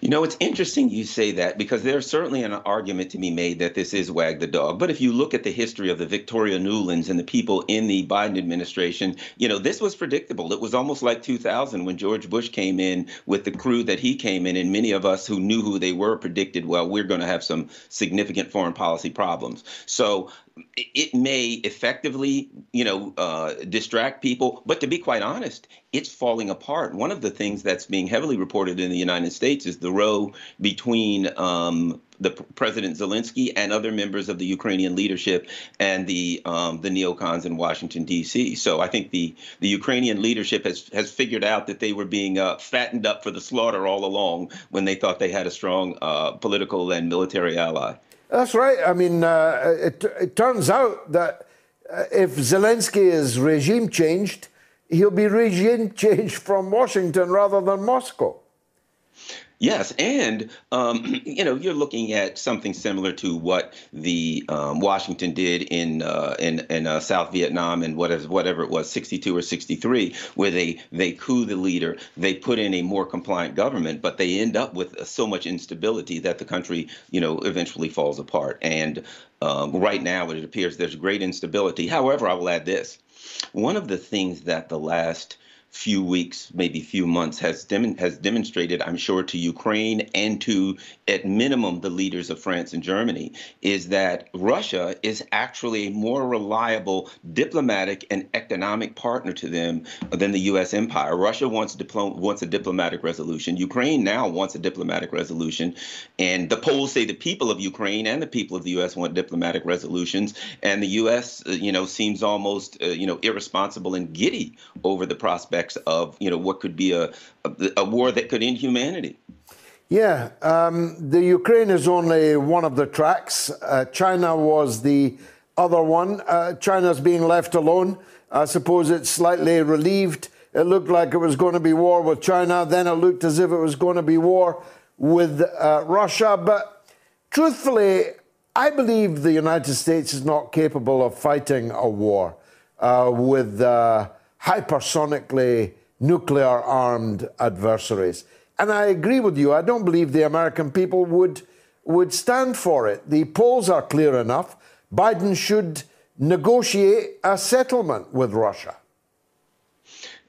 You 0.00 0.08
know, 0.08 0.24
it's 0.24 0.36
interesting 0.40 0.90
you 0.90 1.04
say 1.04 1.30
that 1.32 1.58
because 1.58 1.84
there's 1.84 2.08
certainly 2.08 2.42
an 2.42 2.52
argument 2.52 3.12
to 3.12 3.18
be 3.18 3.30
made 3.30 3.60
that 3.60 3.76
this 3.76 3.94
is 3.94 4.10
wag 4.10 4.40
the 4.40 4.48
dog. 4.48 4.80
But 4.80 4.90
if 4.90 5.00
you 5.00 5.12
look 5.12 5.32
at 5.32 5.44
the 5.44 5.52
history 5.52 5.90
of 5.90 5.98
the 5.98 6.06
Victoria 6.06 6.58
Nulands 6.58 7.08
and 7.08 7.20
the 7.20 7.24
people 7.24 7.64
in 7.68 7.86
the 7.86 8.04
Biden 8.06 8.36
administration, 8.36 9.16
you 9.36 9.48
know, 9.48 9.58
this 9.58 9.80
was 9.80 9.94
predictable. 9.94 10.52
It 10.52 10.60
was 10.60 10.74
almost 10.74 11.04
like 11.04 11.22
2000 11.22 11.84
when 11.84 11.98
George 11.98 12.28
Bush 12.28 12.48
came 12.48 12.80
in 12.80 13.08
with 13.26 13.44
the 13.44 13.52
crew 13.52 13.84
that 13.84 14.00
he 14.00 14.16
came 14.16 14.44
in, 14.44 14.56
and 14.56 14.72
many 14.72 14.90
of 14.90 15.06
us 15.06 15.24
who 15.24 15.38
knew 15.38 15.62
who 15.62 15.78
they 15.78 15.92
were 15.92 16.16
predicted, 16.16 16.66
well, 16.66 16.88
we're 16.88 17.04
going 17.04 17.20
to 17.20 17.26
have 17.26 17.44
some 17.44 17.68
significant 17.88 18.50
foreign 18.50 18.72
policy 18.72 19.10
problems. 19.10 19.62
So 19.86 20.32
it 20.76 21.14
may 21.14 21.52
effectively, 21.52 22.50
you 22.72 22.84
know, 22.84 23.14
uh, 23.16 23.54
distract 23.68 24.22
people. 24.22 24.62
But 24.66 24.80
to 24.80 24.86
be 24.86 24.98
quite 24.98 25.22
honest, 25.22 25.68
it's 25.92 26.08
falling 26.08 26.50
apart. 26.50 26.94
One 26.94 27.10
of 27.10 27.20
the 27.20 27.30
things 27.30 27.62
that's 27.62 27.86
being 27.86 28.06
heavily 28.06 28.36
reported 28.36 28.80
in 28.80 28.90
the 28.90 28.96
United 28.96 29.32
States 29.32 29.66
is 29.66 29.78
the 29.78 29.92
row 29.92 30.32
between 30.60 31.28
um, 31.38 32.00
the 32.20 32.30
President 32.30 32.96
Zelensky 32.96 33.52
and 33.54 33.72
other 33.72 33.92
members 33.92 34.28
of 34.28 34.38
the 34.38 34.46
Ukrainian 34.46 34.94
leadership 34.94 35.48
and 35.78 36.06
the 36.06 36.40
um, 36.44 36.80
the 36.80 36.88
neocons 36.88 37.44
in 37.44 37.56
Washington 37.56 38.04
D.C. 38.04 38.54
So 38.54 38.80
I 38.80 38.88
think 38.88 39.10
the 39.10 39.34
the 39.60 39.68
Ukrainian 39.68 40.22
leadership 40.22 40.64
has 40.64 40.88
has 40.92 41.10
figured 41.10 41.44
out 41.44 41.66
that 41.66 41.80
they 41.80 41.92
were 41.92 42.04
being 42.04 42.38
uh, 42.38 42.56
fattened 42.58 43.06
up 43.06 43.22
for 43.22 43.30
the 43.30 43.40
slaughter 43.40 43.86
all 43.86 44.04
along 44.04 44.52
when 44.70 44.84
they 44.84 44.94
thought 44.94 45.18
they 45.18 45.30
had 45.30 45.46
a 45.46 45.50
strong 45.50 45.98
uh, 46.00 46.32
political 46.32 46.92
and 46.92 47.08
military 47.08 47.58
ally. 47.58 47.94
That's 48.32 48.54
right. 48.54 48.78
I 48.84 48.94
mean, 48.94 49.22
uh, 49.22 49.76
it, 49.78 50.02
it 50.18 50.36
turns 50.36 50.70
out 50.70 51.12
that 51.12 51.46
uh, 51.92 52.04
if 52.10 52.36
Zelensky 52.36 53.12
is 53.12 53.38
regime 53.38 53.90
changed, 53.90 54.48
he'll 54.88 55.10
be 55.10 55.26
regime 55.26 55.92
changed 55.94 56.36
from 56.36 56.70
Washington 56.70 57.28
rather 57.28 57.60
than 57.60 57.84
Moscow. 57.84 58.41
Yes, 59.62 59.94
and 59.96 60.50
um, 60.72 61.20
you 61.24 61.44
know 61.44 61.54
you're 61.54 61.72
looking 61.72 62.12
at 62.14 62.36
something 62.36 62.74
similar 62.74 63.12
to 63.12 63.36
what 63.36 63.74
the 63.92 64.44
um, 64.48 64.80
Washington 64.80 65.34
did 65.34 65.62
in 65.62 66.02
uh, 66.02 66.34
in, 66.40 66.66
in 66.68 66.88
uh, 66.88 66.98
South 66.98 67.30
Vietnam 67.32 67.84
and 67.84 67.96
whatever 67.96 68.26
whatever 68.26 68.64
it 68.64 68.70
was, 68.70 68.90
62 68.90 69.36
or 69.36 69.40
63, 69.40 70.16
where 70.34 70.50
they 70.50 70.80
they 70.90 71.12
coup 71.12 71.44
the 71.44 71.54
leader, 71.54 71.96
they 72.16 72.34
put 72.34 72.58
in 72.58 72.74
a 72.74 72.82
more 72.82 73.06
compliant 73.06 73.54
government, 73.54 74.02
but 74.02 74.18
they 74.18 74.40
end 74.40 74.56
up 74.56 74.74
with 74.74 75.06
so 75.06 75.28
much 75.28 75.46
instability 75.46 76.18
that 76.18 76.38
the 76.38 76.44
country 76.44 76.88
you 77.12 77.20
know 77.20 77.38
eventually 77.38 77.88
falls 77.88 78.18
apart. 78.18 78.58
And 78.62 79.04
um, 79.40 79.76
right 79.76 80.02
now, 80.02 80.28
it 80.30 80.42
appears 80.42 80.76
there's 80.76 80.96
great 80.96 81.22
instability. 81.22 81.86
However, 81.86 82.26
I 82.26 82.34
will 82.34 82.48
add 82.48 82.66
this: 82.66 82.98
one 83.52 83.76
of 83.76 83.86
the 83.86 83.96
things 83.96 84.40
that 84.40 84.68
the 84.68 84.78
last 84.80 85.36
few 85.72 86.04
weeks, 86.04 86.52
maybe 86.52 86.82
few 86.82 87.06
months, 87.06 87.38
has 87.38 87.64
dem- 87.64 87.96
has 87.96 88.18
demonstrated, 88.18 88.82
I'm 88.82 88.98
sure, 88.98 89.22
to 89.22 89.38
Ukraine 89.38 90.02
and 90.14 90.38
to, 90.42 90.76
at 91.08 91.24
minimum, 91.24 91.80
the 91.80 91.88
leaders 91.88 92.28
of 92.28 92.38
France 92.38 92.74
and 92.74 92.82
Germany, 92.82 93.32
is 93.62 93.88
that 93.88 94.28
Russia 94.34 94.94
is 95.02 95.24
actually 95.32 95.86
a 95.86 95.90
more 95.90 96.28
reliable 96.28 97.10
diplomatic 97.32 98.04
and 98.10 98.28
economic 98.34 98.94
partner 98.96 99.32
to 99.32 99.48
them 99.48 99.84
than 100.10 100.32
the 100.32 100.40
U.S. 100.40 100.74
empire. 100.74 101.16
Russia 101.16 101.48
wants 101.48 101.74
diplo- 101.74 102.16
wants 102.16 102.42
a 102.42 102.46
diplomatic 102.46 103.02
resolution. 103.02 103.56
Ukraine 103.56 104.04
now 104.04 104.28
wants 104.28 104.54
a 104.54 104.58
diplomatic 104.58 105.10
resolution, 105.10 105.74
and 106.18 106.50
the 106.50 106.58
polls 106.58 106.92
say 106.92 107.06
the 107.06 107.14
people 107.14 107.50
of 107.50 107.60
Ukraine 107.60 108.06
and 108.06 108.20
the 108.20 108.26
people 108.26 108.58
of 108.58 108.62
the 108.62 108.72
U.S. 108.72 108.94
want 108.94 109.14
diplomatic 109.14 109.64
resolutions, 109.64 110.34
and 110.62 110.82
the 110.82 110.88
U.S. 111.02 111.42
Uh, 111.46 111.52
you 111.52 111.72
know 111.72 111.86
seems 111.86 112.22
almost 112.22 112.82
uh, 112.82 112.86
you 112.86 113.06
know 113.06 113.18
irresponsible 113.22 113.94
and 113.94 114.12
giddy 114.12 114.58
over 114.84 115.06
the 115.06 115.14
prospect 115.14 115.61
of 115.86 116.16
you 116.20 116.30
know 116.30 116.38
what 116.38 116.60
could 116.60 116.76
be 116.76 116.92
a 116.92 117.12
a, 117.44 117.50
a 117.78 117.84
war 117.84 118.12
that 118.12 118.28
could 118.28 118.42
end 118.42 118.58
humanity. 118.58 119.18
Yeah, 119.88 120.30
um, 120.40 120.96
the 121.10 121.22
Ukraine 121.22 121.68
is 121.68 121.86
only 121.86 122.36
one 122.36 122.64
of 122.64 122.76
the 122.76 122.86
tracks. 122.86 123.50
Uh, 123.50 123.84
China 123.86 124.34
was 124.34 124.80
the 124.80 125.18
other 125.58 125.82
one. 125.82 126.22
Uh, 126.26 126.54
China's 126.54 126.98
being 126.98 127.22
left 127.22 127.54
alone. 127.54 127.98
I 128.30 128.46
suppose 128.46 128.88
it's 128.88 129.10
slightly 129.10 129.60
relieved. 129.62 130.28
It 130.54 130.62
looked 130.62 130.88
like 130.88 131.12
it 131.12 131.18
was 131.18 131.36
going 131.36 131.52
to 131.54 131.60
be 131.60 131.74
war 131.74 132.00
with 132.00 132.22
China. 132.22 132.64
Then 132.64 132.86
it 132.86 132.92
looked 132.92 133.24
as 133.24 133.38
if 133.38 133.50
it 133.50 133.56
was 133.56 133.74
going 133.74 133.96
to 133.96 134.02
be 134.02 134.16
war 134.16 134.62
with 134.96 135.42
uh, 135.42 135.84
Russia. 135.86 136.38
But 136.42 136.86
truthfully, 137.30 138.04
I 138.56 138.70
believe 138.70 139.22
the 139.22 139.32
United 139.32 139.74
States 139.74 140.14
is 140.14 140.24
not 140.24 140.52
capable 140.52 141.04
of 141.04 141.18
fighting 141.18 141.70
a 141.70 141.88
war 141.88 142.36
uh, 142.78 143.10
with 143.12 143.60
uh, 143.60 144.08
hypersonically 144.44 145.72
nuclear 146.00 146.46
armed 146.46 147.28
adversaries. 147.38 148.24
And 148.58 148.72
I 148.72 148.86
agree 148.86 149.20
with 149.20 149.38
you. 149.38 149.52
I 149.52 149.62
don't 149.62 149.84
believe 149.84 150.12
the 150.12 150.22
American 150.22 150.70
people 150.70 151.04
would, 151.06 151.42
would 151.84 152.12
stand 152.12 152.56
for 152.56 152.88
it. 152.88 153.08
The 153.08 153.24
polls 153.24 153.68
are 153.68 153.82
clear 153.82 154.16
enough. 154.16 154.56
Biden 154.94 155.36
should 155.36 155.82
negotiate 156.18 157.18
a 157.24 157.38
settlement 157.38 158.12
with 158.12 158.32
Russia. 158.32 158.76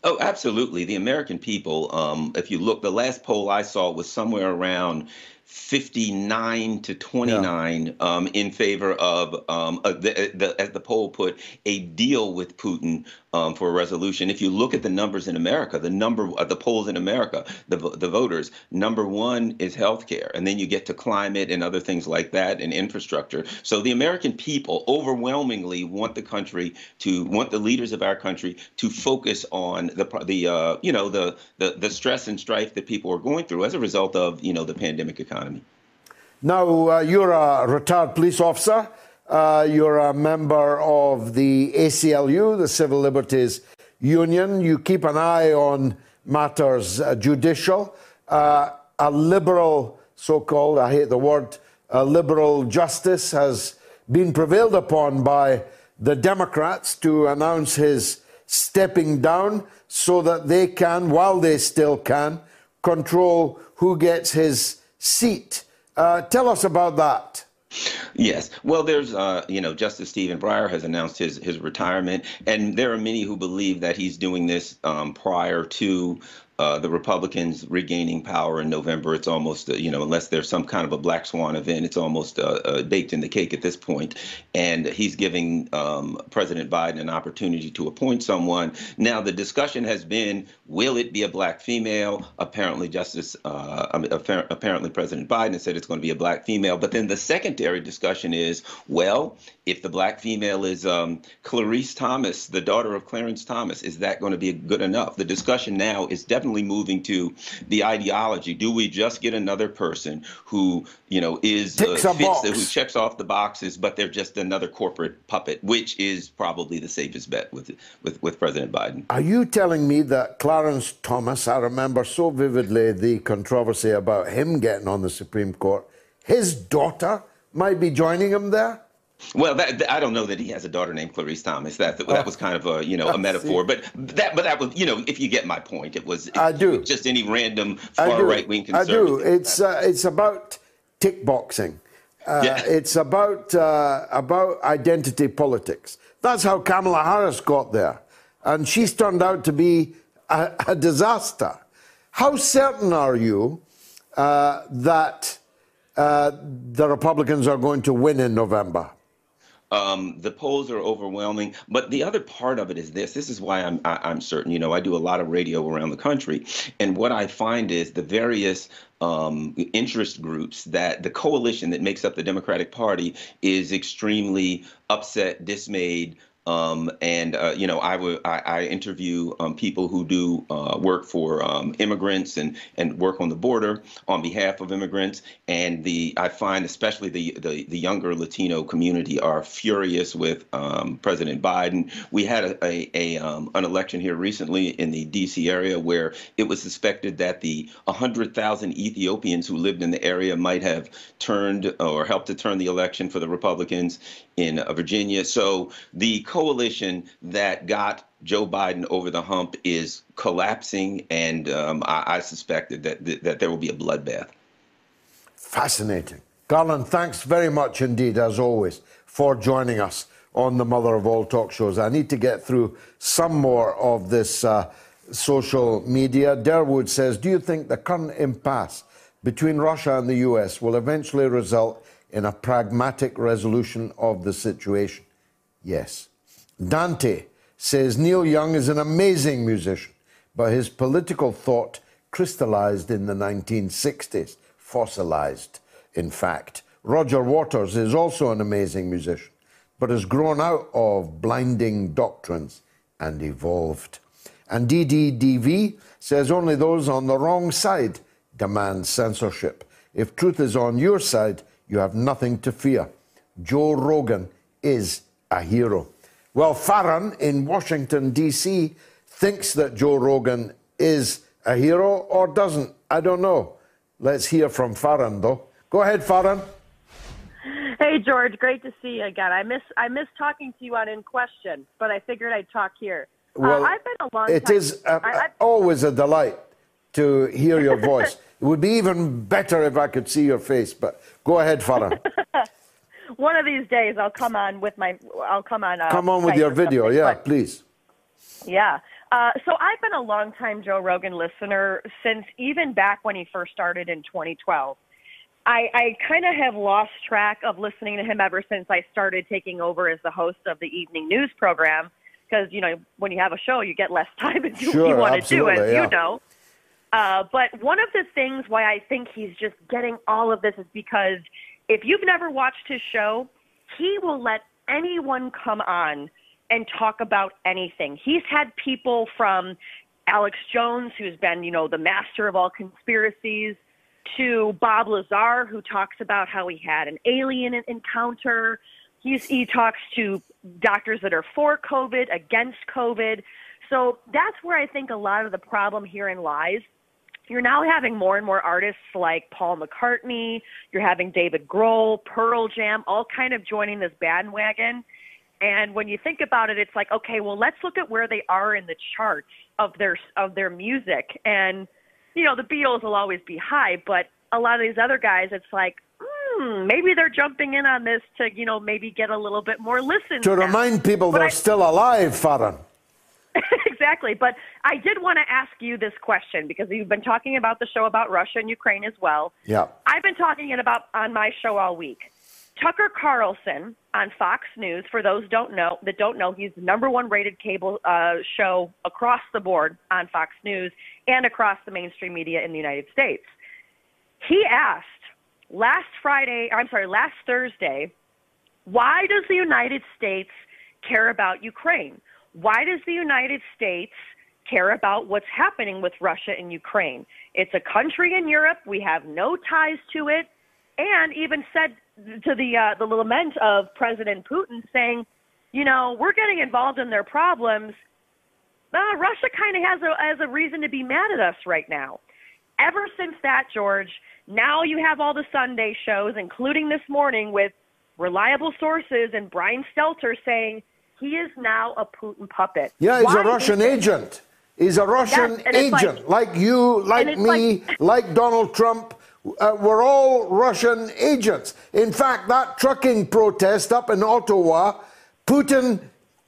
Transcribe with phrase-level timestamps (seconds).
[0.06, 0.84] Oh, absolutely.
[0.84, 5.08] The American people, um, if you look, the last poll I saw was somewhere around
[5.46, 7.94] 59 to 29 yeah.
[8.00, 13.06] um, in favor of, um, the, the, as the poll put, a deal with Putin
[13.34, 14.30] um, for a resolution.
[14.30, 17.46] If you look at the numbers in America, the number of the polls in America,
[17.68, 20.32] the, the voters, number one is healthcare.
[20.34, 23.44] And then you get to climate and other things like that and infrastructure.
[23.64, 28.58] So the American people overwhelmingly want the country to, want the leaders of our country
[28.78, 32.86] to focus on the, the uh, you know, the, the, the stress and strife that
[32.86, 35.33] people are going through as a result of, you know, the pandemic economy.
[36.42, 38.88] Now, uh, you're a retired police officer.
[39.30, 43.62] Uh, you're a member of the ACLU, the Civil Liberties
[44.00, 44.62] Union.
[44.62, 45.96] You keep an eye on
[46.26, 47.96] matters uh, judicial.
[48.28, 51.58] Uh, a liberal, so called, I hate the word,
[51.90, 53.76] a liberal justice has
[54.12, 55.64] been prevailed upon by
[56.00, 62.42] the Democrats to announce his stepping down so that they can, while they still can,
[62.82, 65.66] control who gets his seat.
[65.96, 67.46] Uh, tell us about that.
[68.14, 68.52] Yes.
[68.64, 72.94] Well, there's, uh, you know, Justice Stephen Breyer has announced his his retirement, and there
[72.94, 76.20] are many who believe that he's doing this um, prior to
[76.64, 79.14] uh, the Republicans regaining power in November.
[79.14, 81.98] It's almost, uh, you know, unless there's some kind of a black swan event, it's
[81.98, 84.16] almost uh, uh baked in the cake at this point.
[84.56, 88.72] And he's giving um, President Biden an opportunity to appoint someone.
[88.98, 92.26] Now, the discussion has been will it be a black female?
[92.40, 93.88] Apparently, Justice, uh,
[94.50, 96.78] apparently, President Biden said it's going to be a black female.
[96.78, 102.48] But then the secondary discussion is well, if the black female is um, Clarence Thomas,
[102.48, 105.16] the daughter of Clarence Thomas, is that going to be good enough?
[105.16, 107.34] The discussion now is definitely moving to
[107.70, 108.54] the ideology.
[108.54, 113.18] Do we just get another person who, you know, is uh, fits, who checks off
[113.18, 117.72] the boxes, but they're just another corporate puppet, which is probably the safest bet with
[118.02, 119.06] with, with President Biden.
[119.10, 121.48] Are you telling me that Clarence Thomas?
[121.48, 125.88] I remember so vividly the controversy about him getting on the Supreme Court.
[126.26, 127.24] His daughter
[127.54, 128.83] might be joining him there.
[129.36, 131.78] Well, that, I don't know that he has a daughter named Clarice Thomas.
[131.78, 132.24] That that, oh.
[132.24, 135.04] was kind of a you know a metaphor, but that but that was you know
[135.08, 138.66] if you get my point, it was I do just any random far right wing
[138.66, 138.96] conservative.
[138.96, 139.20] I do.
[139.20, 140.58] It's uh, it's about
[141.00, 141.80] tick boxing.
[142.26, 142.64] Uh, yeah.
[142.66, 145.98] It's about uh, about identity politics.
[146.22, 148.02] That's how Kamala Harris got there,
[148.44, 149.96] and she's turned out to be
[150.30, 151.60] a, a disaster.
[152.12, 153.62] How certain are you
[154.16, 155.38] uh, that
[155.98, 156.32] uh,
[156.72, 158.90] the Republicans are going to win in November?
[159.74, 163.14] Um, the polls are overwhelming, but the other part of it is this.
[163.14, 164.52] This is why I'm I, am i am certain.
[164.52, 166.46] You know, I do a lot of radio around the country,
[166.80, 168.70] and what I find is the various
[169.02, 175.44] um, interest groups that the coalition that makes up the Democratic Party is extremely upset,
[175.44, 180.46] dismayed, Um, and uh, you know, I would I, I interview um, people who do
[180.50, 185.22] uh, work for um, immigrants and and work on the border on behalf of immigrants.
[185.48, 190.98] And the I find especially the the, the younger Latino community are furious with um,
[190.98, 191.92] President Biden.
[192.12, 195.50] We had a, a, a um, an election here recently in the D.C.
[195.50, 200.64] area where it was suspected that the 100,000 Ethiopians who lived in the area might
[200.64, 200.90] have
[201.20, 204.00] turned or helped to turn the election for the Republicans
[204.36, 205.24] in uh, Virginia.
[205.24, 212.16] So the coalition that got Joe Biden over the hump is collapsing, and um, I,
[212.16, 214.30] I suspect that, that, that there will be a bloodbath.
[215.36, 216.22] Fascinating.
[216.48, 221.24] Garland, thanks very much indeed, as always, for joining us on the mother of all
[221.24, 221.78] talk shows.
[221.78, 224.74] I need to get through some more of this uh,
[225.12, 226.36] social media.
[226.36, 228.84] Derwood says Do you think the current impasse
[229.24, 235.06] between Russia and the US will eventually result in a pragmatic resolution of the situation?
[235.64, 236.10] Yes.
[236.70, 237.26] Dante
[237.58, 239.94] says Neil Young is an amazing musician,
[240.36, 241.80] but his political thought
[242.12, 245.60] crystallized in the 1960s, fossilized,
[245.94, 246.62] in fact.
[246.84, 249.32] Roger Waters is also an amazing musician,
[249.80, 252.62] but has grown out of blinding doctrines
[253.00, 254.00] and evolved.
[254.50, 258.00] And DDDV says only those on the wrong side
[258.38, 259.64] demand censorship.
[259.94, 262.90] If truth is on your side, you have nothing to fear.
[263.42, 264.30] Joe Rogan
[264.62, 265.88] is a hero.
[266.34, 268.76] Well, Farron in Washington, D.C.,
[269.08, 272.74] thinks that Joe Rogan is a hero or doesn't.
[272.90, 273.54] I don't know.
[274.00, 275.44] Let's hear from Farron, though.
[275.70, 276.42] Go ahead, Farron.
[277.80, 278.38] Hey, George.
[278.40, 279.32] Great to see you again.
[279.32, 282.72] I miss I miss talking to you on In Question, but I figured I'd talk
[282.80, 283.08] here.
[283.36, 284.56] Uh, Well, uh, I've been a long it time.
[284.56, 286.38] is uh, I, always a delight
[286.94, 288.14] to hear your voice.
[288.42, 292.00] it would be even better if I could see your face, but go ahead, Farron.
[293.18, 294.98] one of these days, I'll come on with my.
[295.26, 295.82] I'll come on.
[295.82, 296.90] Uh, Come on with your video.
[296.90, 297.64] Yeah, but- please.
[298.46, 298.80] Yeah.
[299.12, 303.52] Uh, so I've been a longtime Joe Rogan listener since even back when he first
[303.52, 304.76] started in 2012.
[305.46, 309.26] I, I kind of have lost track of listening to him ever since I started
[309.30, 311.92] taking over as the host of the evening news program.
[312.28, 314.74] Because you know, when you have a show, you get less time to do what
[314.74, 315.84] Sure, you want to do, as yeah.
[315.84, 316.22] you know.
[316.92, 320.54] Uh, but one of the things why I think he's just getting all of this
[320.58, 321.20] is because
[321.68, 323.28] if you've never watched his show,
[323.78, 326.10] he will let anyone come on
[326.50, 327.98] and talk about anything.
[328.04, 329.58] He's had people from
[330.08, 333.56] Alex Jones, who's been, you know, the master of all conspiracies,
[334.18, 338.60] to Bob Lazar, who talks about how he had an alien encounter.
[339.00, 340.22] He's, he talks to
[340.60, 343.24] doctors that are for COVID, against COVID.
[343.70, 346.62] So that's where I think a lot of the problem herein lies.
[347.28, 350.42] You're now having more and more artists like Paul McCartney.
[350.72, 354.84] You're having David Grohl, Pearl Jam, all kind of joining this bandwagon.
[355.42, 358.24] And when you think about it, it's like, okay, well, let's look at where they
[358.30, 359.28] are in the charts
[359.60, 361.20] of their of their music.
[361.26, 361.68] And
[362.16, 365.30] you know, the Beatles will always be high, but a lot of these other guys,
[365.32, 369.18] it's like, hmm, maybe they're jumping in on this to, you know, maybe get a
[369.18, 370.22] little bit more listens.
[370.24, 370.46] To now.
[370.46, 372.58] remind people But they're I- still alive, Farron.
[373.66, 374.14] exactly.
[374.14, 377.68] But I did want to ask you this question because you've been talking about the
[377.74, 379.34] show about Russia and Ukraine as well.
[379.46, 379.68] Yeah.
[379.86, 382.00] I've been talking it about on my show all week.
[382.62, 384.86] Tucker Carlson on Fox News.
[384.92, 388.72] For those don't know that don't know, he's the number one rated cable uh, show
[388.86, 390.72] across the board on Fox News
[391.08, 393.24] and across the mainstream media in the United States.
[394.28, 394.86] He asked
[395.50, 397.92] last Friday, I'm sorry, last Thursday,
[398.66, 400.30] why does the United States
[400.88, 402.00] care about Ukraine?
[402.34, 403.94] Why does the United States
[404.50, 407.06] care about what's happening with Russia and Ukraine?
[407.34, 408.60] It's a country in Europe.
[408.66, 410.28] We have no ties to it.
[410.78, 411.76] And even said
[412.24, 415.06] to the uh, the lament of President Putin, saying,
[415.52, 417.74] you know, we're getting involved in their problems.
[418.74, 421.70] Uh, Russia kind of has a has a reason to be mad at us right
[421.70, 422.00] now.
[422.60, 423.90] Ever since that, George,
[424.28, 427.52] now you have all the Sunday shows, including this morning with
[428.00, 430.64] reliable sources and Brian Stelter saying
[431.00, 432.74] he is now a Putin puppet.
[432.80, 433.66] Yeah, he's Why a Russian it?
[433.66, 434.22] agent.
[434.58, 438.94] He's a Russian and it's like- agent, like, you, like me, like, Donald Trump.
[439.40, 441.54] Uh, we're all Russian agents.
[441.72, 444.80] In fact, that trucking protest up in Ottawa,
[445.26, 445.80] Putin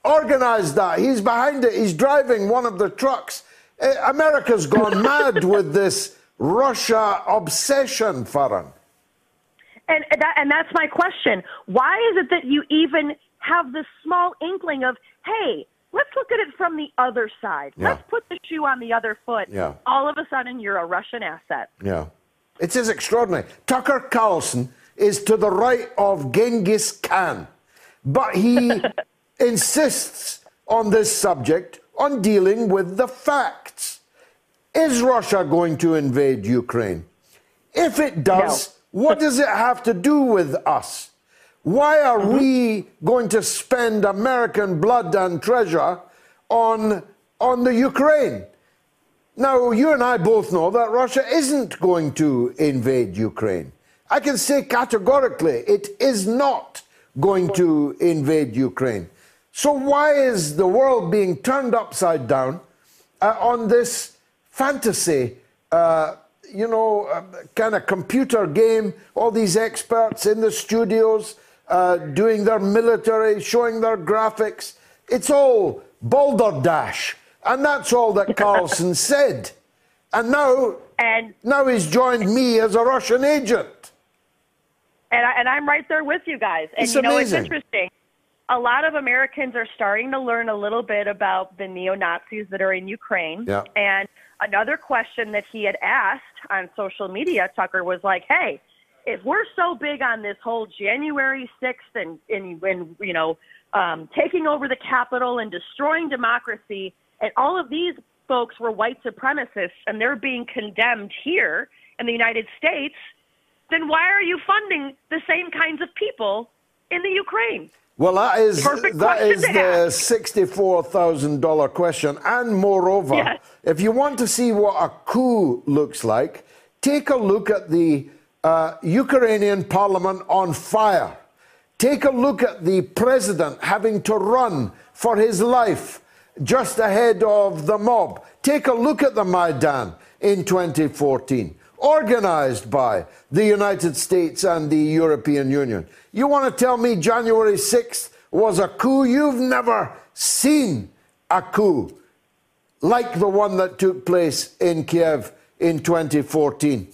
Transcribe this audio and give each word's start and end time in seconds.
organized 0.02 0.74
that. 0.76 0.98
He's 0.98 1.20
behind 1.20 1.64
it. 1.64 1.74
He's 1.74 1.92
driving 1.92 2.48
one 2.48 2.64
of 2.66 2.78
the 2.78 2.88
trucks. 2.88 3.44
Uh, 3.80 3.92
America's 4.08 4.66
gone 4.66 5.02
mad 5.10 5.44
with 5.44 5.72
this 5.74 6.16
Russia 6.38 7.22
obsession, 7.28 8.24
Farron. 8.24 8.66
And 9.88 10.04
that, 10.18 10.34
and 10.36 10.50
that's 10.50 10.68
my 10.72 10.86
question. 10.86 11.42
Why 11.66 11.96
is 12.10 12.16
it 12.24 12.30
that 12.30 12.44
you 12.44 12.64
even 12.70 13.14
have 13.46 13.72
this 13.72 13.86
small 14.02 14.34
inkling 14.42 14.84
of, 14.84 14.96
hey, 15.24 15.66
let's 15.92 16.10
look 16.16 16.30
at 16.32 16.40
it 16.40 16.54
from 16.56 16.76
the 16.76 16.88
other 16.98 17.30
side. 17.40 17.72
Yeah. 17.76 17.90
Let's 17.90 18.02
put 18.08 18.28
the 18.28 18.38
shoe 18.44 18.64
on 18.64 18.80
the 18.80 18.92
other 18.92 19.18
foot. 19.24 19.48
Yeah. 19.50 19.74
All 19.86 20.08
of 20.08 20.18
a 20.18 20.26
sudden, 20.28 20.60
you're 20.60 20.78
a 20.78 20.86
Russian 20.86 21.22
asset. 21.22 21.70
Yeah. 21.82 22.06
It 22.60 22.74
is 22.74 22.88
extraordinary. 22.88 23.46
Tucker 23.66 24.00
Carlson 24.00 24.72
is 24.96 25.22
to 25.24 25.36
the 25.36 25.50
right 25.50 25.88
of 25.98 26.32
Genghis 26.32 26.92
Khan, 26.92 27.46
but 28.04 28.34
he 28.34 28.82
insists 29.40 30.44
on 30.66 30.90
this 30.90 31.14
subject, 31.14 31.80
on 31.98 32.22
dealing 32.22 32.68
with 32.68 32.96
the 32.96 33.06
facts. 33.06 34.00
Is 34.74 35.00
Russia 35.00 35.46
going 35.48 35.78
to 35.78 35.94
invade 35.94 36.44
Ukraine? 36.44 37.04
If 37.72 37.98
it 37.98 38.24
does, 38.24 38.74
no. 38.92 39.02
what 39.02 39.18
does 39.18 39.38
it 39.38 39.48
have 39.48 39.82
to 39.84 39.94
do 39.94 40.20
with 40.20 40.54
us? 40.66 41.10
Why 41.66 42.00
are 42.00 42.20
mm-hmm. 42.20 42.38
we 42.38 42.86
going 43.02 43.28
to 43.30 43.42
spend 43.42 44.04
American 44.04 44.80
blood 44.80 45.16
and 45.16 45.42
treasure 45.42 45.98
on, 46.48 47.02
on 47.40 47.64
the 47.64 47.74
Ukraine? 47.74 48.44
Now, 49.36 49.72
you 49.72 49.92
and 49.92 50.00
I 50.00 50.16
both 50.16 50.52
know 50.52 50.70
that 50.70 50.92
Russia 50.92 51.26
isn't 51.26 51.80
going 51.80 52.12
to 52.22 52.54
invade 52.60 53.16
Ukraine. 53.16 53.72
I 54.08 54.20
can 54.20 54.38
say 54.38 54.62
categorically 54.62 55.64
it 55.66 55.88
is 55.98 56.28
not 56.28 56.82
going 57.18 57.52
to 57.54 57.96
invade 57.98 58.54
Ukraine. 58.54 59.10
So, 59.50 59.72
why 59.72 60.12
is 60.12 60.54
the 60.54 60.68
world 60.68 61.10
being 61.10 61.36
turned 61.38 61.74
upside 61.74 62.28
down 62.28 62.60
uh, 63.20 63.34
on 63.40 63.66
this 63.66 64.16
fantasy, 64.50 65.38
uh, 65.72 66.14
you 66.54 66.68
know, 66.68 67.06
uh, 67.06 67.24
kind 67.56 67.74
of 67.74 67.86
computer 67.86 68.46
game? 68.46 68.94
All 69.16 69.32
these 69.32 69.56
experts 69.56 70.26
in 70.26 70.40
the 70.40 70.52
studios 70.52 71.34
uh, 71.68 71.96
doing 71.96 72.44
their 72.44 72.58
military, 72.58 73.40
showing 73.40 73.80
their 73.80 73.96
graphics. 73.96 74.74
It's 75.08 75.30
all 75.30 75.82
balderdash. 76.02 77.16
And 77.44 77.64
that's 77.64 77.92
all 77.92 78.12
that 78.14 78.36
Carlson 78.36 78.94
said. 78.94 79.50
And 80.12 80.30
now, 80.30 80.76
and 80.98 81.34
now 81.42 81.66
he's 81.66 81.86
joined 81.86 82.32
me 82.32 82.60
as 82.60 82.74
a 82.74 82.80
Russian 82.80 83.24
agent. 83.24 83.92
And, 85.10 85.24
I, 85.24 85.32
and 85.38 85.48
I'm 85.48 85.68
right 85.68 85.86
there 85.88 86.04
with 86.04 86.22
you 86.26 86.38
guys. 86.38 86.68
And 86.76 86.84
it's 86.84 86.94
you 86.94 87.02
know, 87.02 87.16
amazing. 87.16 87.38
it's 87.38 87.44
interesting. 87.46 87.90
A 88.48 88.58
lot 88.58 88.86
of 88.86 88.94
Americans 88.94 89.56
are 89.56 89.66
starting 89.74 90.10
to 90.12 90.20
learn 90.20 90.48
a 90.48 90.54
little 90.54 90.82
bit 90.82 91.06
about 91.06 91.58
the 91.58 91.66
neo 91.66 91.94
Nazis 91.94 92.46
that 92.50 92.62
are 92.62 92.72
in 92.72 92.86
Ukraine. 92.86 93.44
Yeah. 93.46 93.64
And 93.74 94.08
another 94.40 94.76
question 94.76 95.32
that 95.32 95.44
he 95.50 95.64
had 95.64 95.76
asked 95.82 96.22
on 96.50 96.70
social 96.76 97.08
media, 97.08 97.50
Tucker, 97.56 97.82
was 97.82 98.00
like, 98.04 98.24
hey, 98.28 98.60
if 99.06 99.24
we're 99.24 99.44
so 99.54 99.74
big 99.74 100.02
on 100.02 100.20
this 100.20 100.36
whole 100.42 100.66
January 100.66 101.48
6th 101.62 101.74
and, 101.94 102.18
and, 102.28 102.62
and 102.62 102.96
you 103.00 103.12
know, 103.12 103.38
um, 103.72 104.08
taking 104.18 104.46
over 104.46 104.68
the 104.68 104.76
Capitol 104.76 105.38
and 105.38 105.50
destroying 105.50 106.08
democracy, 106.08 106.92
and 107.20 107.30
all 107.36 107.58
of 107.58 107.70
these 107.70 107.94
folks 108.26 108.58
were 108.58 108.72
white 108.72 109.02
supremacists 109.04 109.70
and 109.86 110.00
they're 110.00 110.16
being 110.16 110.44
condemned 110.52 111.12
here 111.22 111.68
in 111.98 112.06
the 112.06 112.12
United 112.12 112.46
States, 112.58 112.94
then 113.70 113.88
why 113.88 114.02
are 114.02 114.22
you 114.22 114.38
funding 114.46 114.96
the 115.10 115.20
same 115.28 115.50
kinds 115.50 115.80
of 115.80 115.88
people 115.94 116.50
in 116.90 117.02
the 117.02 117.10
Ukraine? 117.10 117.70
Well, 117.98 118.14
that 118.14 118.40
is 118.40 118.62
Perfect 118.62 118.98
that 118.98 119.22
is 119.22 119.40
the 119.40 119.88
sixty-four 119.88 120.82
thousand 120.82 121.40
dollar 121.40 121.66
question, 121.68 122.18
and 122.26 122.54
moreover, 122.54 123.14
yes. 123.14 123.38
if 123.62 123.80
you 123.80 123.90
want 123.90 124.18
to 124.18 124.28
see 124.28 124.52
what 124.52 124.74
a 124.82 124.90
coup 125.06 125.62
looks 125.64 126.04
like, 126.04 126.44
take 126.82 127.08
a 127.08 127.16
look 127.16 127.48
at 127.48 127.70
the 127.70 128.06
uh, 128.46 128.76
Ukrainian 128.82 129.64
parliament 129.64 130.22
on 130.28 130.52
fire. 130.52 131.16
Take 131.78 132.04
a 132.04 132.10
look 132.10 132.42
at 132.42 132.64
the 132.64 132.82
president 132.82 133.62
having 133.62 134.00
to 134.02 134.14
run 134.14 134.70
for 134.92 135.16
his 135.16 135.42
life 135.42 136.00
just 136.42 136.78
ahead 136.78 137.22
of 137.24 137.66
the 137.66 137.76
mob. 137.76 138.24
Take 138.42 138.68
a 138.68 138.72
look 138.72 139.02
at 139.02 139.14
the 139.16 139.24
Maidan 139.24 139.94
in 140.20 140.44
2014 140.44 141.54
organized 141.78 142.70
by 142.70 143.04
the 143.30 143.44
United 143.44 143.96
States 143.96 144.44
and 144.44 144.70
the 144.70 144.84
European 145.02 145.50
Union. 145.50 145.86
You 146.12 146.26
want 146.28 146.44
to 146.46 146.64
tell 146.64 146.76
me 146.76 146.96
January 146.96 147.54
6th 147.54 148.10
was 148.30 148.58
a 148.58 148.68
coup? 148.68 149.04
You've 149.04 149.42
never 149.56 149.92
seen 150.14 150.90
a 151.28 151.42
coup 151.42 151.98
like 152.80 153.18
the 153.18 153.28
one 153.28 153.56
that 153.58 153.78
took 153.78 154.06
place 154.06 154.56
in 154.58 154.84
Kiev 154.84 155.32
in 155.58 155.80
2014. 155.80 156.88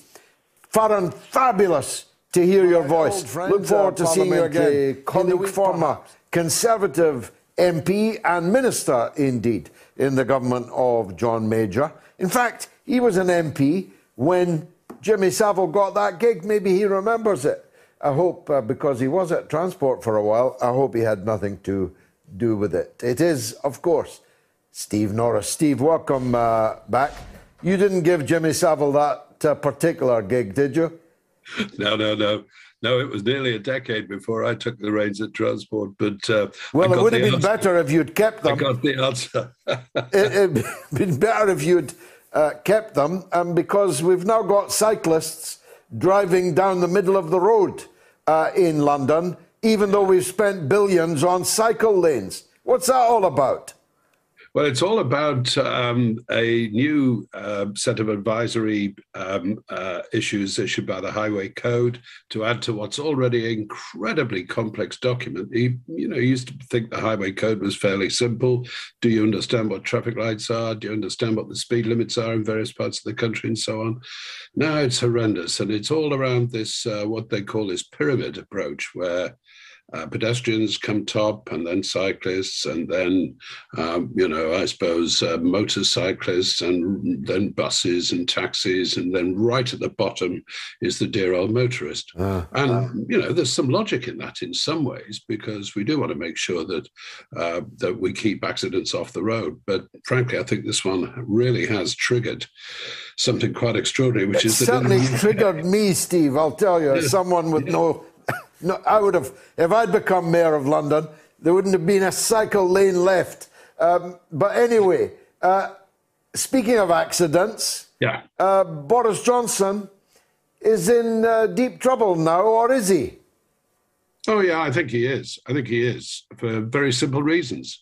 Farron, 0.73 1.11
fabulous 1.11 2.07
to 2.32 2.47
hear 2.47 2.66
your 2.66 2.82
voice. 2.82 3.36
Look 3.36 3.66
forward 3.66 3.97
to 3.99 4.07
seeing 4.07 4.32
you 4.32 4.44
again. 4.44 5.03
Colleague, 5.05 5.47
former 5.49 5.99
Conservative 6.31 7.31
MP 7.59 8.19
and 8.24 8.51
Minister, 8.51 9.12
indeed, 9.16 9.69
in 9.99 10.15
the 10.15 10.24
government 10.24 10.69
of 10.73 11.15
John 11.16 11.47
Major. 11.47 11.93
In 12.19 12.31
fact, 12.31 12.70
he 12.86 13.01
was 13.01 13.19
an 13.19 13.27
MP 13.27 13.90
when 14.15 14.66
Jimmy 15.03 15.31
Savile 15.31 15.66
got 15.66 15.94
that 15.94 16.19
gig. 16.19 16.43
Maybe 16.43 16.74
he 16.74 16.86
remembers 16.86 17.44
it. 17.44 17.66
I 18.01 18.15
hope, 18.15 18.49
uh, 18.49 18.62
because 18.62 18.99
he 18.99 19.09
was 19.09 19.31
at 19.31 19.51
Transport 19.51 20.03
for 20.03 20.16
a 20.16 20.24
while, 20.24 20.57
I 20.62 20.69
hope 20.69 20.94
he 20.94 21.03
had 21.03 21.27
nothing 21.27 21.61
to 21.65 21.94
do 22.35 22.57
with 22.57 22.74
it. 22.74 22.99
It 23.03 23.20
is, 23.20 23.53
of 23.62 23.82
course, 23.82 24.23
Steve 24.70 25.12
Norris. 25.12 25.51
Steve, 25.51 25.82
welcome 25.82 26.35
uh, 26.35 26.77
back. 26.89 27.12
You 27.62 27.77
didn't 27.77 28.03
give 28.03 28.24
Jimmy 28.24 28.55
Savile 28.55 28.93
that 28.93 29.32
uh, 29.44 29.55
particular 29.55 30.23
gig, 30.23 30.55
did 30.55 30.77
you? 30.77 30.98
No, 31.78 31.97
no, 31.97 32.14
no. 32.14 32.44
No, 32.82 32.98
it 32.98 33.09
was 33.09 33.23
nearly 33.23 33.55
a 33.55 33.60
decade 33.60 34.09
before 34.09 34.44
I 34.44 34.56
took 34.56 34.77
the 34.78 34.90
reins 34.90 35.20
at 35.20 35.32
Transport. 35.35 35.93
But 35.98 36.28
uh, 36.28 36.48
well, 36.73 36.93
it 36.93 37.01
would 37.01 37.12
have 37.12 37.23
been 37.23 37.35
answer. 37.35 37.48
better 37.48 37.78
if 37.78 37.93
you'd 37.93 38.14
kept 38.16 38.43
them. 38.43 38.55
I 38.55 38.56
got 38.56 38.82
the 38.82 39.01
answer. 39.01 39.52
it 40.12 40.51
would 40.51 40.64
have 40.64 40.86
been 40.93 41.16
better 41.16 41.48
if 41.51 41.62
you'd 41.62 41.94
uh, 42.32 42.55
kept 42.64 42.94
them, 42.94 43.24
um, 43.32 43.55
because 43.55 44.02
we've 44.02 44.24
now 44.24 44.43
got 44.43 44.73
cyclists 44.73 45.59
driving 45.97 46.55
down 46.55 46.81
the 46.81 46.89
middle 46.89 47.16
of 47.16 47.31
the 47.31 47.39
road 47.39 47.85
uh, 48.27 48.51
in 48.56 48.81
London, 48.81 49.36
even 49.62 49.93
though 49.93 50.02
we've 50.02 50.24
spent 50.24 50.69
billions 50.69 51.23
on 51.23 51.44
cycle 51.44 51.97
lanes. 51.97 52.44
What's 52.64 52.86
that 52.86 52.94
all 52.94 53.27
about? 53.27 53.74
Well, 54.55 54.66
it's 54.66 54.83
all 54.83 54.99
about 54.99 55.57
um, 55.57 56.19
a 56.31 56.69
new 56.69 57.27
uh, 57.33 57.66
set 57.74 58.01
of 58.01 58.11
advisory 58.11 58.95
um, 59.15 59.65
uh, 59.70 60.01
issues 60.12 60.59
issued 60.59 60.87
by 60.87 61.01
the 61.01 61.11
Highway 61.11 61.49
Code 61.49 62.03
to 62.31 62.45
add 62.45 62.61
to 62.62 62.74
what's 62.74 62.99
already 62.99 63.47
an 63.47 63.61
incredibly 63.61 64.45
complex 64.45 64.99
document. 64.99 65.49
You, 65.53 65.79
you 65.87 66.07
know, 66.07 66.19
used 66.19 66.49
to 66.49 66.66
think 66.66 66.91
the 66.91 67.01
Highway 67.01 67.33
Code 67.33 67.62
was 67.62 67.77
fairly 67.77 68.11
simple. 68.11 68.66
Do 69.01 69.09
you 69.09 69.23
understand 69.23 69.70
what 69.70 69.85
traffic 69.85 70.19
lights 70.19 70.51
are? 70.51 70.74
Do 70.74 70.89
you 70.89 70.93
understand 70.93 71.37
what 71.37 71.49
the 71.49 71.57
speed 71.57 71.87
limits 71.87 72.19
are 72.19 72.35
in 72.35 72.45
various 72.45 72.74
parts 72.74 72.99
of 72.99 73.05
the 73.05 73.15
country 73.15 73.49
and 73.49 73.59
so 73.59 73.81
on? 73.81 74.03
Now 74.55 74.77
it's 74.77 75.01
horrendous, 75.01 75.61
and 75.61 75.70
it's 75.70 75.91
all 75.91 76.12
around 76.12 76.51
this 76.51 76.85
uh, 76.85 77.05
what 77.05 77.31
they 77.31 77.41
call 77.41 77.69
this 77.69 77.85
pyramid 77.85 78.37
approach, 78.37 78.91
where 78.93 79.35
uh, 79.93 80.07
pedestrians 80.07 80.79
come 80.79 81.05
top, 81.05 81.53
and 81.53 81.67
then 81.67 81.83
cyclists, 81.83 82.65
and 82.65 82.89
then, 82.89 83.37
um, 83.77 84.11
you 84.15 84.27
know, 84.27 84.55
I 84.55 84.65
suppose 84.65 85.23
uh, 85.23 85.37
motorcyclists, 85.39 86.63
and 86.63 87.27
then 87.27 87.51
buses 87.51 88.13
and 88.13 88.27
taxis, 88.29 88.97
and 88.97 89.15
then 89.15 89.37
right 89.37 89.71
at 89.73 89.81
the 89.81 89.91
bottom 89.91 90.43
is 90.81 90.99
the 90.99 91.07
dear 91.07 91.35
old 91.35 91.53
motorist. 91.53 92.11
Uh, 92.19 92.45
and 92.53 93.07
you 93.11 93.21
know, 93.21 93.33
there's 93.33 93.53
some 93.53 93.69
logic 93.69 94.09
in 94.09 94.17
that 94.19 94.41
in 94.41 94.55
some 94.55 94.85
ways 94.85 95.23
because 95.29 95.75
we 95.75 95.85
do 95.85 95.99
want 95.99 96.11
to 96.11 96.19
make 96.19 96.39
sure 96.39 96.65
that 96.65 96.89
uh, 97.37 97.61
that 97.77 98.01
we 98.01 98.13
keep 98.13 98.45
accidents 98.45 98.95
off 98.95 99.13
the 99.13 99.23
road. 99.23 99.61
But 99.67 99.87
frankly, 100.05 100.39
I 100.39 100.43
think 100.43 100.65
this 100.65 100.85
one 100.85 101.13
really 101.27 101.67
has 101.67 101.95
triggered 101.95 102.47
something 103.19 103.53
quite 103.53 103.77
extraordinary, 103.77 104.27
which 104.27 104.45
it 104.45 104.47
is 104.47 104.59
certainly 104.59 105.05
triggered 105.19 105.67
me, 105.67 105.93
Steve. 105.93 106.37
I'll 106.37 106.53
tell 106.53 106.81
you, 106.81 106.93
as 106.95 107.11
someone 107.11 107.51
with 107.51 107.67
yeah. 107.67 107.73
no 107.73 108.05
no, 108.63 108.81
I 108.87 109.01
would 109.01 109.15
have, 109.15 109.33
if 109.57 109.73
I'd 109.73 109.93
become 109.93 110.31
mayor 110.31 110.55
of 110.55 110.67
London, 110.67 111.09
there 111.39 111.53
wouldn't 111.55 111.75
have 111.75 111.87
been 111.87 112.05
a 112.05 112.13
cycle 112.13 112.69
lane 112.69 113.05
left. 113.05 113.49
Um, 113.79 114.17
but 114.31 114.57
anyway, 114.57 115.13
uh, 115.41 115.75
speaking 116.35 116.79
of 116.79 116.91
accidents, 116.91 117.89
yeah, 118.01 118.23
uh, 118.39 118.65
Boris 118.65 119.23
Johnson 119.23 119.89
is 120.61 120.89
in 120.89 121.25
uh, 121.25 121.47
deep 121.47 121.81
trouble 121.81 122.15
now, 122.15 122.43
or 122.43 122.73
is 122.73 122.89
he? 122.89 123.19
Oh 124.29 124.41
yeah, 124.41 124.63
I 124.63 124.71
think 124.71 124.91
he 124.91 125.07
is. 125.07 125.39
I 125.49 125.53
think 125.53 125.67
he 125.67 125.85
is 125.85 126.25
for 126.37 126.61
very 126.61 126.93
simple 126.93 127.23
reasons 127.23 127.82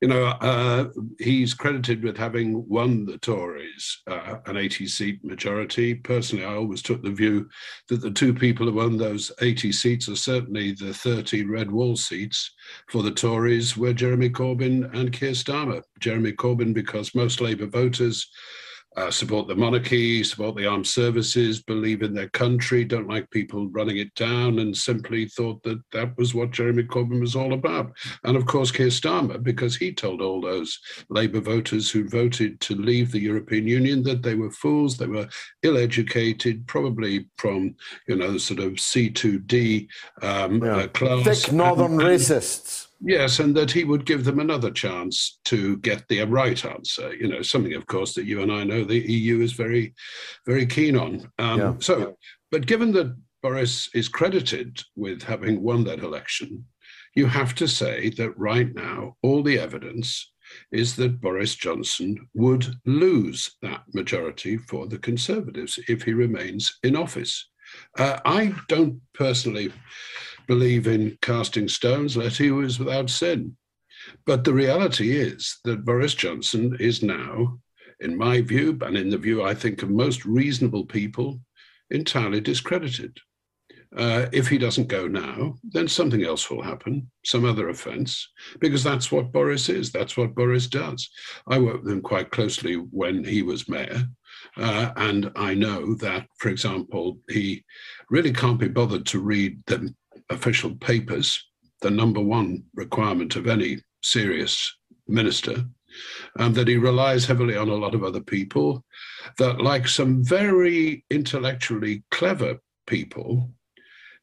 you 0.00 0.08
know, 0.08 0.24
uh, 0.40 0.86
he's 1.18 1.52
credited 1.52 2.02
with 2.02 2.16
having 2.16 2.66
won 2.68 3.04
the 3.04 3.18
Tories 3.18 4.00
uh, 4.06 4.36
an 4.46 4.56
80 4.56 4.86
seat 4.86 5.22
majority. 5.22 5.94
Personally, 5.94 6.44
I 6.44 6.54
always 6.54 6.80
took 6.80 7.02
the 7.02 7.10
view 7.10 7.48
that 7.88 8.00
the 8.00 8.10
two 8.10 8.32
people 8.32 8.66
who 8.66 8.72
won 8.72 8.96
those 8.96 9.30
80 9.42 9.72
seats 9.72 10.08
are 10.08 10.16
certainly 10.16 10.72
the 10.72 10.94
30 10.94 11.44
red 11.44 11.70
wall 11.70 11.96
seats 11.96 12.54
for 12.88 13.02
the 13.02 13.10
Tories 13.10 13.76
were 13.76 13.92
Jeremy 13.92 14.30
Corbyn 14.30 14.90
and 14.96 15.12
Keir 15.12 15.32
Starmer. 15.32 15.82
Jeremy 15.98 16.32
Corbyn, 16.32 16.72
because 16.72 17.14
most 17.14 17.42
Labour 17.42 17.66
voters 17.66 18.26
uh, 18.96 19.10
support 19.10 19.46
the 19.46 19.54
monarchy, 19.54 20.24
support 20.24 20.56
the 20.56 20.66
armed 20.66 20.86
services, 20.86 21.62
believe 21.62 22.02
in 22.02 22.12
their 22.12 22.28
country, 22.30 22.84
don't 22.84 23.08
like 23.08 23.30
people 23.30 23.68
running 23.68 23.98
it 23.98 24.12
down, 24.14 24.58
and 24.58 24.76
simply 24.76 25.26
thought 25.26 25.62
that 25.62 25.80
that 25.92 26.16
was 26.18 26.34
what 26.34 26.50
Jeremy 26.50 26.82
Corbyn 26.82 27.20
was 27.20 27.36
all 27.36 27.52
about. 27.52 27.92
And 28.24 28.36
of 28.36 28.46
course, 28.46 28.72
Keir 28.72 28.88
Starmer, 28.88 29.40
because 29.42 29.76
he 29.76 29.92
told 29.92 30.20
all 30.20 30.40
those 30.40 30.78
Labour 31.08 31.40
voters 31.40 31.90
who 31.90 32.08
voted 32.08 32.60
to 32.62 32.74
leave 32.74 33.12
the 33.12 33.20
European 33.20 33.66
Union 33.66 34.02
that 34.02 34.22
they 34.22 34.34
were 34.34 34.50
fools, 34.50 34.96
they 34.96 35.06
were 35.06 35.28
ill-educated, 35.62 36.66
probably 36.66 37.26
from 37.36 37.76
you 38.08 38.16
know 38.16 38.38
sort 38.38 38.60
of 38.60 38.72
C2D 38.72 39.86
um, 40.22 40.64
yeah. 40.64 40.76
uh, 40.76 40.88
class, 40.88 41.24
thick 41.24 41.52
northern 41.52 41.92
and, 41.92 42.00
racists 42.00 42.88
Yes, 43.02 43.38
and 43.38 43.54
that 43.56 43.70
he 43.70 43.84
would 43.84 44.04
give 44.04 44.24
them 44.24 44.40
another 44.40 44.70
chance 44.70 45.38
to 45.46 45.78
get 45.78 46.06
the 46.08 46.22
right 46.24 46.62
answer. 46.64 47.14
You 47.14 47.28
know, 47.28 47.40
something, 47.42 47.74
of 47.74 47.86
course, 47.86 48.14
that 48.14 48.26
you 48.26 48.42
and 48.42 48.52
I 48.52 48.64
know 48.64 48.84
the 48.84 48.98
EU 48.98 49.40
is 49.40 49.52
very, 49.52 49.94
very 50.46 50.66
keen 50.66 50.96
on. 50.96 51.30
Um, 51.38 51.58
Yeah. 51.58 51.74
So, 51.80 52.16
but 52.50 52.66
given 52.66 52.92
that 52.92 53.16
Boris 53.42 53.88
is 53.94 54.08
credited 54.08 54.82
with 54.96 55.22
having 55.22 55.62
won 55.62 55.84
that 55.84 56.00
election, 56.00 56.66
you 57.14 57.26
have 57.26 57.54
to 57.56 57.66
say 57.66 58.10
that 58.10 58.36
right 58.38 58.72
now, 58.74 59.16
all 59.22 59.42
the 59.42 59.58
evidence 59.58 60.30
is 60.72 60.96
that 60.96 61.20
Boris 61.20 61.54
Johnson 61.54 62.28
would 62.34 62.66
lose 62.84 63.56
that 63.62 63.82
majority 63.94 64.56
for 64.56 64.86
the 64.86 64.98
Conservatives 64.98 65.78
if 65.88 66.02
he 66.02 66.12
remains 66.12 66.78
in 66.82 66.96
office. 66.96 67.48
Uh, 67.98 68.18
I 68.24 68.52
don't 68.68 69.00
personally 69.14 69.72
believe 70.50 70.88
in 70.88 71.16
casting 71.22 71.68
stones, 71.68 72.16
let 72.16 72.36
he 72.36 72.48
who 72.48 72.62
is 72.62 72.80
without 72.80 73.08
sin. 73.08 73.56
But 74.26 74.42
the 74.42 74.52
reality 74.52 75.16
is 75.16 75.60
that 75.62 75.84
Boris 75.84 76.12
Johnson 76.12 76.76
is 76.80 77.04
now, 77.04 77.60
in 78.00 78.18
my 78.18 78.40
view, 78.40 78.76
and 78.82 78.96
in 78.96 79.10
the 79.10 79.16
view 79.26 79.44
I 79.44 79.54
think 79.54 79.84
of 79.84 79.90
most 79.90 80.24
reasonable 80.24 80.86
people, 80.86 81.40
entirely 81.90 82.40
discredited. 82.40 83.16
Uh, 83.96 84.26
if 84.32 84.48
he 84.48 84.58
doesn't 84.58 84.88
go 84.88 85.06
now, 85.06 85.54
then 85.62 85.86
something 85.86 86.24
else 86.24 86.50
will 86.50 86.62
happen, 86.62 87.08
some 87.24 87.44
other 87.44 87.68
offence, 87.68 88.28
because 88.58 88.82
that's 88.82 89.12
what 89.12 89.30
Boris 89.30 89.68
is. 89.68 89.92
That's 89.92 90.16
what 90.16 90.34
Boris 90.34 90.66
does. 90.66 91.08
I 91.46 91.60
worked 91.60 91.84
with 91.84 91.92
him 91.92 92.02
quite 92.02 92.30
closely 92.32 92.74
when 92.74 93.22
he 93.22 93.42
was 93.42 93.68
mayor, 93.68 94.02
uh, 94.56 94.90
and 94.96 95.30
I 95.36 95.54
know 95.54 95.94
that, 95.96 96.26
for 96.38 96.48
example, 96.48 97.18
he 97.28 97.64
really 98.10 98.32
can't 98.32 98.58
be 98.58 98.68
bothered 98.68 99.06
to 99.06 99.20
read 99.20 99.60
the 99.66 99.94
official 100.30 100.74
papers, 100.76 101.44
the 101.82 101.90
number 101.90 102.20
one 102.20 102.64
requirement 102.74 103.36
of 103.36 103.46
any 103.46 103.82
serious 104.02 104.74
minister, 105.06 105.64
um, 106.38 106.52
that 106.54 106.68
he 106.68 106.76
relies 106.76 107.26
heavily 107.26 107.56
on 107.56 107.68
a 107.68 107.74
lot 107.74 107.94
of 107.94 108.04
other 108.04 108.20
people, 108.20 108.84
that, 109.38 109.60
like 109.60 109.88
some 109.88 110.24
very 110.24 111.04
intellectually 111.10 112.02
clever 112.10 112.58
people, 112.86 113.50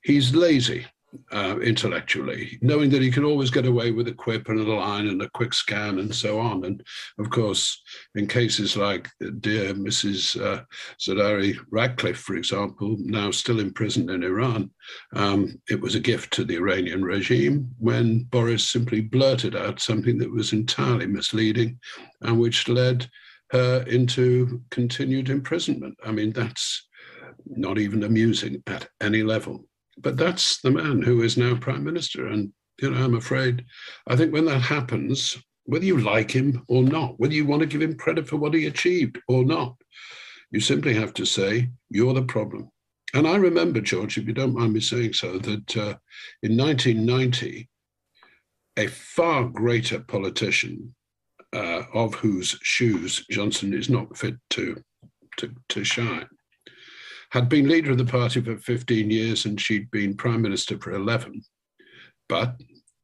he's 0.03 0.33
lazy 0.33 0.85
uh, 1.31 1.57
intellectually, 1.59 2.57
knowing 2.61 2.89
that 2.89 3.01
he 3.01 3.11
can 3.11 3.23
always 3.23 3.49
get 3.49 3.65
away 3.65 3.91
with 3.91 4.07
a 4.07 4.13
quip 4.13 4.49
and 4.49 4.59
a 4.59 4.63
line 4.63 5.07
and 5.07 5.21
a 5.21 5.29
quick 5.29 5.53
scan 5.53 5.99
and 5.99 6.13
so 6.13 6.39
on. 6.39 6.65
And 6.65 6.83
of 7.17 7.29
course, 7.29 7.81
in 8.15 8.27
cases 8.27 8.75
like 8.75 9.09
dear 9.39 9.73
Mrs. 9.73 10.41
Uh, 10.41 10.63
Zadari 10.99 11.57
Radcliffe, 11.71 12.19
for 12.19 12.35
example, 12.35 12.97
now 12.99 13.31
still 13.31 13.59
imprisoned 13.59 14.09
in 14.09 14.23
Iran, 14.23 14.69
um, 15.15 15.59
it 15.69 15.79
was 15.79 15.95
a 15.95 15.99
gift 15.99 16.33
to 16.33 16.43
the 16.43 16.57
Iranian 16.57 17.03
regime 17.03 17.69
when 17.79 18.23
Boris 18.23 18.69
simply 18.69 19.01
blurted 19.01 19.55
out 19.55 19.79
something 19.79 20.17
that 20.17 20.31
was 20.31 20.53
entirely 20.53 21.07
misleading 21.07 21.79
and 22.21 22.39
which 22.39 22.67
led 22.67 23.09
her 23.51 23.83
into 23.87 24.61
continued 24.71 25.29
imprisonment. 25.29 25.97
I 26.03 26.11
mean, 26.11 26.33
that's 26.33 26.85
not 27.45 27.77
even 27.77 28.03
amusing 28.03 28.61
at 28.67 28.89
any 29.01 29.23
level 29.23 29.66
but 29.97 30.17
that's 30.17 30.61
the 30.61 30.71
man 30.71 31.01
who 31.01 31.21
is 31.23 31.37
now 31.37 31.55
prime 31.55 31.83
minister. 31.83 32.27
And, 32.27 32.51
you 32.81 32.91
know, 32.91 33.03
I'm 33.03 33.15
afraid, 33.15 33.65
I 34.07 34.15
think 34.15 34.31
when 34.31 34.45
that 34.45 34.61
happens, 34.61 35.37
whether 35.65 35.85
you 35.85 35.97
like 35.97 36.31
him 36.31 36.63
or 36.67 36.83
not, 36.83 37.19
whether 37.19 37.33
you 37.33 37.45
want 37.45 37.61
to 37.61 37.67
give 37.67 37.81
him 37.81 37.97
credit 37.97 38.27
for 38.27 38.37
what 38.37 38.53
he 38.53 38.67
achieved 38.67 39.19
or 39.27 39.43
not, 39.43 39.75
you 40.51 40.59
simply 40.59 40.93
have 40.93 41.13
to 41.15 41.25
say, 41.25 41.69
you're 41.89 42.13
the 42.13 42.23
problem. 42.23 42.69
And 43.13 43.27
I 43.27 43.35
remember, 43.35 43.81
George, 43.81 44.17
if 44.17 44.27
you 44.27 44.33
don't 44.33 44.55
mind 44.55 44.73
me 44.73 44.79
saying 44.79 45.13
so, 45.13 45.39
that 45.39 45.77
uh, 45.77 45.95
in 46.43 46.55
1990, 46.57 47.69
a 48.77 48.87
far 48.87 49.45
greater 49.45 49.99
politician 49.99 50.93
uh, 51.53 51.83
of 51.93 52.13
whose 52.15 52.59
shoes 52.61 53.25
Johnson 53.31 53.73
is 53.73 53.89
not 53.89 54.15
fit 54.15 54.35
to, 54.51 54.81
to, 55.37 55.51
to 55.69 55.83
shine 55.83 56.27
had 57.31 57.49
been 57.49 57.67
leader 57.67 57.91
of 57.91 57.97
the 57.97 58.05
party 58.05 58.41
for 58.41 58.57
15 58.57 59.09
years 59.09 59.45
and 59.45 59.59
she'd 59.59 59.91
been 59.91 60.15
prime 60.15 60.41
minister 60.41 60.77
for 60.79 60.91
11. 60.91 61.43
But 62.29 62.61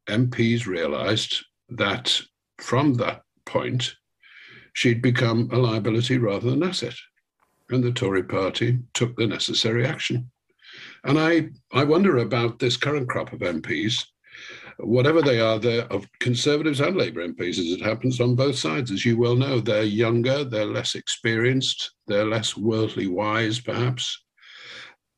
MPs 0.10 0.66
realized 0.66 1.46
that 1.70 2.22
from 2.60 2.94
that 2.96 3.24
point, 3.46 3.96
she'd 4.74 5.02
become 5.02 5.50
a 5.52 5.58
liability 5.58 6.18
rather 6.18 6.50
than 6.50 6.64
an 6.64 6.70
asset. 6.70 6.96
And 7.70 7.84
the 7.84 7.92
Tory 7.92 8.24
party 8.24 8.80
took 8.94 9.16
the 9.16 9.28
necessary 9.28 9.86
action. 9.86 10.30
And 11.04 11.20
I, 11.20 11.50
I 11.72 11.84
wonder 11.84 12.18
about 12.18 12.60
this 12.60 12.78
current 12.78 13.10
crop 13.10 13.34
of 13.34 13.40
MPs, 13.40 14.06
whatever 14.78 15.22
they 15.22 15.40
are, 15.40 15.60
they're 15.60 15.86
of 15.92 16.08
Conservatives 16.20 16.80
and 16.80 16.96
Labour 16.96 17.28
MPs, 17.28 17.60
as 17.60 17.72
it 17.72 17.82
happens 17.82 18.20
on 18.20 18.36
both 18.36 18.56
sides. 18.56 18.92
As 18.92 19.06
you 19.06 19.18
well 19.18 19.36
know, 19.36 19.60
they're 19.60 19.84
younger, 19.84 20.44
they're 20.44 20.66
less 20.66 20.96
experienced, 20.96 21.92
they're 22.08 22.26
less 22.26 22.58
worldly 22.58 23.08
wise, 23.08 23.60
perhaps. 23.60 24.24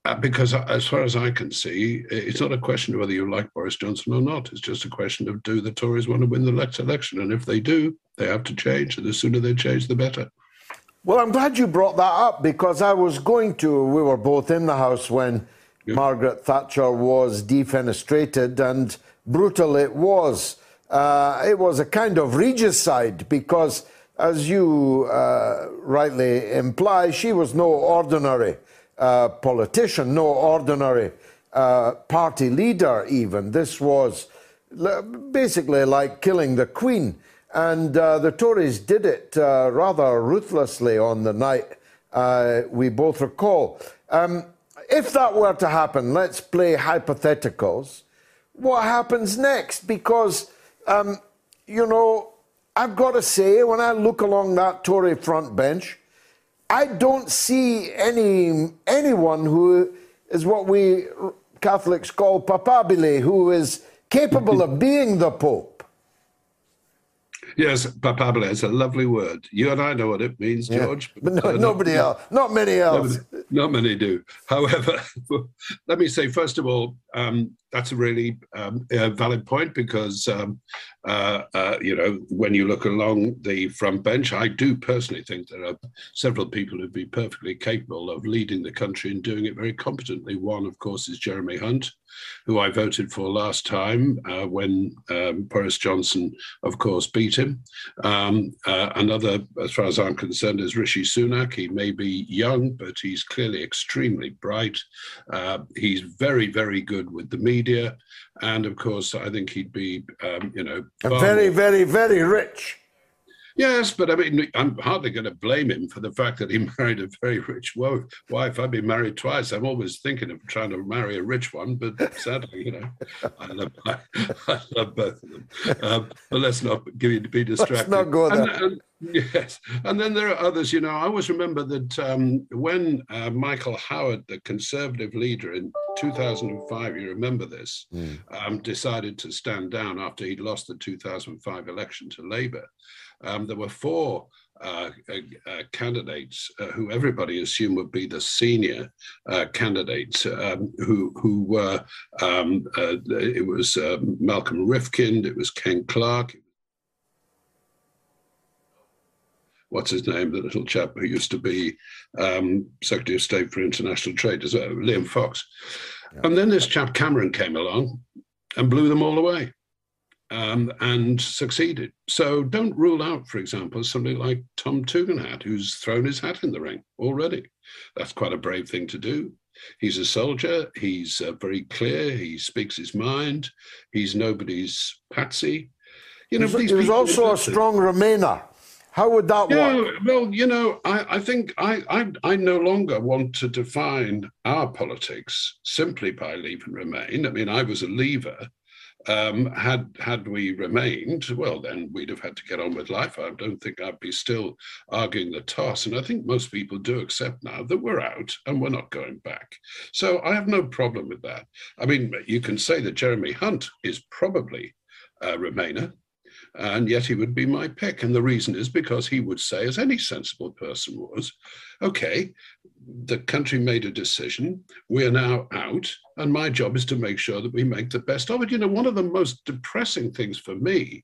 Uh, 0.06 0.14
because 0.14 0.54
as 0.54 0.86
far 0.86 1.02
as 1.02 1.16
I 1.16 1.32
can 1.32 1.50
see, 1.52 2.06
it's 2.12 2.40
not 2.40 2.52
a 2.52 2.60
question 2.60 2.94
of 2.94 3.00
whether 3.00 3.12
you 3.12 3.30
like 3.30 3.52
Boris 3.56 3.76
Johnson 3.76 4.14
or 4.14 4.22
not. 4.22 4.52
It's 4.52 4.62
just 4.62 4.86
a 4.86 4.90
question 4.90 5.28
of 5.28 5.42
do 5.42 5.62
the 5.62 5.72
Tories 5.72 6.08
want 6.08 6.22
to 6.22 6.28
win 6.28 6.46
the 6.46 6.52
next 6.52 6.80
election? 6.80 7.22
And 7.22 7.34
if 7.34 7.44
they 7.44 7.60
do, 7.60 7.98
they 8.18 8.28
have 8.28 8.44
to 8.44 8.56
change. 8.56 8.98
And 8.98 9.06
the 9.06 9.14
sooner 9.14 9.40
they 9.40 9.56
change, 9.56 9.88
the 9.88 9.96
better. 9.96 10.30
Well, 11.04 11.20
I'm 11.20 11.32
glad 11.32 11.58
you 11.58 11.66
brought 11.66 11.98
that 11.98 12.04
up 12.04 12.44
because 12.44 12.84
I 12.84 12.94
was 12.94 13.18
going 13.18 13.56
to. 13.56 13.84
We 13.84 14.04
were 14.04 14.18
both 14.18 14.52
in 14.52 14.68
the 14.68 14.78
house 14.78 15.10
when 15.10 15.48
Margaret 15.88 16.46
Thatcher 16.46 16.92
was 16.92 17.44
defenestrated, 17.44 18.60
and 18.60 18.96
brutal 19.26 19.76
it 19.76 19.96
was. 19.96 20.58
Uh, 20.90 21.44
it 21.46 21.58
was 21.58 21.80
a 21.80 21.86
kind 21.86 22.18
of 22.18 22.36
regicide 22.36 23.28
because, 23.28 23.86
as 24.20 24.48
you 24.48 25.10
uh, 25.12 25.68
rightly 25.80 26.52
imply, 26.52 27.12
she 27.12 27.34
was 27.34 27.54
no 27.54 27.66
ordinary 27.66 28.58
uh, 28.98 29.30
politician, 29.30 30.14
no 30.14 30.28
ordinary 30.28 31.12
uh, 31.54 31.92
party 32.08 32.50
leader, 32.50 33.06
even. 33.10 33.52
This 33.52 33.82
was 33.82 34.28
basically 35.32 35.86
like 35.86 36.22
killing 36.22 36.56
the 36.56 36.66
Queen. 36.66 37.16
And 37.54 37.96
uh, 37.98 38.20
the 38.20 38.32
Tories 38.32 38.80
did 38.80 39.06
it 39.06 39.38
uh, 39.38 39.70
rather 39.72 40.22
ruthlessly 40.22 40.98
on 40.98 41.24
the 41.24 41.34
night 41.34 41.66
we 42.70 42.90
both 42.90 43.22
recall. 43.22 43.80
Um, 44.10 44.46
if 44.90 45.12
that 45.14 45.34
were 45.34 45.54
to 45.54 45.68
happen, 45.68 46.14
let's 46.14 46.40
play 46.40 46.76
hypotheticals. 46.76 48.04
What 48.58 48.84
happens 48.84 49.38
next? 49.38 49.88
Because, 49.88 50.52
um, 50.88 51.18
you 51.68 51.86
know, 51.86 52.34
I've 52.76 52.96
got 52.96 53.12
to 53.12 53.22
say, 53.22 53.64
when 53.64 53.80
I 53.80 53.92
look 53.92 54.22
along 54.22 54.56
that 54.56 54.84
Tory 54.84 55.16
front 55.16 55.56
bench, 55.56 56.00
I 56.70 56.86
don't 56.86 57.30
see 57.30 57.94
any 57.94 58.74
anyone 58.88 59.46
who 59.46 59.94
is 60.30 60.46
what 60.46 60.68
we 60.68 61.06
Catholics 61.62 62.12
call 62.12 62.42
papabile, 62.42 63.22
who 63.22 63.52
is 63.52 63.84
capable 64.10 64.62
of 64.62 64.80
being 64.80 65.20
the 65.20 65.32
Pope. 65.32 65.84
Yes, 67.58 67.86
papabile 67.86 68.50
is 68.50 68.64
a 68.64 68.68
lovely 68.68 69.06
word. 69.06 69.48
You 69.52 69.72
and 69.72 69.82
I 69.82 69.94
know 69.94 70.08
what 70.08 70.22
it 70.22 70.40
means, 70.40 70.68
Yeah. 70.68 70.86
George. 70.86 71.14
But 71.22 71.34
no, 71.34 71.42
uh, 71.50 71.52
nobody 71.54 71.94
not, 71.94 72.00
else, 72.00 72.22
not 72.32 72.54
many 72.54 72.80
else. 72.80 73.20
Not, 73.32 73.52
not 73.52 73.72
many 73.72 73.96
do. 73.96 74.24
However, 74.48 75.02
let 75.88 76.00
me 76.00 76.08
say, 76.08 76.28
first 76.28 76.58
of 76.58 76.66
all, 76.66 76.98
um, 77.14 77.56
that's 77.76 77.92
a 77.92 77.96
really 77.96 78.38
um, 78.56 78.88
a 78.90 79.10
valid 79.10 79.46
point 79.46 79.74
because, 79.74 80.30
um, 80.30 80.62
uh, 81.06 81.42
uh, 81.54 81.78
you 81.82 81.94
know, 81.94 82.20
when 82.30 82.54
you 82.54 82.68
look 82.68 82.86
along 82.86 83.36
the 83.42 83.68
front 83.68 84.02
bench, 84.02 84.32
I 84.32 84.48
do 84.48 84.78
personally 84.78 85.24
think 85.24 85.50
there 85.50 85.66
are 85.66 85.78
several 86.14 86.46
people 86.46 86.78
who'd 86.78 86.94
be 86.94 87.06
perfectly 87.06 87.54
capable 87.54 88.10
of 88.10 88.26
leading 88.26 88.64
the 88.64 88.72
country 88.72 89.12
and 89.12 89.22
doing 89.22 89.46
it 89.46 89.56
very 89.56 89.74
competently. 89.74 90.38
One, 90.38 90.66
of 90.66 90.80
course, 90.80 91.10
is 91.10 91.20
Jeremy 91.20 91.58
Hunt, 91.58 91.92
who 92.46 92.60
I 92.60 92.70
voted 92.70 93.12
for 93.12 93.28
last 93.28 93.66
time 93.66 94.20
uh, 94.26 94.46
when 94.48 94.96
um, 95.10 95.44
Boris 95.44 95.78
Johnson, 95.78 96.34
of 96.64 96.78
course, 96.78 97.08
beat 97.08 97.38
him. 97.38 97.62
Um, 98.06 98.54
uh, 98.66 98.92
another, 98.96 99.40
as 99.62 99.72
far 99.72 99.86
as 99.86 100.00
I'm 100.00 100.16
concerned, 100.16 100.62
is 100.62 100.78
Rishi 100.78 101.04
Sunak. 101.04 101.54
He 101.54 101.68
may 101.68 101.92
be 101.92 102.26
young, 102.30 102.72
but 102.72 102.98
he's 103.02 103.24
clearly 103.24 103.62
extremely 103.62 104.30
bright. 104.30 104.78
Uh, 105.34 105.60
he's 105.76 106.02
very, 106.02 106.50
very 106.50 106.80
good 106.80 107.12
with 107.12 107.30
the 107.30 107.38
media. 107.38 107.65
And 108.42 108.66
of 108.66 108.76
course, 108.76 109.16
I 109.16 109.30
think 109.30 109.50
he'd 109.50 109.72
be, 109.72 110.04
um, 110.24 110.52
you 110.56 110.64
know, 110.64 110.86
very, 111.04 111.46
more- 111.50 111.56
very, 111.56 111.84
very 111.84 112.22
rich. 112.24 112.78
Yes, 113.58 113.92
but 113.94 114.12
I 114.12 114.16
mean, 114.16 114.50
I'm 114.54 114.78
hardly 114.80 115.10
going 115.12 115.24
to 115.26 115.34
blame 115.34 115.72
him 115.72 115.88
for 115.88 116.02
the 116.02 116.12
fact 116.12 116.40
that 116.40 116.52
he 116.52 116.58
married 116.78 117.00
a 117.00 117.08
very 117.22 117.40
rich 117.40 117.74
wife. 117.78 118.60
I've 118.60 118.72
been 118.72 118.86
married 118.86 119.16
twice. 119.16 119.54
I'm 119.54 119.66
always 119.66 120.00
thinking 120.00 120.30
of 120.32 120.46
trying 120.48 120.72
to 120.72 120.84
marry 120.84 121.18
a 121.18 121.24
rich 121.24 121.54
one, 121.54 121.76
but 121.76 122.14
sadly, 122.16 122.66
you 122.66 122.72
know, 122.74 122.90
I 123.40 123.48
love, 123.48 123.72
I, 123.86 123.98
I 124.50 124.62
love 124.76 124.96
both 124.96 125.24
of 125.24 125.30
them. 125.30 125.48
Um, 125.82 126.12
but 126.30 126.42
let's 126.42 126.64
not 126.64 126.84
give 126.98 127.12
you 127.12 127.22
to 127.22 127.30
be 127.30 127.44
distracted. 127.46 127.90
not 127.90 128.12
go 128.12 128.28
And- 128.28 128.50
there. 128.50 128.64
And, 128.66 128.82
Yes, 129.12 129.60
and 129.84 130.00
then 130.00 130.14
there 130.14 130.30
are 130.30 130.40
others. 130.40 130.72
You 130.72 130.80
know, 130.80 130.90
I 130.90 131.02
always 131.04 131.30
remember 131.30 131.64
that 131.66 132.00
um, 132.00 132.48
when 132.52 133.04
uh, 133.10 133.30
Michael 133.30 133.76
Howard, 133.76 134.24
the 134.30 134.40
Conservative 134.40 135.14
leader 135.14 135.54
in 135.54 135.72
2005, 135.98 136.98
you 136.98 137.10
remember 137.10 137.46
this, 137.46 137.88
Mm. 137.94 138.18
um, 138.34 138.62
decided 138.62 139.18
to 139.20 139.32
stand 139.32 139.72
down 139.72 140.00
after 140.00 140.26
he'd 140.26 140.40
lost 140.40 140.68
the 140.68 140.76
2005 140.76 141.68
election 141.68 142.10
to 142.12 142.28
Labour. 142.28 142.66
Um, 143.24 143.48
there 143.48 143.58
were 143.58 143.70
four 143.70 144.28
uh, 144.62 144.90
uh, 145.10 145.50
uh, 145.52 145.64
candidates 145.72 146.50
uh, 146.60 146.68
who 146.68 146.92
everybody 146.92 147.42
assumed 147.42 147.78
would 147.78 147.92
be 147.92 148.08
the 148.08 148.22
senior 148.22 148.92
uh, 149.30 149.46
candidates, 149.54 150.26
um, 150.26 150.72
who 150.78 151.14
who 151.22 151.44
were 151.44 151.84
um, 152.22 152.66
uh, 152.78 152.96
it 153.10 153.46
was 153.46 153.76
uh, 153.78 153.98
Malcolm 154.20 154.68
Rifkind, 154.68 155.26
it 155.26 155.36
was 155.36 155.52
Ken 155.52 155.84
Clarke, 155.86 156.36
what's 159.70 159.92
his 159.92 160.08
name, 160.08 160.32
the 160.32 160.42
little 160.42 160.66
chap 160.66 160.94
who 160.96 161.06
used 161.06 161.32
to 161.32 161.38
be 161.38 161.76
um, 162.18 162.66
Secretary 162.84 163.16
of 163.16 163.22
State 163.22 163.52
for 163.52 163.62
International 163.62 164.16
Trade, 164.16 164.44
as 164.44 164.54
well, 164.54 164.70
Liam 164.70 165.06
Fox. 165.06 165.46
And 166.24 166.38
then 166.38 166.48
this 166.48 166.66
chap 166.66 166.94
Cameron 166.94 167.34
came 167.34 167.58
along 167.58 168.00
and 168.56 168.70
blew 168.70 168.88
them 168.88 169.02
all 169.02 169.18
away 169.20 169.52
um, 170.36 170.72
and 170.82 171.20
succeeded. 171.20 171.92
So 172.10 172.44
don't 172.44 172.78
rule 172.78 173.02
out, 173.02 173.28
for 173.28 173.38
example, 173.38 173.84
somebody 173.84 174.16
like 174.16 174.44
Tom 174.58 174.84
Tugendhat, 174.84 175.44
who's 175.44 175.76
thrown 175.76 176.06
his 176.06 176.20
hat 176.20 176.44
in 176.44 176.52
the 176.52 176.60
ring 176.60 176.84
already. 177.00 177.50
That's 177.96 178.14
quite 178.14 178.34
a 178.34 178.38
brave 178.38 178.68
thing 178.70 178.88
to 178.88 178.98
do. 178.98 179.32
He's 179.80 179.98
a 179.98 180.06
soldier. 180.06 180.70
He's 180.76 181.22
uh, 181.22 181.32
very 181.34 181.62
clear. 181.64 182.12
He 182.12 182.38
speaks 182.38 182.76
his 182.76 182.94
mind. 182.94 183.50
He's 183.94 184.14
nobody's 184.14 185.00
patsy. 185.14 185.70
You 186.30 186.40
know, 186.40 186.48
he 186.48 186.54
was, 186.54 186.62
these 186.62 186.70
he 186.72 186.76
was 186.76 186.86
people- 186.86 186.96
also 186.96 187.34
a 187.34 187.38
strong 187.38 187.76
Remainer. 187.76 188.44
How 188.92 189.10
would 189.10 189.28
that 189.28 189.50
yeah, 189.50 189.76
work? 189.76 189.96
well, 190.06 190.34
you 190.34 190.48
know, 190.48 190.80
I, 190.86 191.18
I 191.18 191.20
think 191.20 191.54
I, 191.58 191.84
I 191.90 192.12
I 192.24 192.36
no 192.38 192.58
longer 192.58 192.98
want 192.98 193.36
to 193.36 193.50
define 193.50 194.30
our 194.46 194.70
politics 194.70 195.60
simply 195.64 196.12
by 196.12 196.36
leave 196.36 196.64
and 196.66 196.74
remain. 196.74 197.26
I 197.26 197.30
mean, 197.30 197.50
I 197.50 197.64
was 197.64 197.84
a 197.84 197.88
leaver. 197.88 198.48
Um, 199.08 199.48
had 199.52 199.96
had 200.00 200.28
we 200.28 200.56
remained, 200.56 201.26
well, 201.38 201.62
then 201.62 201.90
we'd 201.94 202.10
have 202.10 202.22
had 202.22 202.36
to 202.38 202.46
get 202.46 202.60
on 202.60 202.76
with 202.76 202.90
life. 202.90 203.20
I 203.20 203.32
don't 203.32 203.62
think 203.62 203.80
I'd 203.80 204.00
be 204.00 204.12
still 204.12 204.56
arguing 204.90 205.32
the 205.32 205.42
toss. 205.42 205.86
And 205.86 205.96
I 205.96 206.02
think 206.02 206.26
most 206.26 206.52
people 206.52 206.78
do 206.78 207.00
accept 207.00 207.44
now 207.44 207.64
that 207.64 207.78
we're 207.78 208.00
out 208.02 208.36
and 208.48 208.60
we're 208.60 208.70
not 208.70 208.92
going 208.92 209.18
back. 209.20 209.56
So 209.94 210.22
I 210.24 210.34
have 210.34 210.48
no 210.48 210.64
problem 210.64 211.10
with 211.10 211.22
that. 211.22 211.46
I 211.80 211.86
mean, 211.86 212.14
you 212.26 212.42
can 212.42 212.58
say 212.58 212.82
that 212.82 212.96
Jeremy 212.96 213.32
Hunt 213.32 213.70
is 213.84 214.04
probably 214.10 214.74
a 215.22 215.38
Remainer 215.38 215.94
and 216.58 216.90
yet 216.90 217.06
he 217.06 217.16
would 217.16 217.36
be 217.36 217.46
my 217.46 217.68
pick. 217.68 218.04
And 218.04 218.14
the 218.14 218.22
reason 218.22 218.56
is 218.56 218.70
because 218.70 219.08
he 219.08 219.20
would 219.20 219.40
say, 219.40 219.68
as 219.68 219.78
any 219.78 219.98
sensible 219.98 220.52
person 220.52 220.98
was, 220.98 221.32
okay, 221.82 222.34
the 223.06 223.20
country 223.20 223.60
made 223.60 223.86
a 223.86 223.92
decision, 223.92 224.64
we 224.90 225.06
are 225.06 225.12
now 225.12 225.48
out, 225.52 225.94
and 226.18 226.32
my 226.32 226.50
job 226.50 226.76
is 226.76 226.86
to 226.86 226.96
make 226.96 227.20
sure 227.20 227.42
that 227.42 227.54
we 227.54 227.64
make 227.64 227.90
the 227.90 228.00
best 228.00 228.30
of 228.30 228.42
it. 228.42 228.52
You 228.52 228.58
know, 228.58 228.68
one 228.68 228.86
of 228.86 228.96
the 228.96 229.04
most 229.04 229.44
depressing 229.46 230.12
things 230.12 230.38
for 230.38 230.56
me 230.56 231.04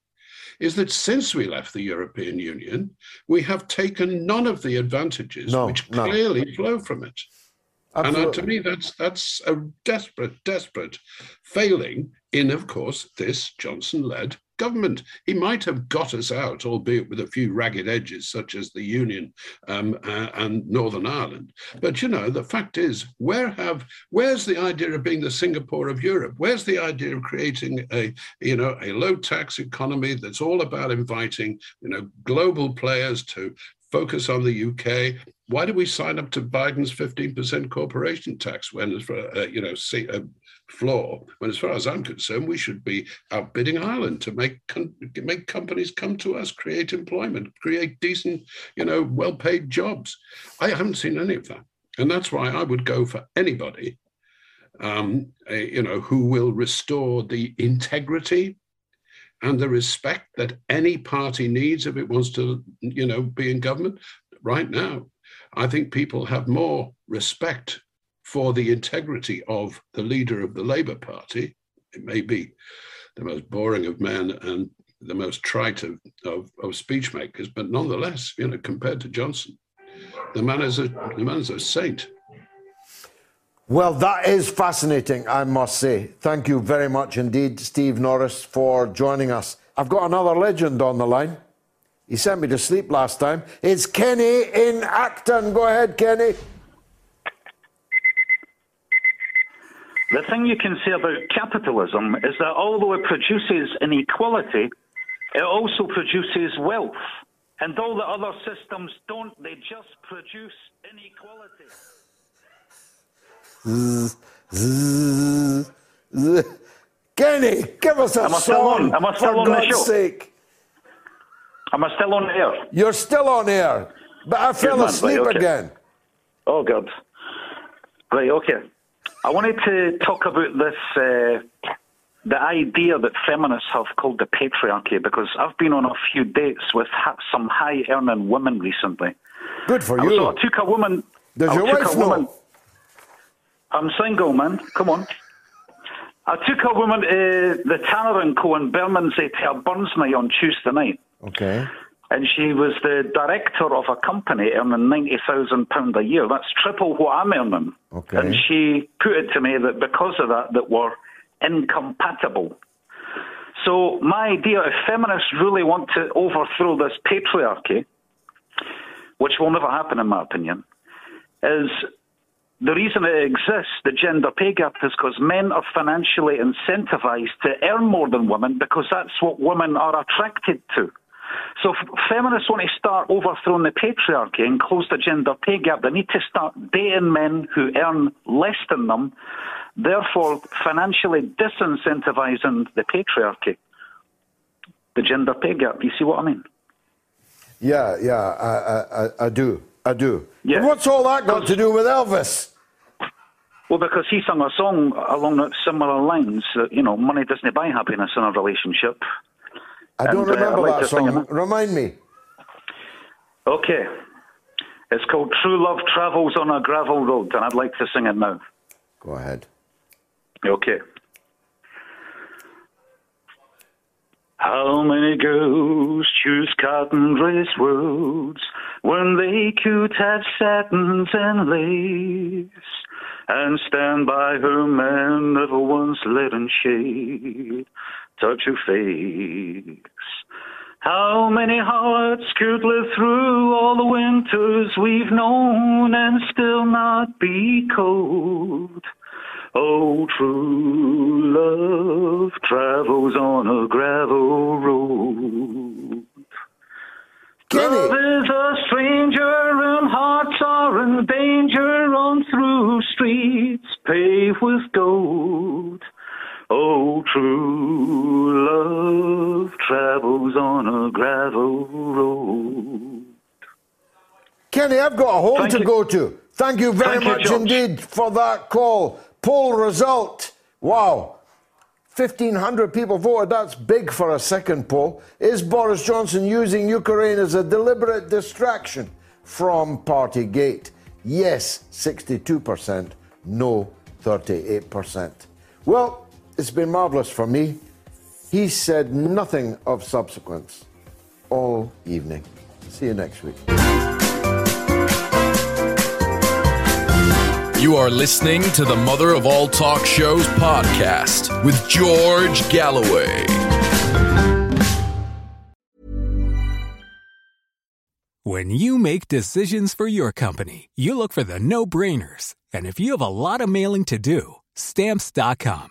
is 0.59 0.75
that 0.75 0.91
since 0.91 1.33
we 1.33 1.45
left 1.47 1.73
the 1.73 1.81
European 1.81 2.37
Union, 2.37 2.91
we 3.27 3.41
have 3.41 3.67
taken 3.67 4.25
none 4.25 4.45
of 4.45 4.61
the 4.61 4.77
advantages 4.77 5.51
No, 5.51 5.65
which 5.65 5.89
no. 5.89 6.05
clearly 6.05 6.53
flow 6.55 6.79
from 6.79 7.03
it. 7.03 7.19
And 7.95 8.15
uh, 8.15 8.31
to 8.31 8.43
me, 8.43 8.59
that's 8.59 8.95
that's 8.95 9.41
a 9.47 9.55
desperate, 9.83 10.41
desperate 10.45 10.97
failing 11.43 12.11
in, 12.31 12.51
of 12.51 12.65
course, 12.67 13.09
this 13.17 13.53
Johnson-led 13.57 14.37
government. 14.61 15.01
He 15.25 15.33
might 15.33 15.63
have 15.63 15.89
got 15.89 16.13
us 16.13 16.31
out, 16.31 16.67
albeit 16.67 17.09
with 17.09 17.19
a 17.21 17.31
few 17.35 17.51
ragged 17.51 17.89
edges, 17.89 18.29
such 18.29 18.53
as 18.53 18.69
the 18.69 18.83
Union 18.83 19.33
um, 19.67 19.97
uh, 20.03 20.29
and 20.35 20.67
Northern 20.69 21.07
Ireland. 21.07 21.51
But 21.81 22.03
you 22.03 22.09
know, 22.09 22.29
the 22.29 22.43
fact 22.43 22.77
is, 22.77 23.07
where 23.17 23.49
have 23.49 23.85
where's 24.11 24.45
the 24.45 24.57
idea 24.57 24.91
of 24.91 25.01
being 25.01 25.21
the 25.21 25.31
Singapore 25.31 25.89
of 25.89 26.03
Europe? 26.03 26.35
Where's 26.37 26.63
the 26.63 26.77
idea 26.77 27.15
of 27.15 27.23
creating 27.23 27.87
a 27.91 28.13
you 28.39 28.55
know 28.55 28.77
a 28.81 28.91
low 28.93 29.15
tax 29.15 29.57
economy 29.57 30.13
that's 30.13 30.41
all 30.41 30.61
about 30.61 30.91
inviting 30.91 31.59
you 31.81 31.89
know 31.89 32.07
global 32.23 32.73
players 32.75 33.23
to 33.33 33.55
focus 33.91 34.29
on 34.29 34.43
the 34.43 34.57
UK. 34.69 35.15
Why 35.47 35.65
do 35.65 35.73
we 35.73 35.85
sign 35.85 36.17
up 36.17 36.31
to 36.31 36.41
Biden's 36.41 36.93
15% 36.93 37.69
corporation 37.69 38.37
tax 38.37 38.71
when, 38.71 38.89
uh, 39.09 39.41
you 39.47 39.61
know, 39.61 39.75
see, 39.75 40.07
uh, 40.07 40.21
floor? 40.71 41.25
When, 41.39 41.49
as 41.49 41.57
far 41.57 41.71
as 41.71 41.85
I'm 41.85 42.03
concerned, 42.03 42.47
we 42.47 42.57
should 42.57 42.83
be 42.83 43.07
outbidding 43.31 43.77
Ireland 43.77 44.21
to 44.21 44.31
make 44.31 44.59
com- 44.67 44.95
make 45.15 45.47
companies 45.47 45.91
come 45.91 46.17
to 46.17 46.37
us, 46.37 46.51
create 46.51 46.93
employment, 46.93 47.53
create 47.61 47.99
decent, 47.99 48.43
you 48.75 48.85
know, 48.85 49.01
well-paid 49.03 49.69
jobs. 49.69 50.17
I 50.59 50.69
haven't 50.69 50.95
seen 50.95 51.19
any 51.19 51.35
of 51.35 51.47
that, 51.47 51.63
and 51.97 52.09
that's 52.09 52.31
why 52.31 52.49
I 52.49 52.63
would 52.63 52.85
go 52.85 53.05
for 53.05 53.27
anybody, 53.35 53.99
um, 54.79 55.33
uh, 55.49 55.53
you 55.53 55.83
know, 55.83 55.99
who 55.99 56.25
will 56.25 56.51
restore 56.51 57.23
the 57.23 57.53
integrity 57.57 58.57
and 59.43 59.59
the 59.59 59.69
respect 59.69 60.27
that 60.37 60.57
any 60.69 60.97
party 60.97 61.47
needs 61.47 61.87
if 61.87 61.97
it 61.97 62.09
wants 62.09 62.29
to, 62.31 62.63
you 62.81 63.07
know, 63.07 63.21
be 63.21 63.51
in 63.51 63.59
government. 63.59 63.99
Right 64.43 64.69
now, 64.69 65.07
I 65.53 65.67
think 65.67 65.91
people 65.91 66.25
have 66.25 66.47
more 66.47 66.93
respect 67.07 67.81
for 68.31 68.53
the 68.53 68.71
integrity 68.71 69.43
of 69.49 69.81
the 69.91 70.01
leader 70.01 70.41
of 70.41 70.53
the 70.53 70.63
Labour 70.63 70.95
Party. 70.95 71.53
It 71.91 72.05
may 72.05 72.21
be 72.21 72.53
the 73.17 73.25
most 73.25 73.49
boring 73.49 73.85
of 73.87 73.99
men 73.99 74.31
and 74.43 74.69
the 75.01 75.13
most 75.13 75.43
trite 75.43 75.83
of, 75.83 75.99
of, 76.25 76.49
of 76.63 76.81
but 77.53 77.69
nonetheless, 77.69 78.33
you 78.37 78.47
know, 78.47 78.57
compared 78.59 79.01
to 79.01 79.09
Johnson, 79.09 79.57
the 80.33 80.41
man 80.41 80.61
is 80.61 80.79
a 80.79 80.87
the 81.17 81.25
man 81.25 81.39
is 81.39 81.49
a 81.49 81.59
saint. 81.59 82.07
Well, 83.67 83.93
that 83.95 84.27
is 84.27 84.49
fascinating, 84.49 85.27
I 85.27 85.43
must 85.43 85.77
say. 85.79 86.11
Thank 86.21 86.47
you 86.47 86.61
very 86.61 86.87
much 86.89 87.17
indeed, 87.17 87.59
Steve 87.59 87.99
Norris, 87.99 88.45
for 88.45 88.87
joining 88.87 89.31
us. 89.31 89.57
I've 89.75 89.89
got 89.89 90.05
another 90.05 90.39
legend 90.39 90.81
on 90.81 90.97
the 90.97 91.07
line. 91.07 91.35
He 92.07 92.15
sent 92.15 92.39
me 92.39 92.47
to 92.47 92.57
sleep 92.57 92.91
last 92.91 93.19
time. 93.19 93.43
It's 93.61 93.85
Kenny 93.85 94.43
in 94.53 94.83
Acton. 94.83 95.53
Go 95.53 95.67
ahead, 95.67 95.97
Kenny. 95.97 96.33
The 100.11 100.23
thing 100.29 100.45
you 100.45 100.57
can 100.57 100.77
say 100.85 100.91
about 100.91 101.15
capitalism 101.33 102.15
is 102.15 102.35
that 102.39 102.53
although 102.55 102.93
it 102.93 103.03
produces 103.05 103.69
inequality, 103.81 104.69
it 105.35 105.41
also 105.41 105.87
produces 105.87 106.57
wealth. 106.59 106.91
And 107.61 107.77
all 107.79 107.95
the 107.95 108.03
other 108.03 108.33
systems 108.45 108.91
don't, 109.07 109.31
they 109.41 109.53
just 109.69 109.87
produce 110.03 110.51
inequality. 110.91 111.69
Kenny, 117.15 117.63
give 117.79 117.99
us 117.99 118.15
a 118.17 118.23
Am 118.23 118.33
I 118.35 118.39
still 118.39 118.55
song, 118.55 118.91
on? 118.91 118.95
Am 118.95 119.05
I 119.05 119.15
still 119.15 119.33
for 119.33 119.37
on 119.39 119.45
the 119.45 119.51
God's 119.51 119.67
show? 119.67 119.83
sake. 119.83 120.33
Am 121.73 121.83
I 121.83 121.95
still 121.95 122.13
on 122.13 122.29
air? 122.29 122.51
You're 122.71 122.93
still 122.93 123.29
on 123.29 123.47
air, 123.47 123.93
but 124.25 124.39
I 124.39 124.53
fell 124.53 124.83
asleep 124.83 125.19
right, 125.19 125.27
okay. 125.27 125.37
again. 125.37 125.71
Oh, 126.47 126.63
God. 126.63 126.89
Right, 128.11 128.29
okay. 128.29 128.67
I 129.23 129.29
wanted 129.29 129.57
to 129.65 129.97
talk 129.99 130.25
about 130.25 130.57
this, 130.57 130.75
uh, 130.95 131.69
the 132.25 132.41
idea 132.41 132.97
that 132.97 133.11
feminists 133.27 133.69
have 133.73 133.85
called 133.97 134.19
the 134.19 134.25
patriarchy, 134.25 135.01
because 135.01 135.29
I've 135.37 135.57
been 135.57 135.73
on 135.73 135.85
a 135.85 135.93
few 136.11 136.23
dates 136.23 136.73
with 136.73 136.87
ha- 136.91 137.17
some 137.31 137.47
high 137.49 137.83
earning 137.89 138.29
women 138.29 138.59
recently. 138.59 139.15
Good 139.67 139.83
for 139.83 140.01
you. 140.01 140.09
So 140.17 140.29
I 140.29 140.41
took 140.41 140.53
a 140.57 140.65
woman. 140.65 141.03
Does 141.37 141.49
I 141.49 141.53
your 141.55 141.65
wife 141.65 141.93
a 141.93 141.97
woman, 141.97 142.23
know? 142.23 142.33
I'm 143.71 143.91
single, 144.01 144.33
man. 144.33 144.59
Come 144.75 144.89
on. 144.89 145.07
I 146.27 146.35
took 146.47 146.59
a 146.63 146.73
woman 146.77 147.01
to 147.01 147.61
the 147.65 147.77
Tanner 147.89 148.19
and 148.21 148.37
Co 148.37 148.55
in 148.55 148.71
Bermondsey 148.71 149.29
to 149.29 149.51
a 149.51 149.53
Burns 149.55 149.89
night 149.97 150.13
on 150.13 150.29
Tuesday 150.39 150.71
night. 150.71 150.99
Okay. 151.27 151.67
And 152.11 152.27
she 152.27 152.51
was 152.51 152.73
the 152.83 153.09
director 153.13 153.73
of 153.73 153.85
a 153.87 153.95
company 153.95 154.49
earning 154.53 154.89
ninety 154.89 155.17
thousand 155.25 155.69
pound 155.69 155.95
a 155.95 156.03
year. 156.03 156.27
That's 156.27 156.51
triple 156.61 156.97
what 156.97 157.11
I'm 157.11 157.31
earning. 157.31 157.73
Okay. 157.93 158.17
And 158.17 158.35
she 158.35 158.89
put 159.01 159.13
it 159.13 159.31
to 159.33 159.39
me 159.39 159.51
that 159.57 159.79
because 159.79 160.15
of 160.19 160.27
that, 160.27 160.51
that 160.51 160.69
we're 160.69 160.91
incompatible. 161.41 162.57
So 163.63 163.99
my 164.01 164.27
idea, 164.27 164.59
if 164.59 164.73
feminists 164.85 165.31
really 165.41 165.63
want 165.63 165.89
to 165.95 166.09
overthrow 166.13 166.77
this 166.77 166.97
patriarchy, 167.07 167.85
which 169.17 169.33
will 169.39 169.51
never 169.51 169.69
happen 169.69 169.97
in 169.97 170.07
my 170.07 170.21
opinion, 170.21 170.65
is 171.43 171.69
the 172.59 172.73
reason 172.73 173.05
it 173.05 173.23
exists, 173.23 173.71
the 173.85 173.93
gender 173.93 174.31
pay 174.35 174.51
gap, 174.51 174.73
is 174.83 174.91
because 174.97 175.15
men 175.21 175.53
are 175.53 175.63
financially 175.73 176.35
incentivized 176.35 177.39
to 177.43 177.51
earn 177.63 177.85
more 177.85 178.09
than 178.09 178.27
women 178.27 178.57
because 178.59 178.85
that's 178.91 179.21
what 179.21 179.39
women 179.39 179.77
are 179.77 179.95
attracted 179.97 180.61
to. 180.75 180.91
So 181.63 181.71
if 181.73 181.77
feminists 182.09 182.49
want 182.49 182.61
to 182.63 182.69
start 182.77 183.09
overthrowing 183.09 183.63
the 183.63 183.71
patriarchy 183.71 184.41
and 184.41 184.59
close 184.59 184.87
the 184.89 184.97
gender 184.97 185.33
pay 185.35 185.57
gap, 185.59 185.81
they 185.83 185.89
need 185.89 186.09
to 186.09 186.19
start 186.29 186.53
dating 186.71 187.13
men 187.13 187.47
who 187.53 187.71
earn 187.75 188.11
less 188.25 188.55
than 188.69 188.87
them, 188.87 189.13
therefore 189.77 190.41
financially 190.63 191.21
disincentivizing 191.21 192.67
the 192.75 192.83
patriarchy. 192.83 193.57
The 194.95 195.01
gender 195.01 195.33
pay 195.33 195.53
gap, 195.53 195.83
you 195.83 195.91
see 195.97 196.03
what 196.03 196.19
I 196.19 196.23
mean? 196.23 196.43
Yeah, 197.59 197.95
yeah, 198.01 198.13
I, 198.13 199.05
I, 199.05 199.25
I- 199.25 199.29
do. 199.29 199.61
I 199.83 199.93
do. 199.93 200.27
Yeah. 200.43 200.59
But 200.59 200.67
what's 200.67 200.85
all 200.87 201.03
that 201.05 201.25
got 201.25 201.47
to 201.47 201.55
do 201.55 201.71
with 201.71 201.87
Elvis? 201.87 202.51
Well, 203.67 203.79
because 203.79 204.05
he 204.11 204.19
sung 204.27 204.41
a 204.41 204.49
song 204.55 204.91
along 205.09 205.51
similar 205.65 206.01
lines 206.01 206.43
that, 206.55 206.71
you 206.71 206.83
know, 206.83 206.97
money 206.97 207.23
doesn't 207.25 207.53
buy 207.55 207.69
happiness 207.69 208.11
in 208.15 208.21
a 208.21 208.31
relationship. 208.31 209.01
I 210.01 210.11
don't 210.11 210.27
uh, 210.27 210.33
remember 210.33 210.67
I'd 210.67 210.83
that 210.83 210.89
song. 210.89 211.25
Remind 211.29 211.75
me. 211.75 211.93
Okay. 213.45 213.83
It's 214.89 215.05
called 215.05 215.33
True 215.41 215.63
Love 215.63 215.79
Travels 215.93 216.33
on 216.39 216.49
a 216.49 216.59
Gravel 216.61 217.05
Road, 217.05 217.33
and 217.33 217.45
I'd 217.45 217.53
like 217.53 217.71
to 217.73 217.85
sing 217.93 218.07
it 218.07 218.15
now. 218.15 218.41
Go 218.99 219.11
ahead. 219.11 219.45
Okay. 220.45 220.79
How 224.37 224.81
many 224.81 225.17
girls 225.17 226.07
choose 226.23 226.51
cotton 226.59 227.15
dress 227.15 227.47
roads 227.59 228.41
when 228.81 229.17
they 229.17 229.53
could 229.63 229.93
have 229.99 230.21
satins 230.39 231.09
and 231.13 231.47
lace 231.47 232.49
and 233.27 233.59
stand 233.67 234.07
by 234.07 234.37
her 234.41 234.65
man 234.65 235.33
never 235.35 235.59
once 235.59 235.99
let 236.07 236.33
him 236.33 236.49
shade 236.63 237.67
touch 238.21 238.43
her 238.45 238.55
face? 238.67 239.77
How 240.79 241.29
many 241.29 241.59
hearts 241.59 242.23
could 242.37 242.63
live 242.63 242.87
through 242.95 243.53
all 243.53 243.75
the 243.75 243.85
winters 243.85 244.71
we've 244.81 245.11
known 245.11 245.93
and 245.93 246.21
still 246.31 246.65
not 246.65 247.19
be 247.19 247.67
cold? 247.75 248.83
Oh, 249.53 250.07
true 250.17 251.33
love 251.35 252.31
travels 252.47 253.15
on 253.15 253.47
a 253.47 253.67
gravel 253.67 254.59
road. 254.59 256.05
Love 257.53 257.91
is 257.91 258.29
a 258.29 258.53
stranger 258.67 259.51
and 259.77 259.91
hearts 259.91 260.41
are 260.45 260.83
in 260.83 261.05
danger 261.05 261.93
on 261.93 262.23
through 262.31 262.81
streets 262.93 263.67
paved 263.85 264.37
with 264.41 264.71
gold. 264.73 265.83
Oh, 266.53 267.01
true 267.13 268.45
love 268.45 269.57
travels 269.65 270.35
on 270.35 270.67
a 270.67 270.91
gravel 270.91 271.65
road. 271.67 273.05
Kenny, 274.51 274.77
I've 274.77 274.97
got 274.97 275.17
a 275.17 275.21
home 275.21 275.37
Thank 275.37 275.51
to 275.51 275.59
you. 275.59 275.63
go 275.65 275.83
to. 275.85 276.19
Thank 276.33 276.59
you 276.59 276.73
very 276.73 276.97
Thank 276.97 277.03
much 277.05 277.23
George. 277.23 277.41
indeed 277.43 277.79
for 277.79 278.11
that 278.11 278.49
call. 278.49 278.99
Poll 279.21 279.53
result. 279.53 280.33
Wow. 280.59 281.19
1,500 281.95 282.73
people 282.73 282.97
voted. 282.97 283.29
That's 283.29 283.55
big 283.55 283.89
for 283.89 284.13
a 284.15 284.19
second 284.19 284.67
poll. 284.67 285.01
Is 285.21 285.41
Boris 285.41 285.85
Johnson 285.85 286.25
using 286.25 286.67
Ukraine 286.67 287.19
as 287.19 287.33
a 287.33 287.45
deliberate 287.45 288.09
distraction 288.09 288.89
from 289.23 289.77
Partygate? 289.83 290.71
Yes, 291.05 291.63
62%. 291.71 292.91
No, 293.23 293.71
38%. 294.03 295.11
Well, 295.65 296.00
it's 296.37 296.51
been 296.51 296.69
marvellous 296.69 297.09
for 297.09 297.27
me. 297.27 297.57
He 298.31 298.47
said 298.47 298.93
nothing 298.93 299.57
of 299.65 299.83
subsequence 299.83 300.65
all 301.29 301.71
evening. 301.85 302.23
See 302.69 302.85
you 302.85 302.93
next 302.93 303.23
week. 303.23 303.35
You 307.61 307.75
are 307.75 307.89
listening 307.89 308.41
to 308.53 308.65
the 308.65 308.75
Mother 308.75 309.13
of 309.13 309.25
All 309.25 309.47
Talk 309.47 309.85
Shows 309.85 310.25
podcast 310.27 311.43
with 311.43 311.67
George 311.69 312.49
Galloway. 312.49 313.25
When 318.23 318.49
you 318.49 318.77
make 318.79 319.07
decisions 319.07 319.73
for 319.73 319.87
your 319.87 320.11
company, 320.11 320.69
you 320.75 320.97
look 320.97 321.11
for 321.11 321.23
the 321.23 321.39
no 321.39 321.65
brainers. 321.65 322.35
And 322.53 322.65
if 322.65 322.79
you 322.79 322.91
have 322.91 323.01
a 323.01 323.07
lot 323.07 323.41
of 323.41 323.49
mailing 323.49 323.83
to 323.85 323.99
do, 323.99 324.35
stamps.com 324.55 325.70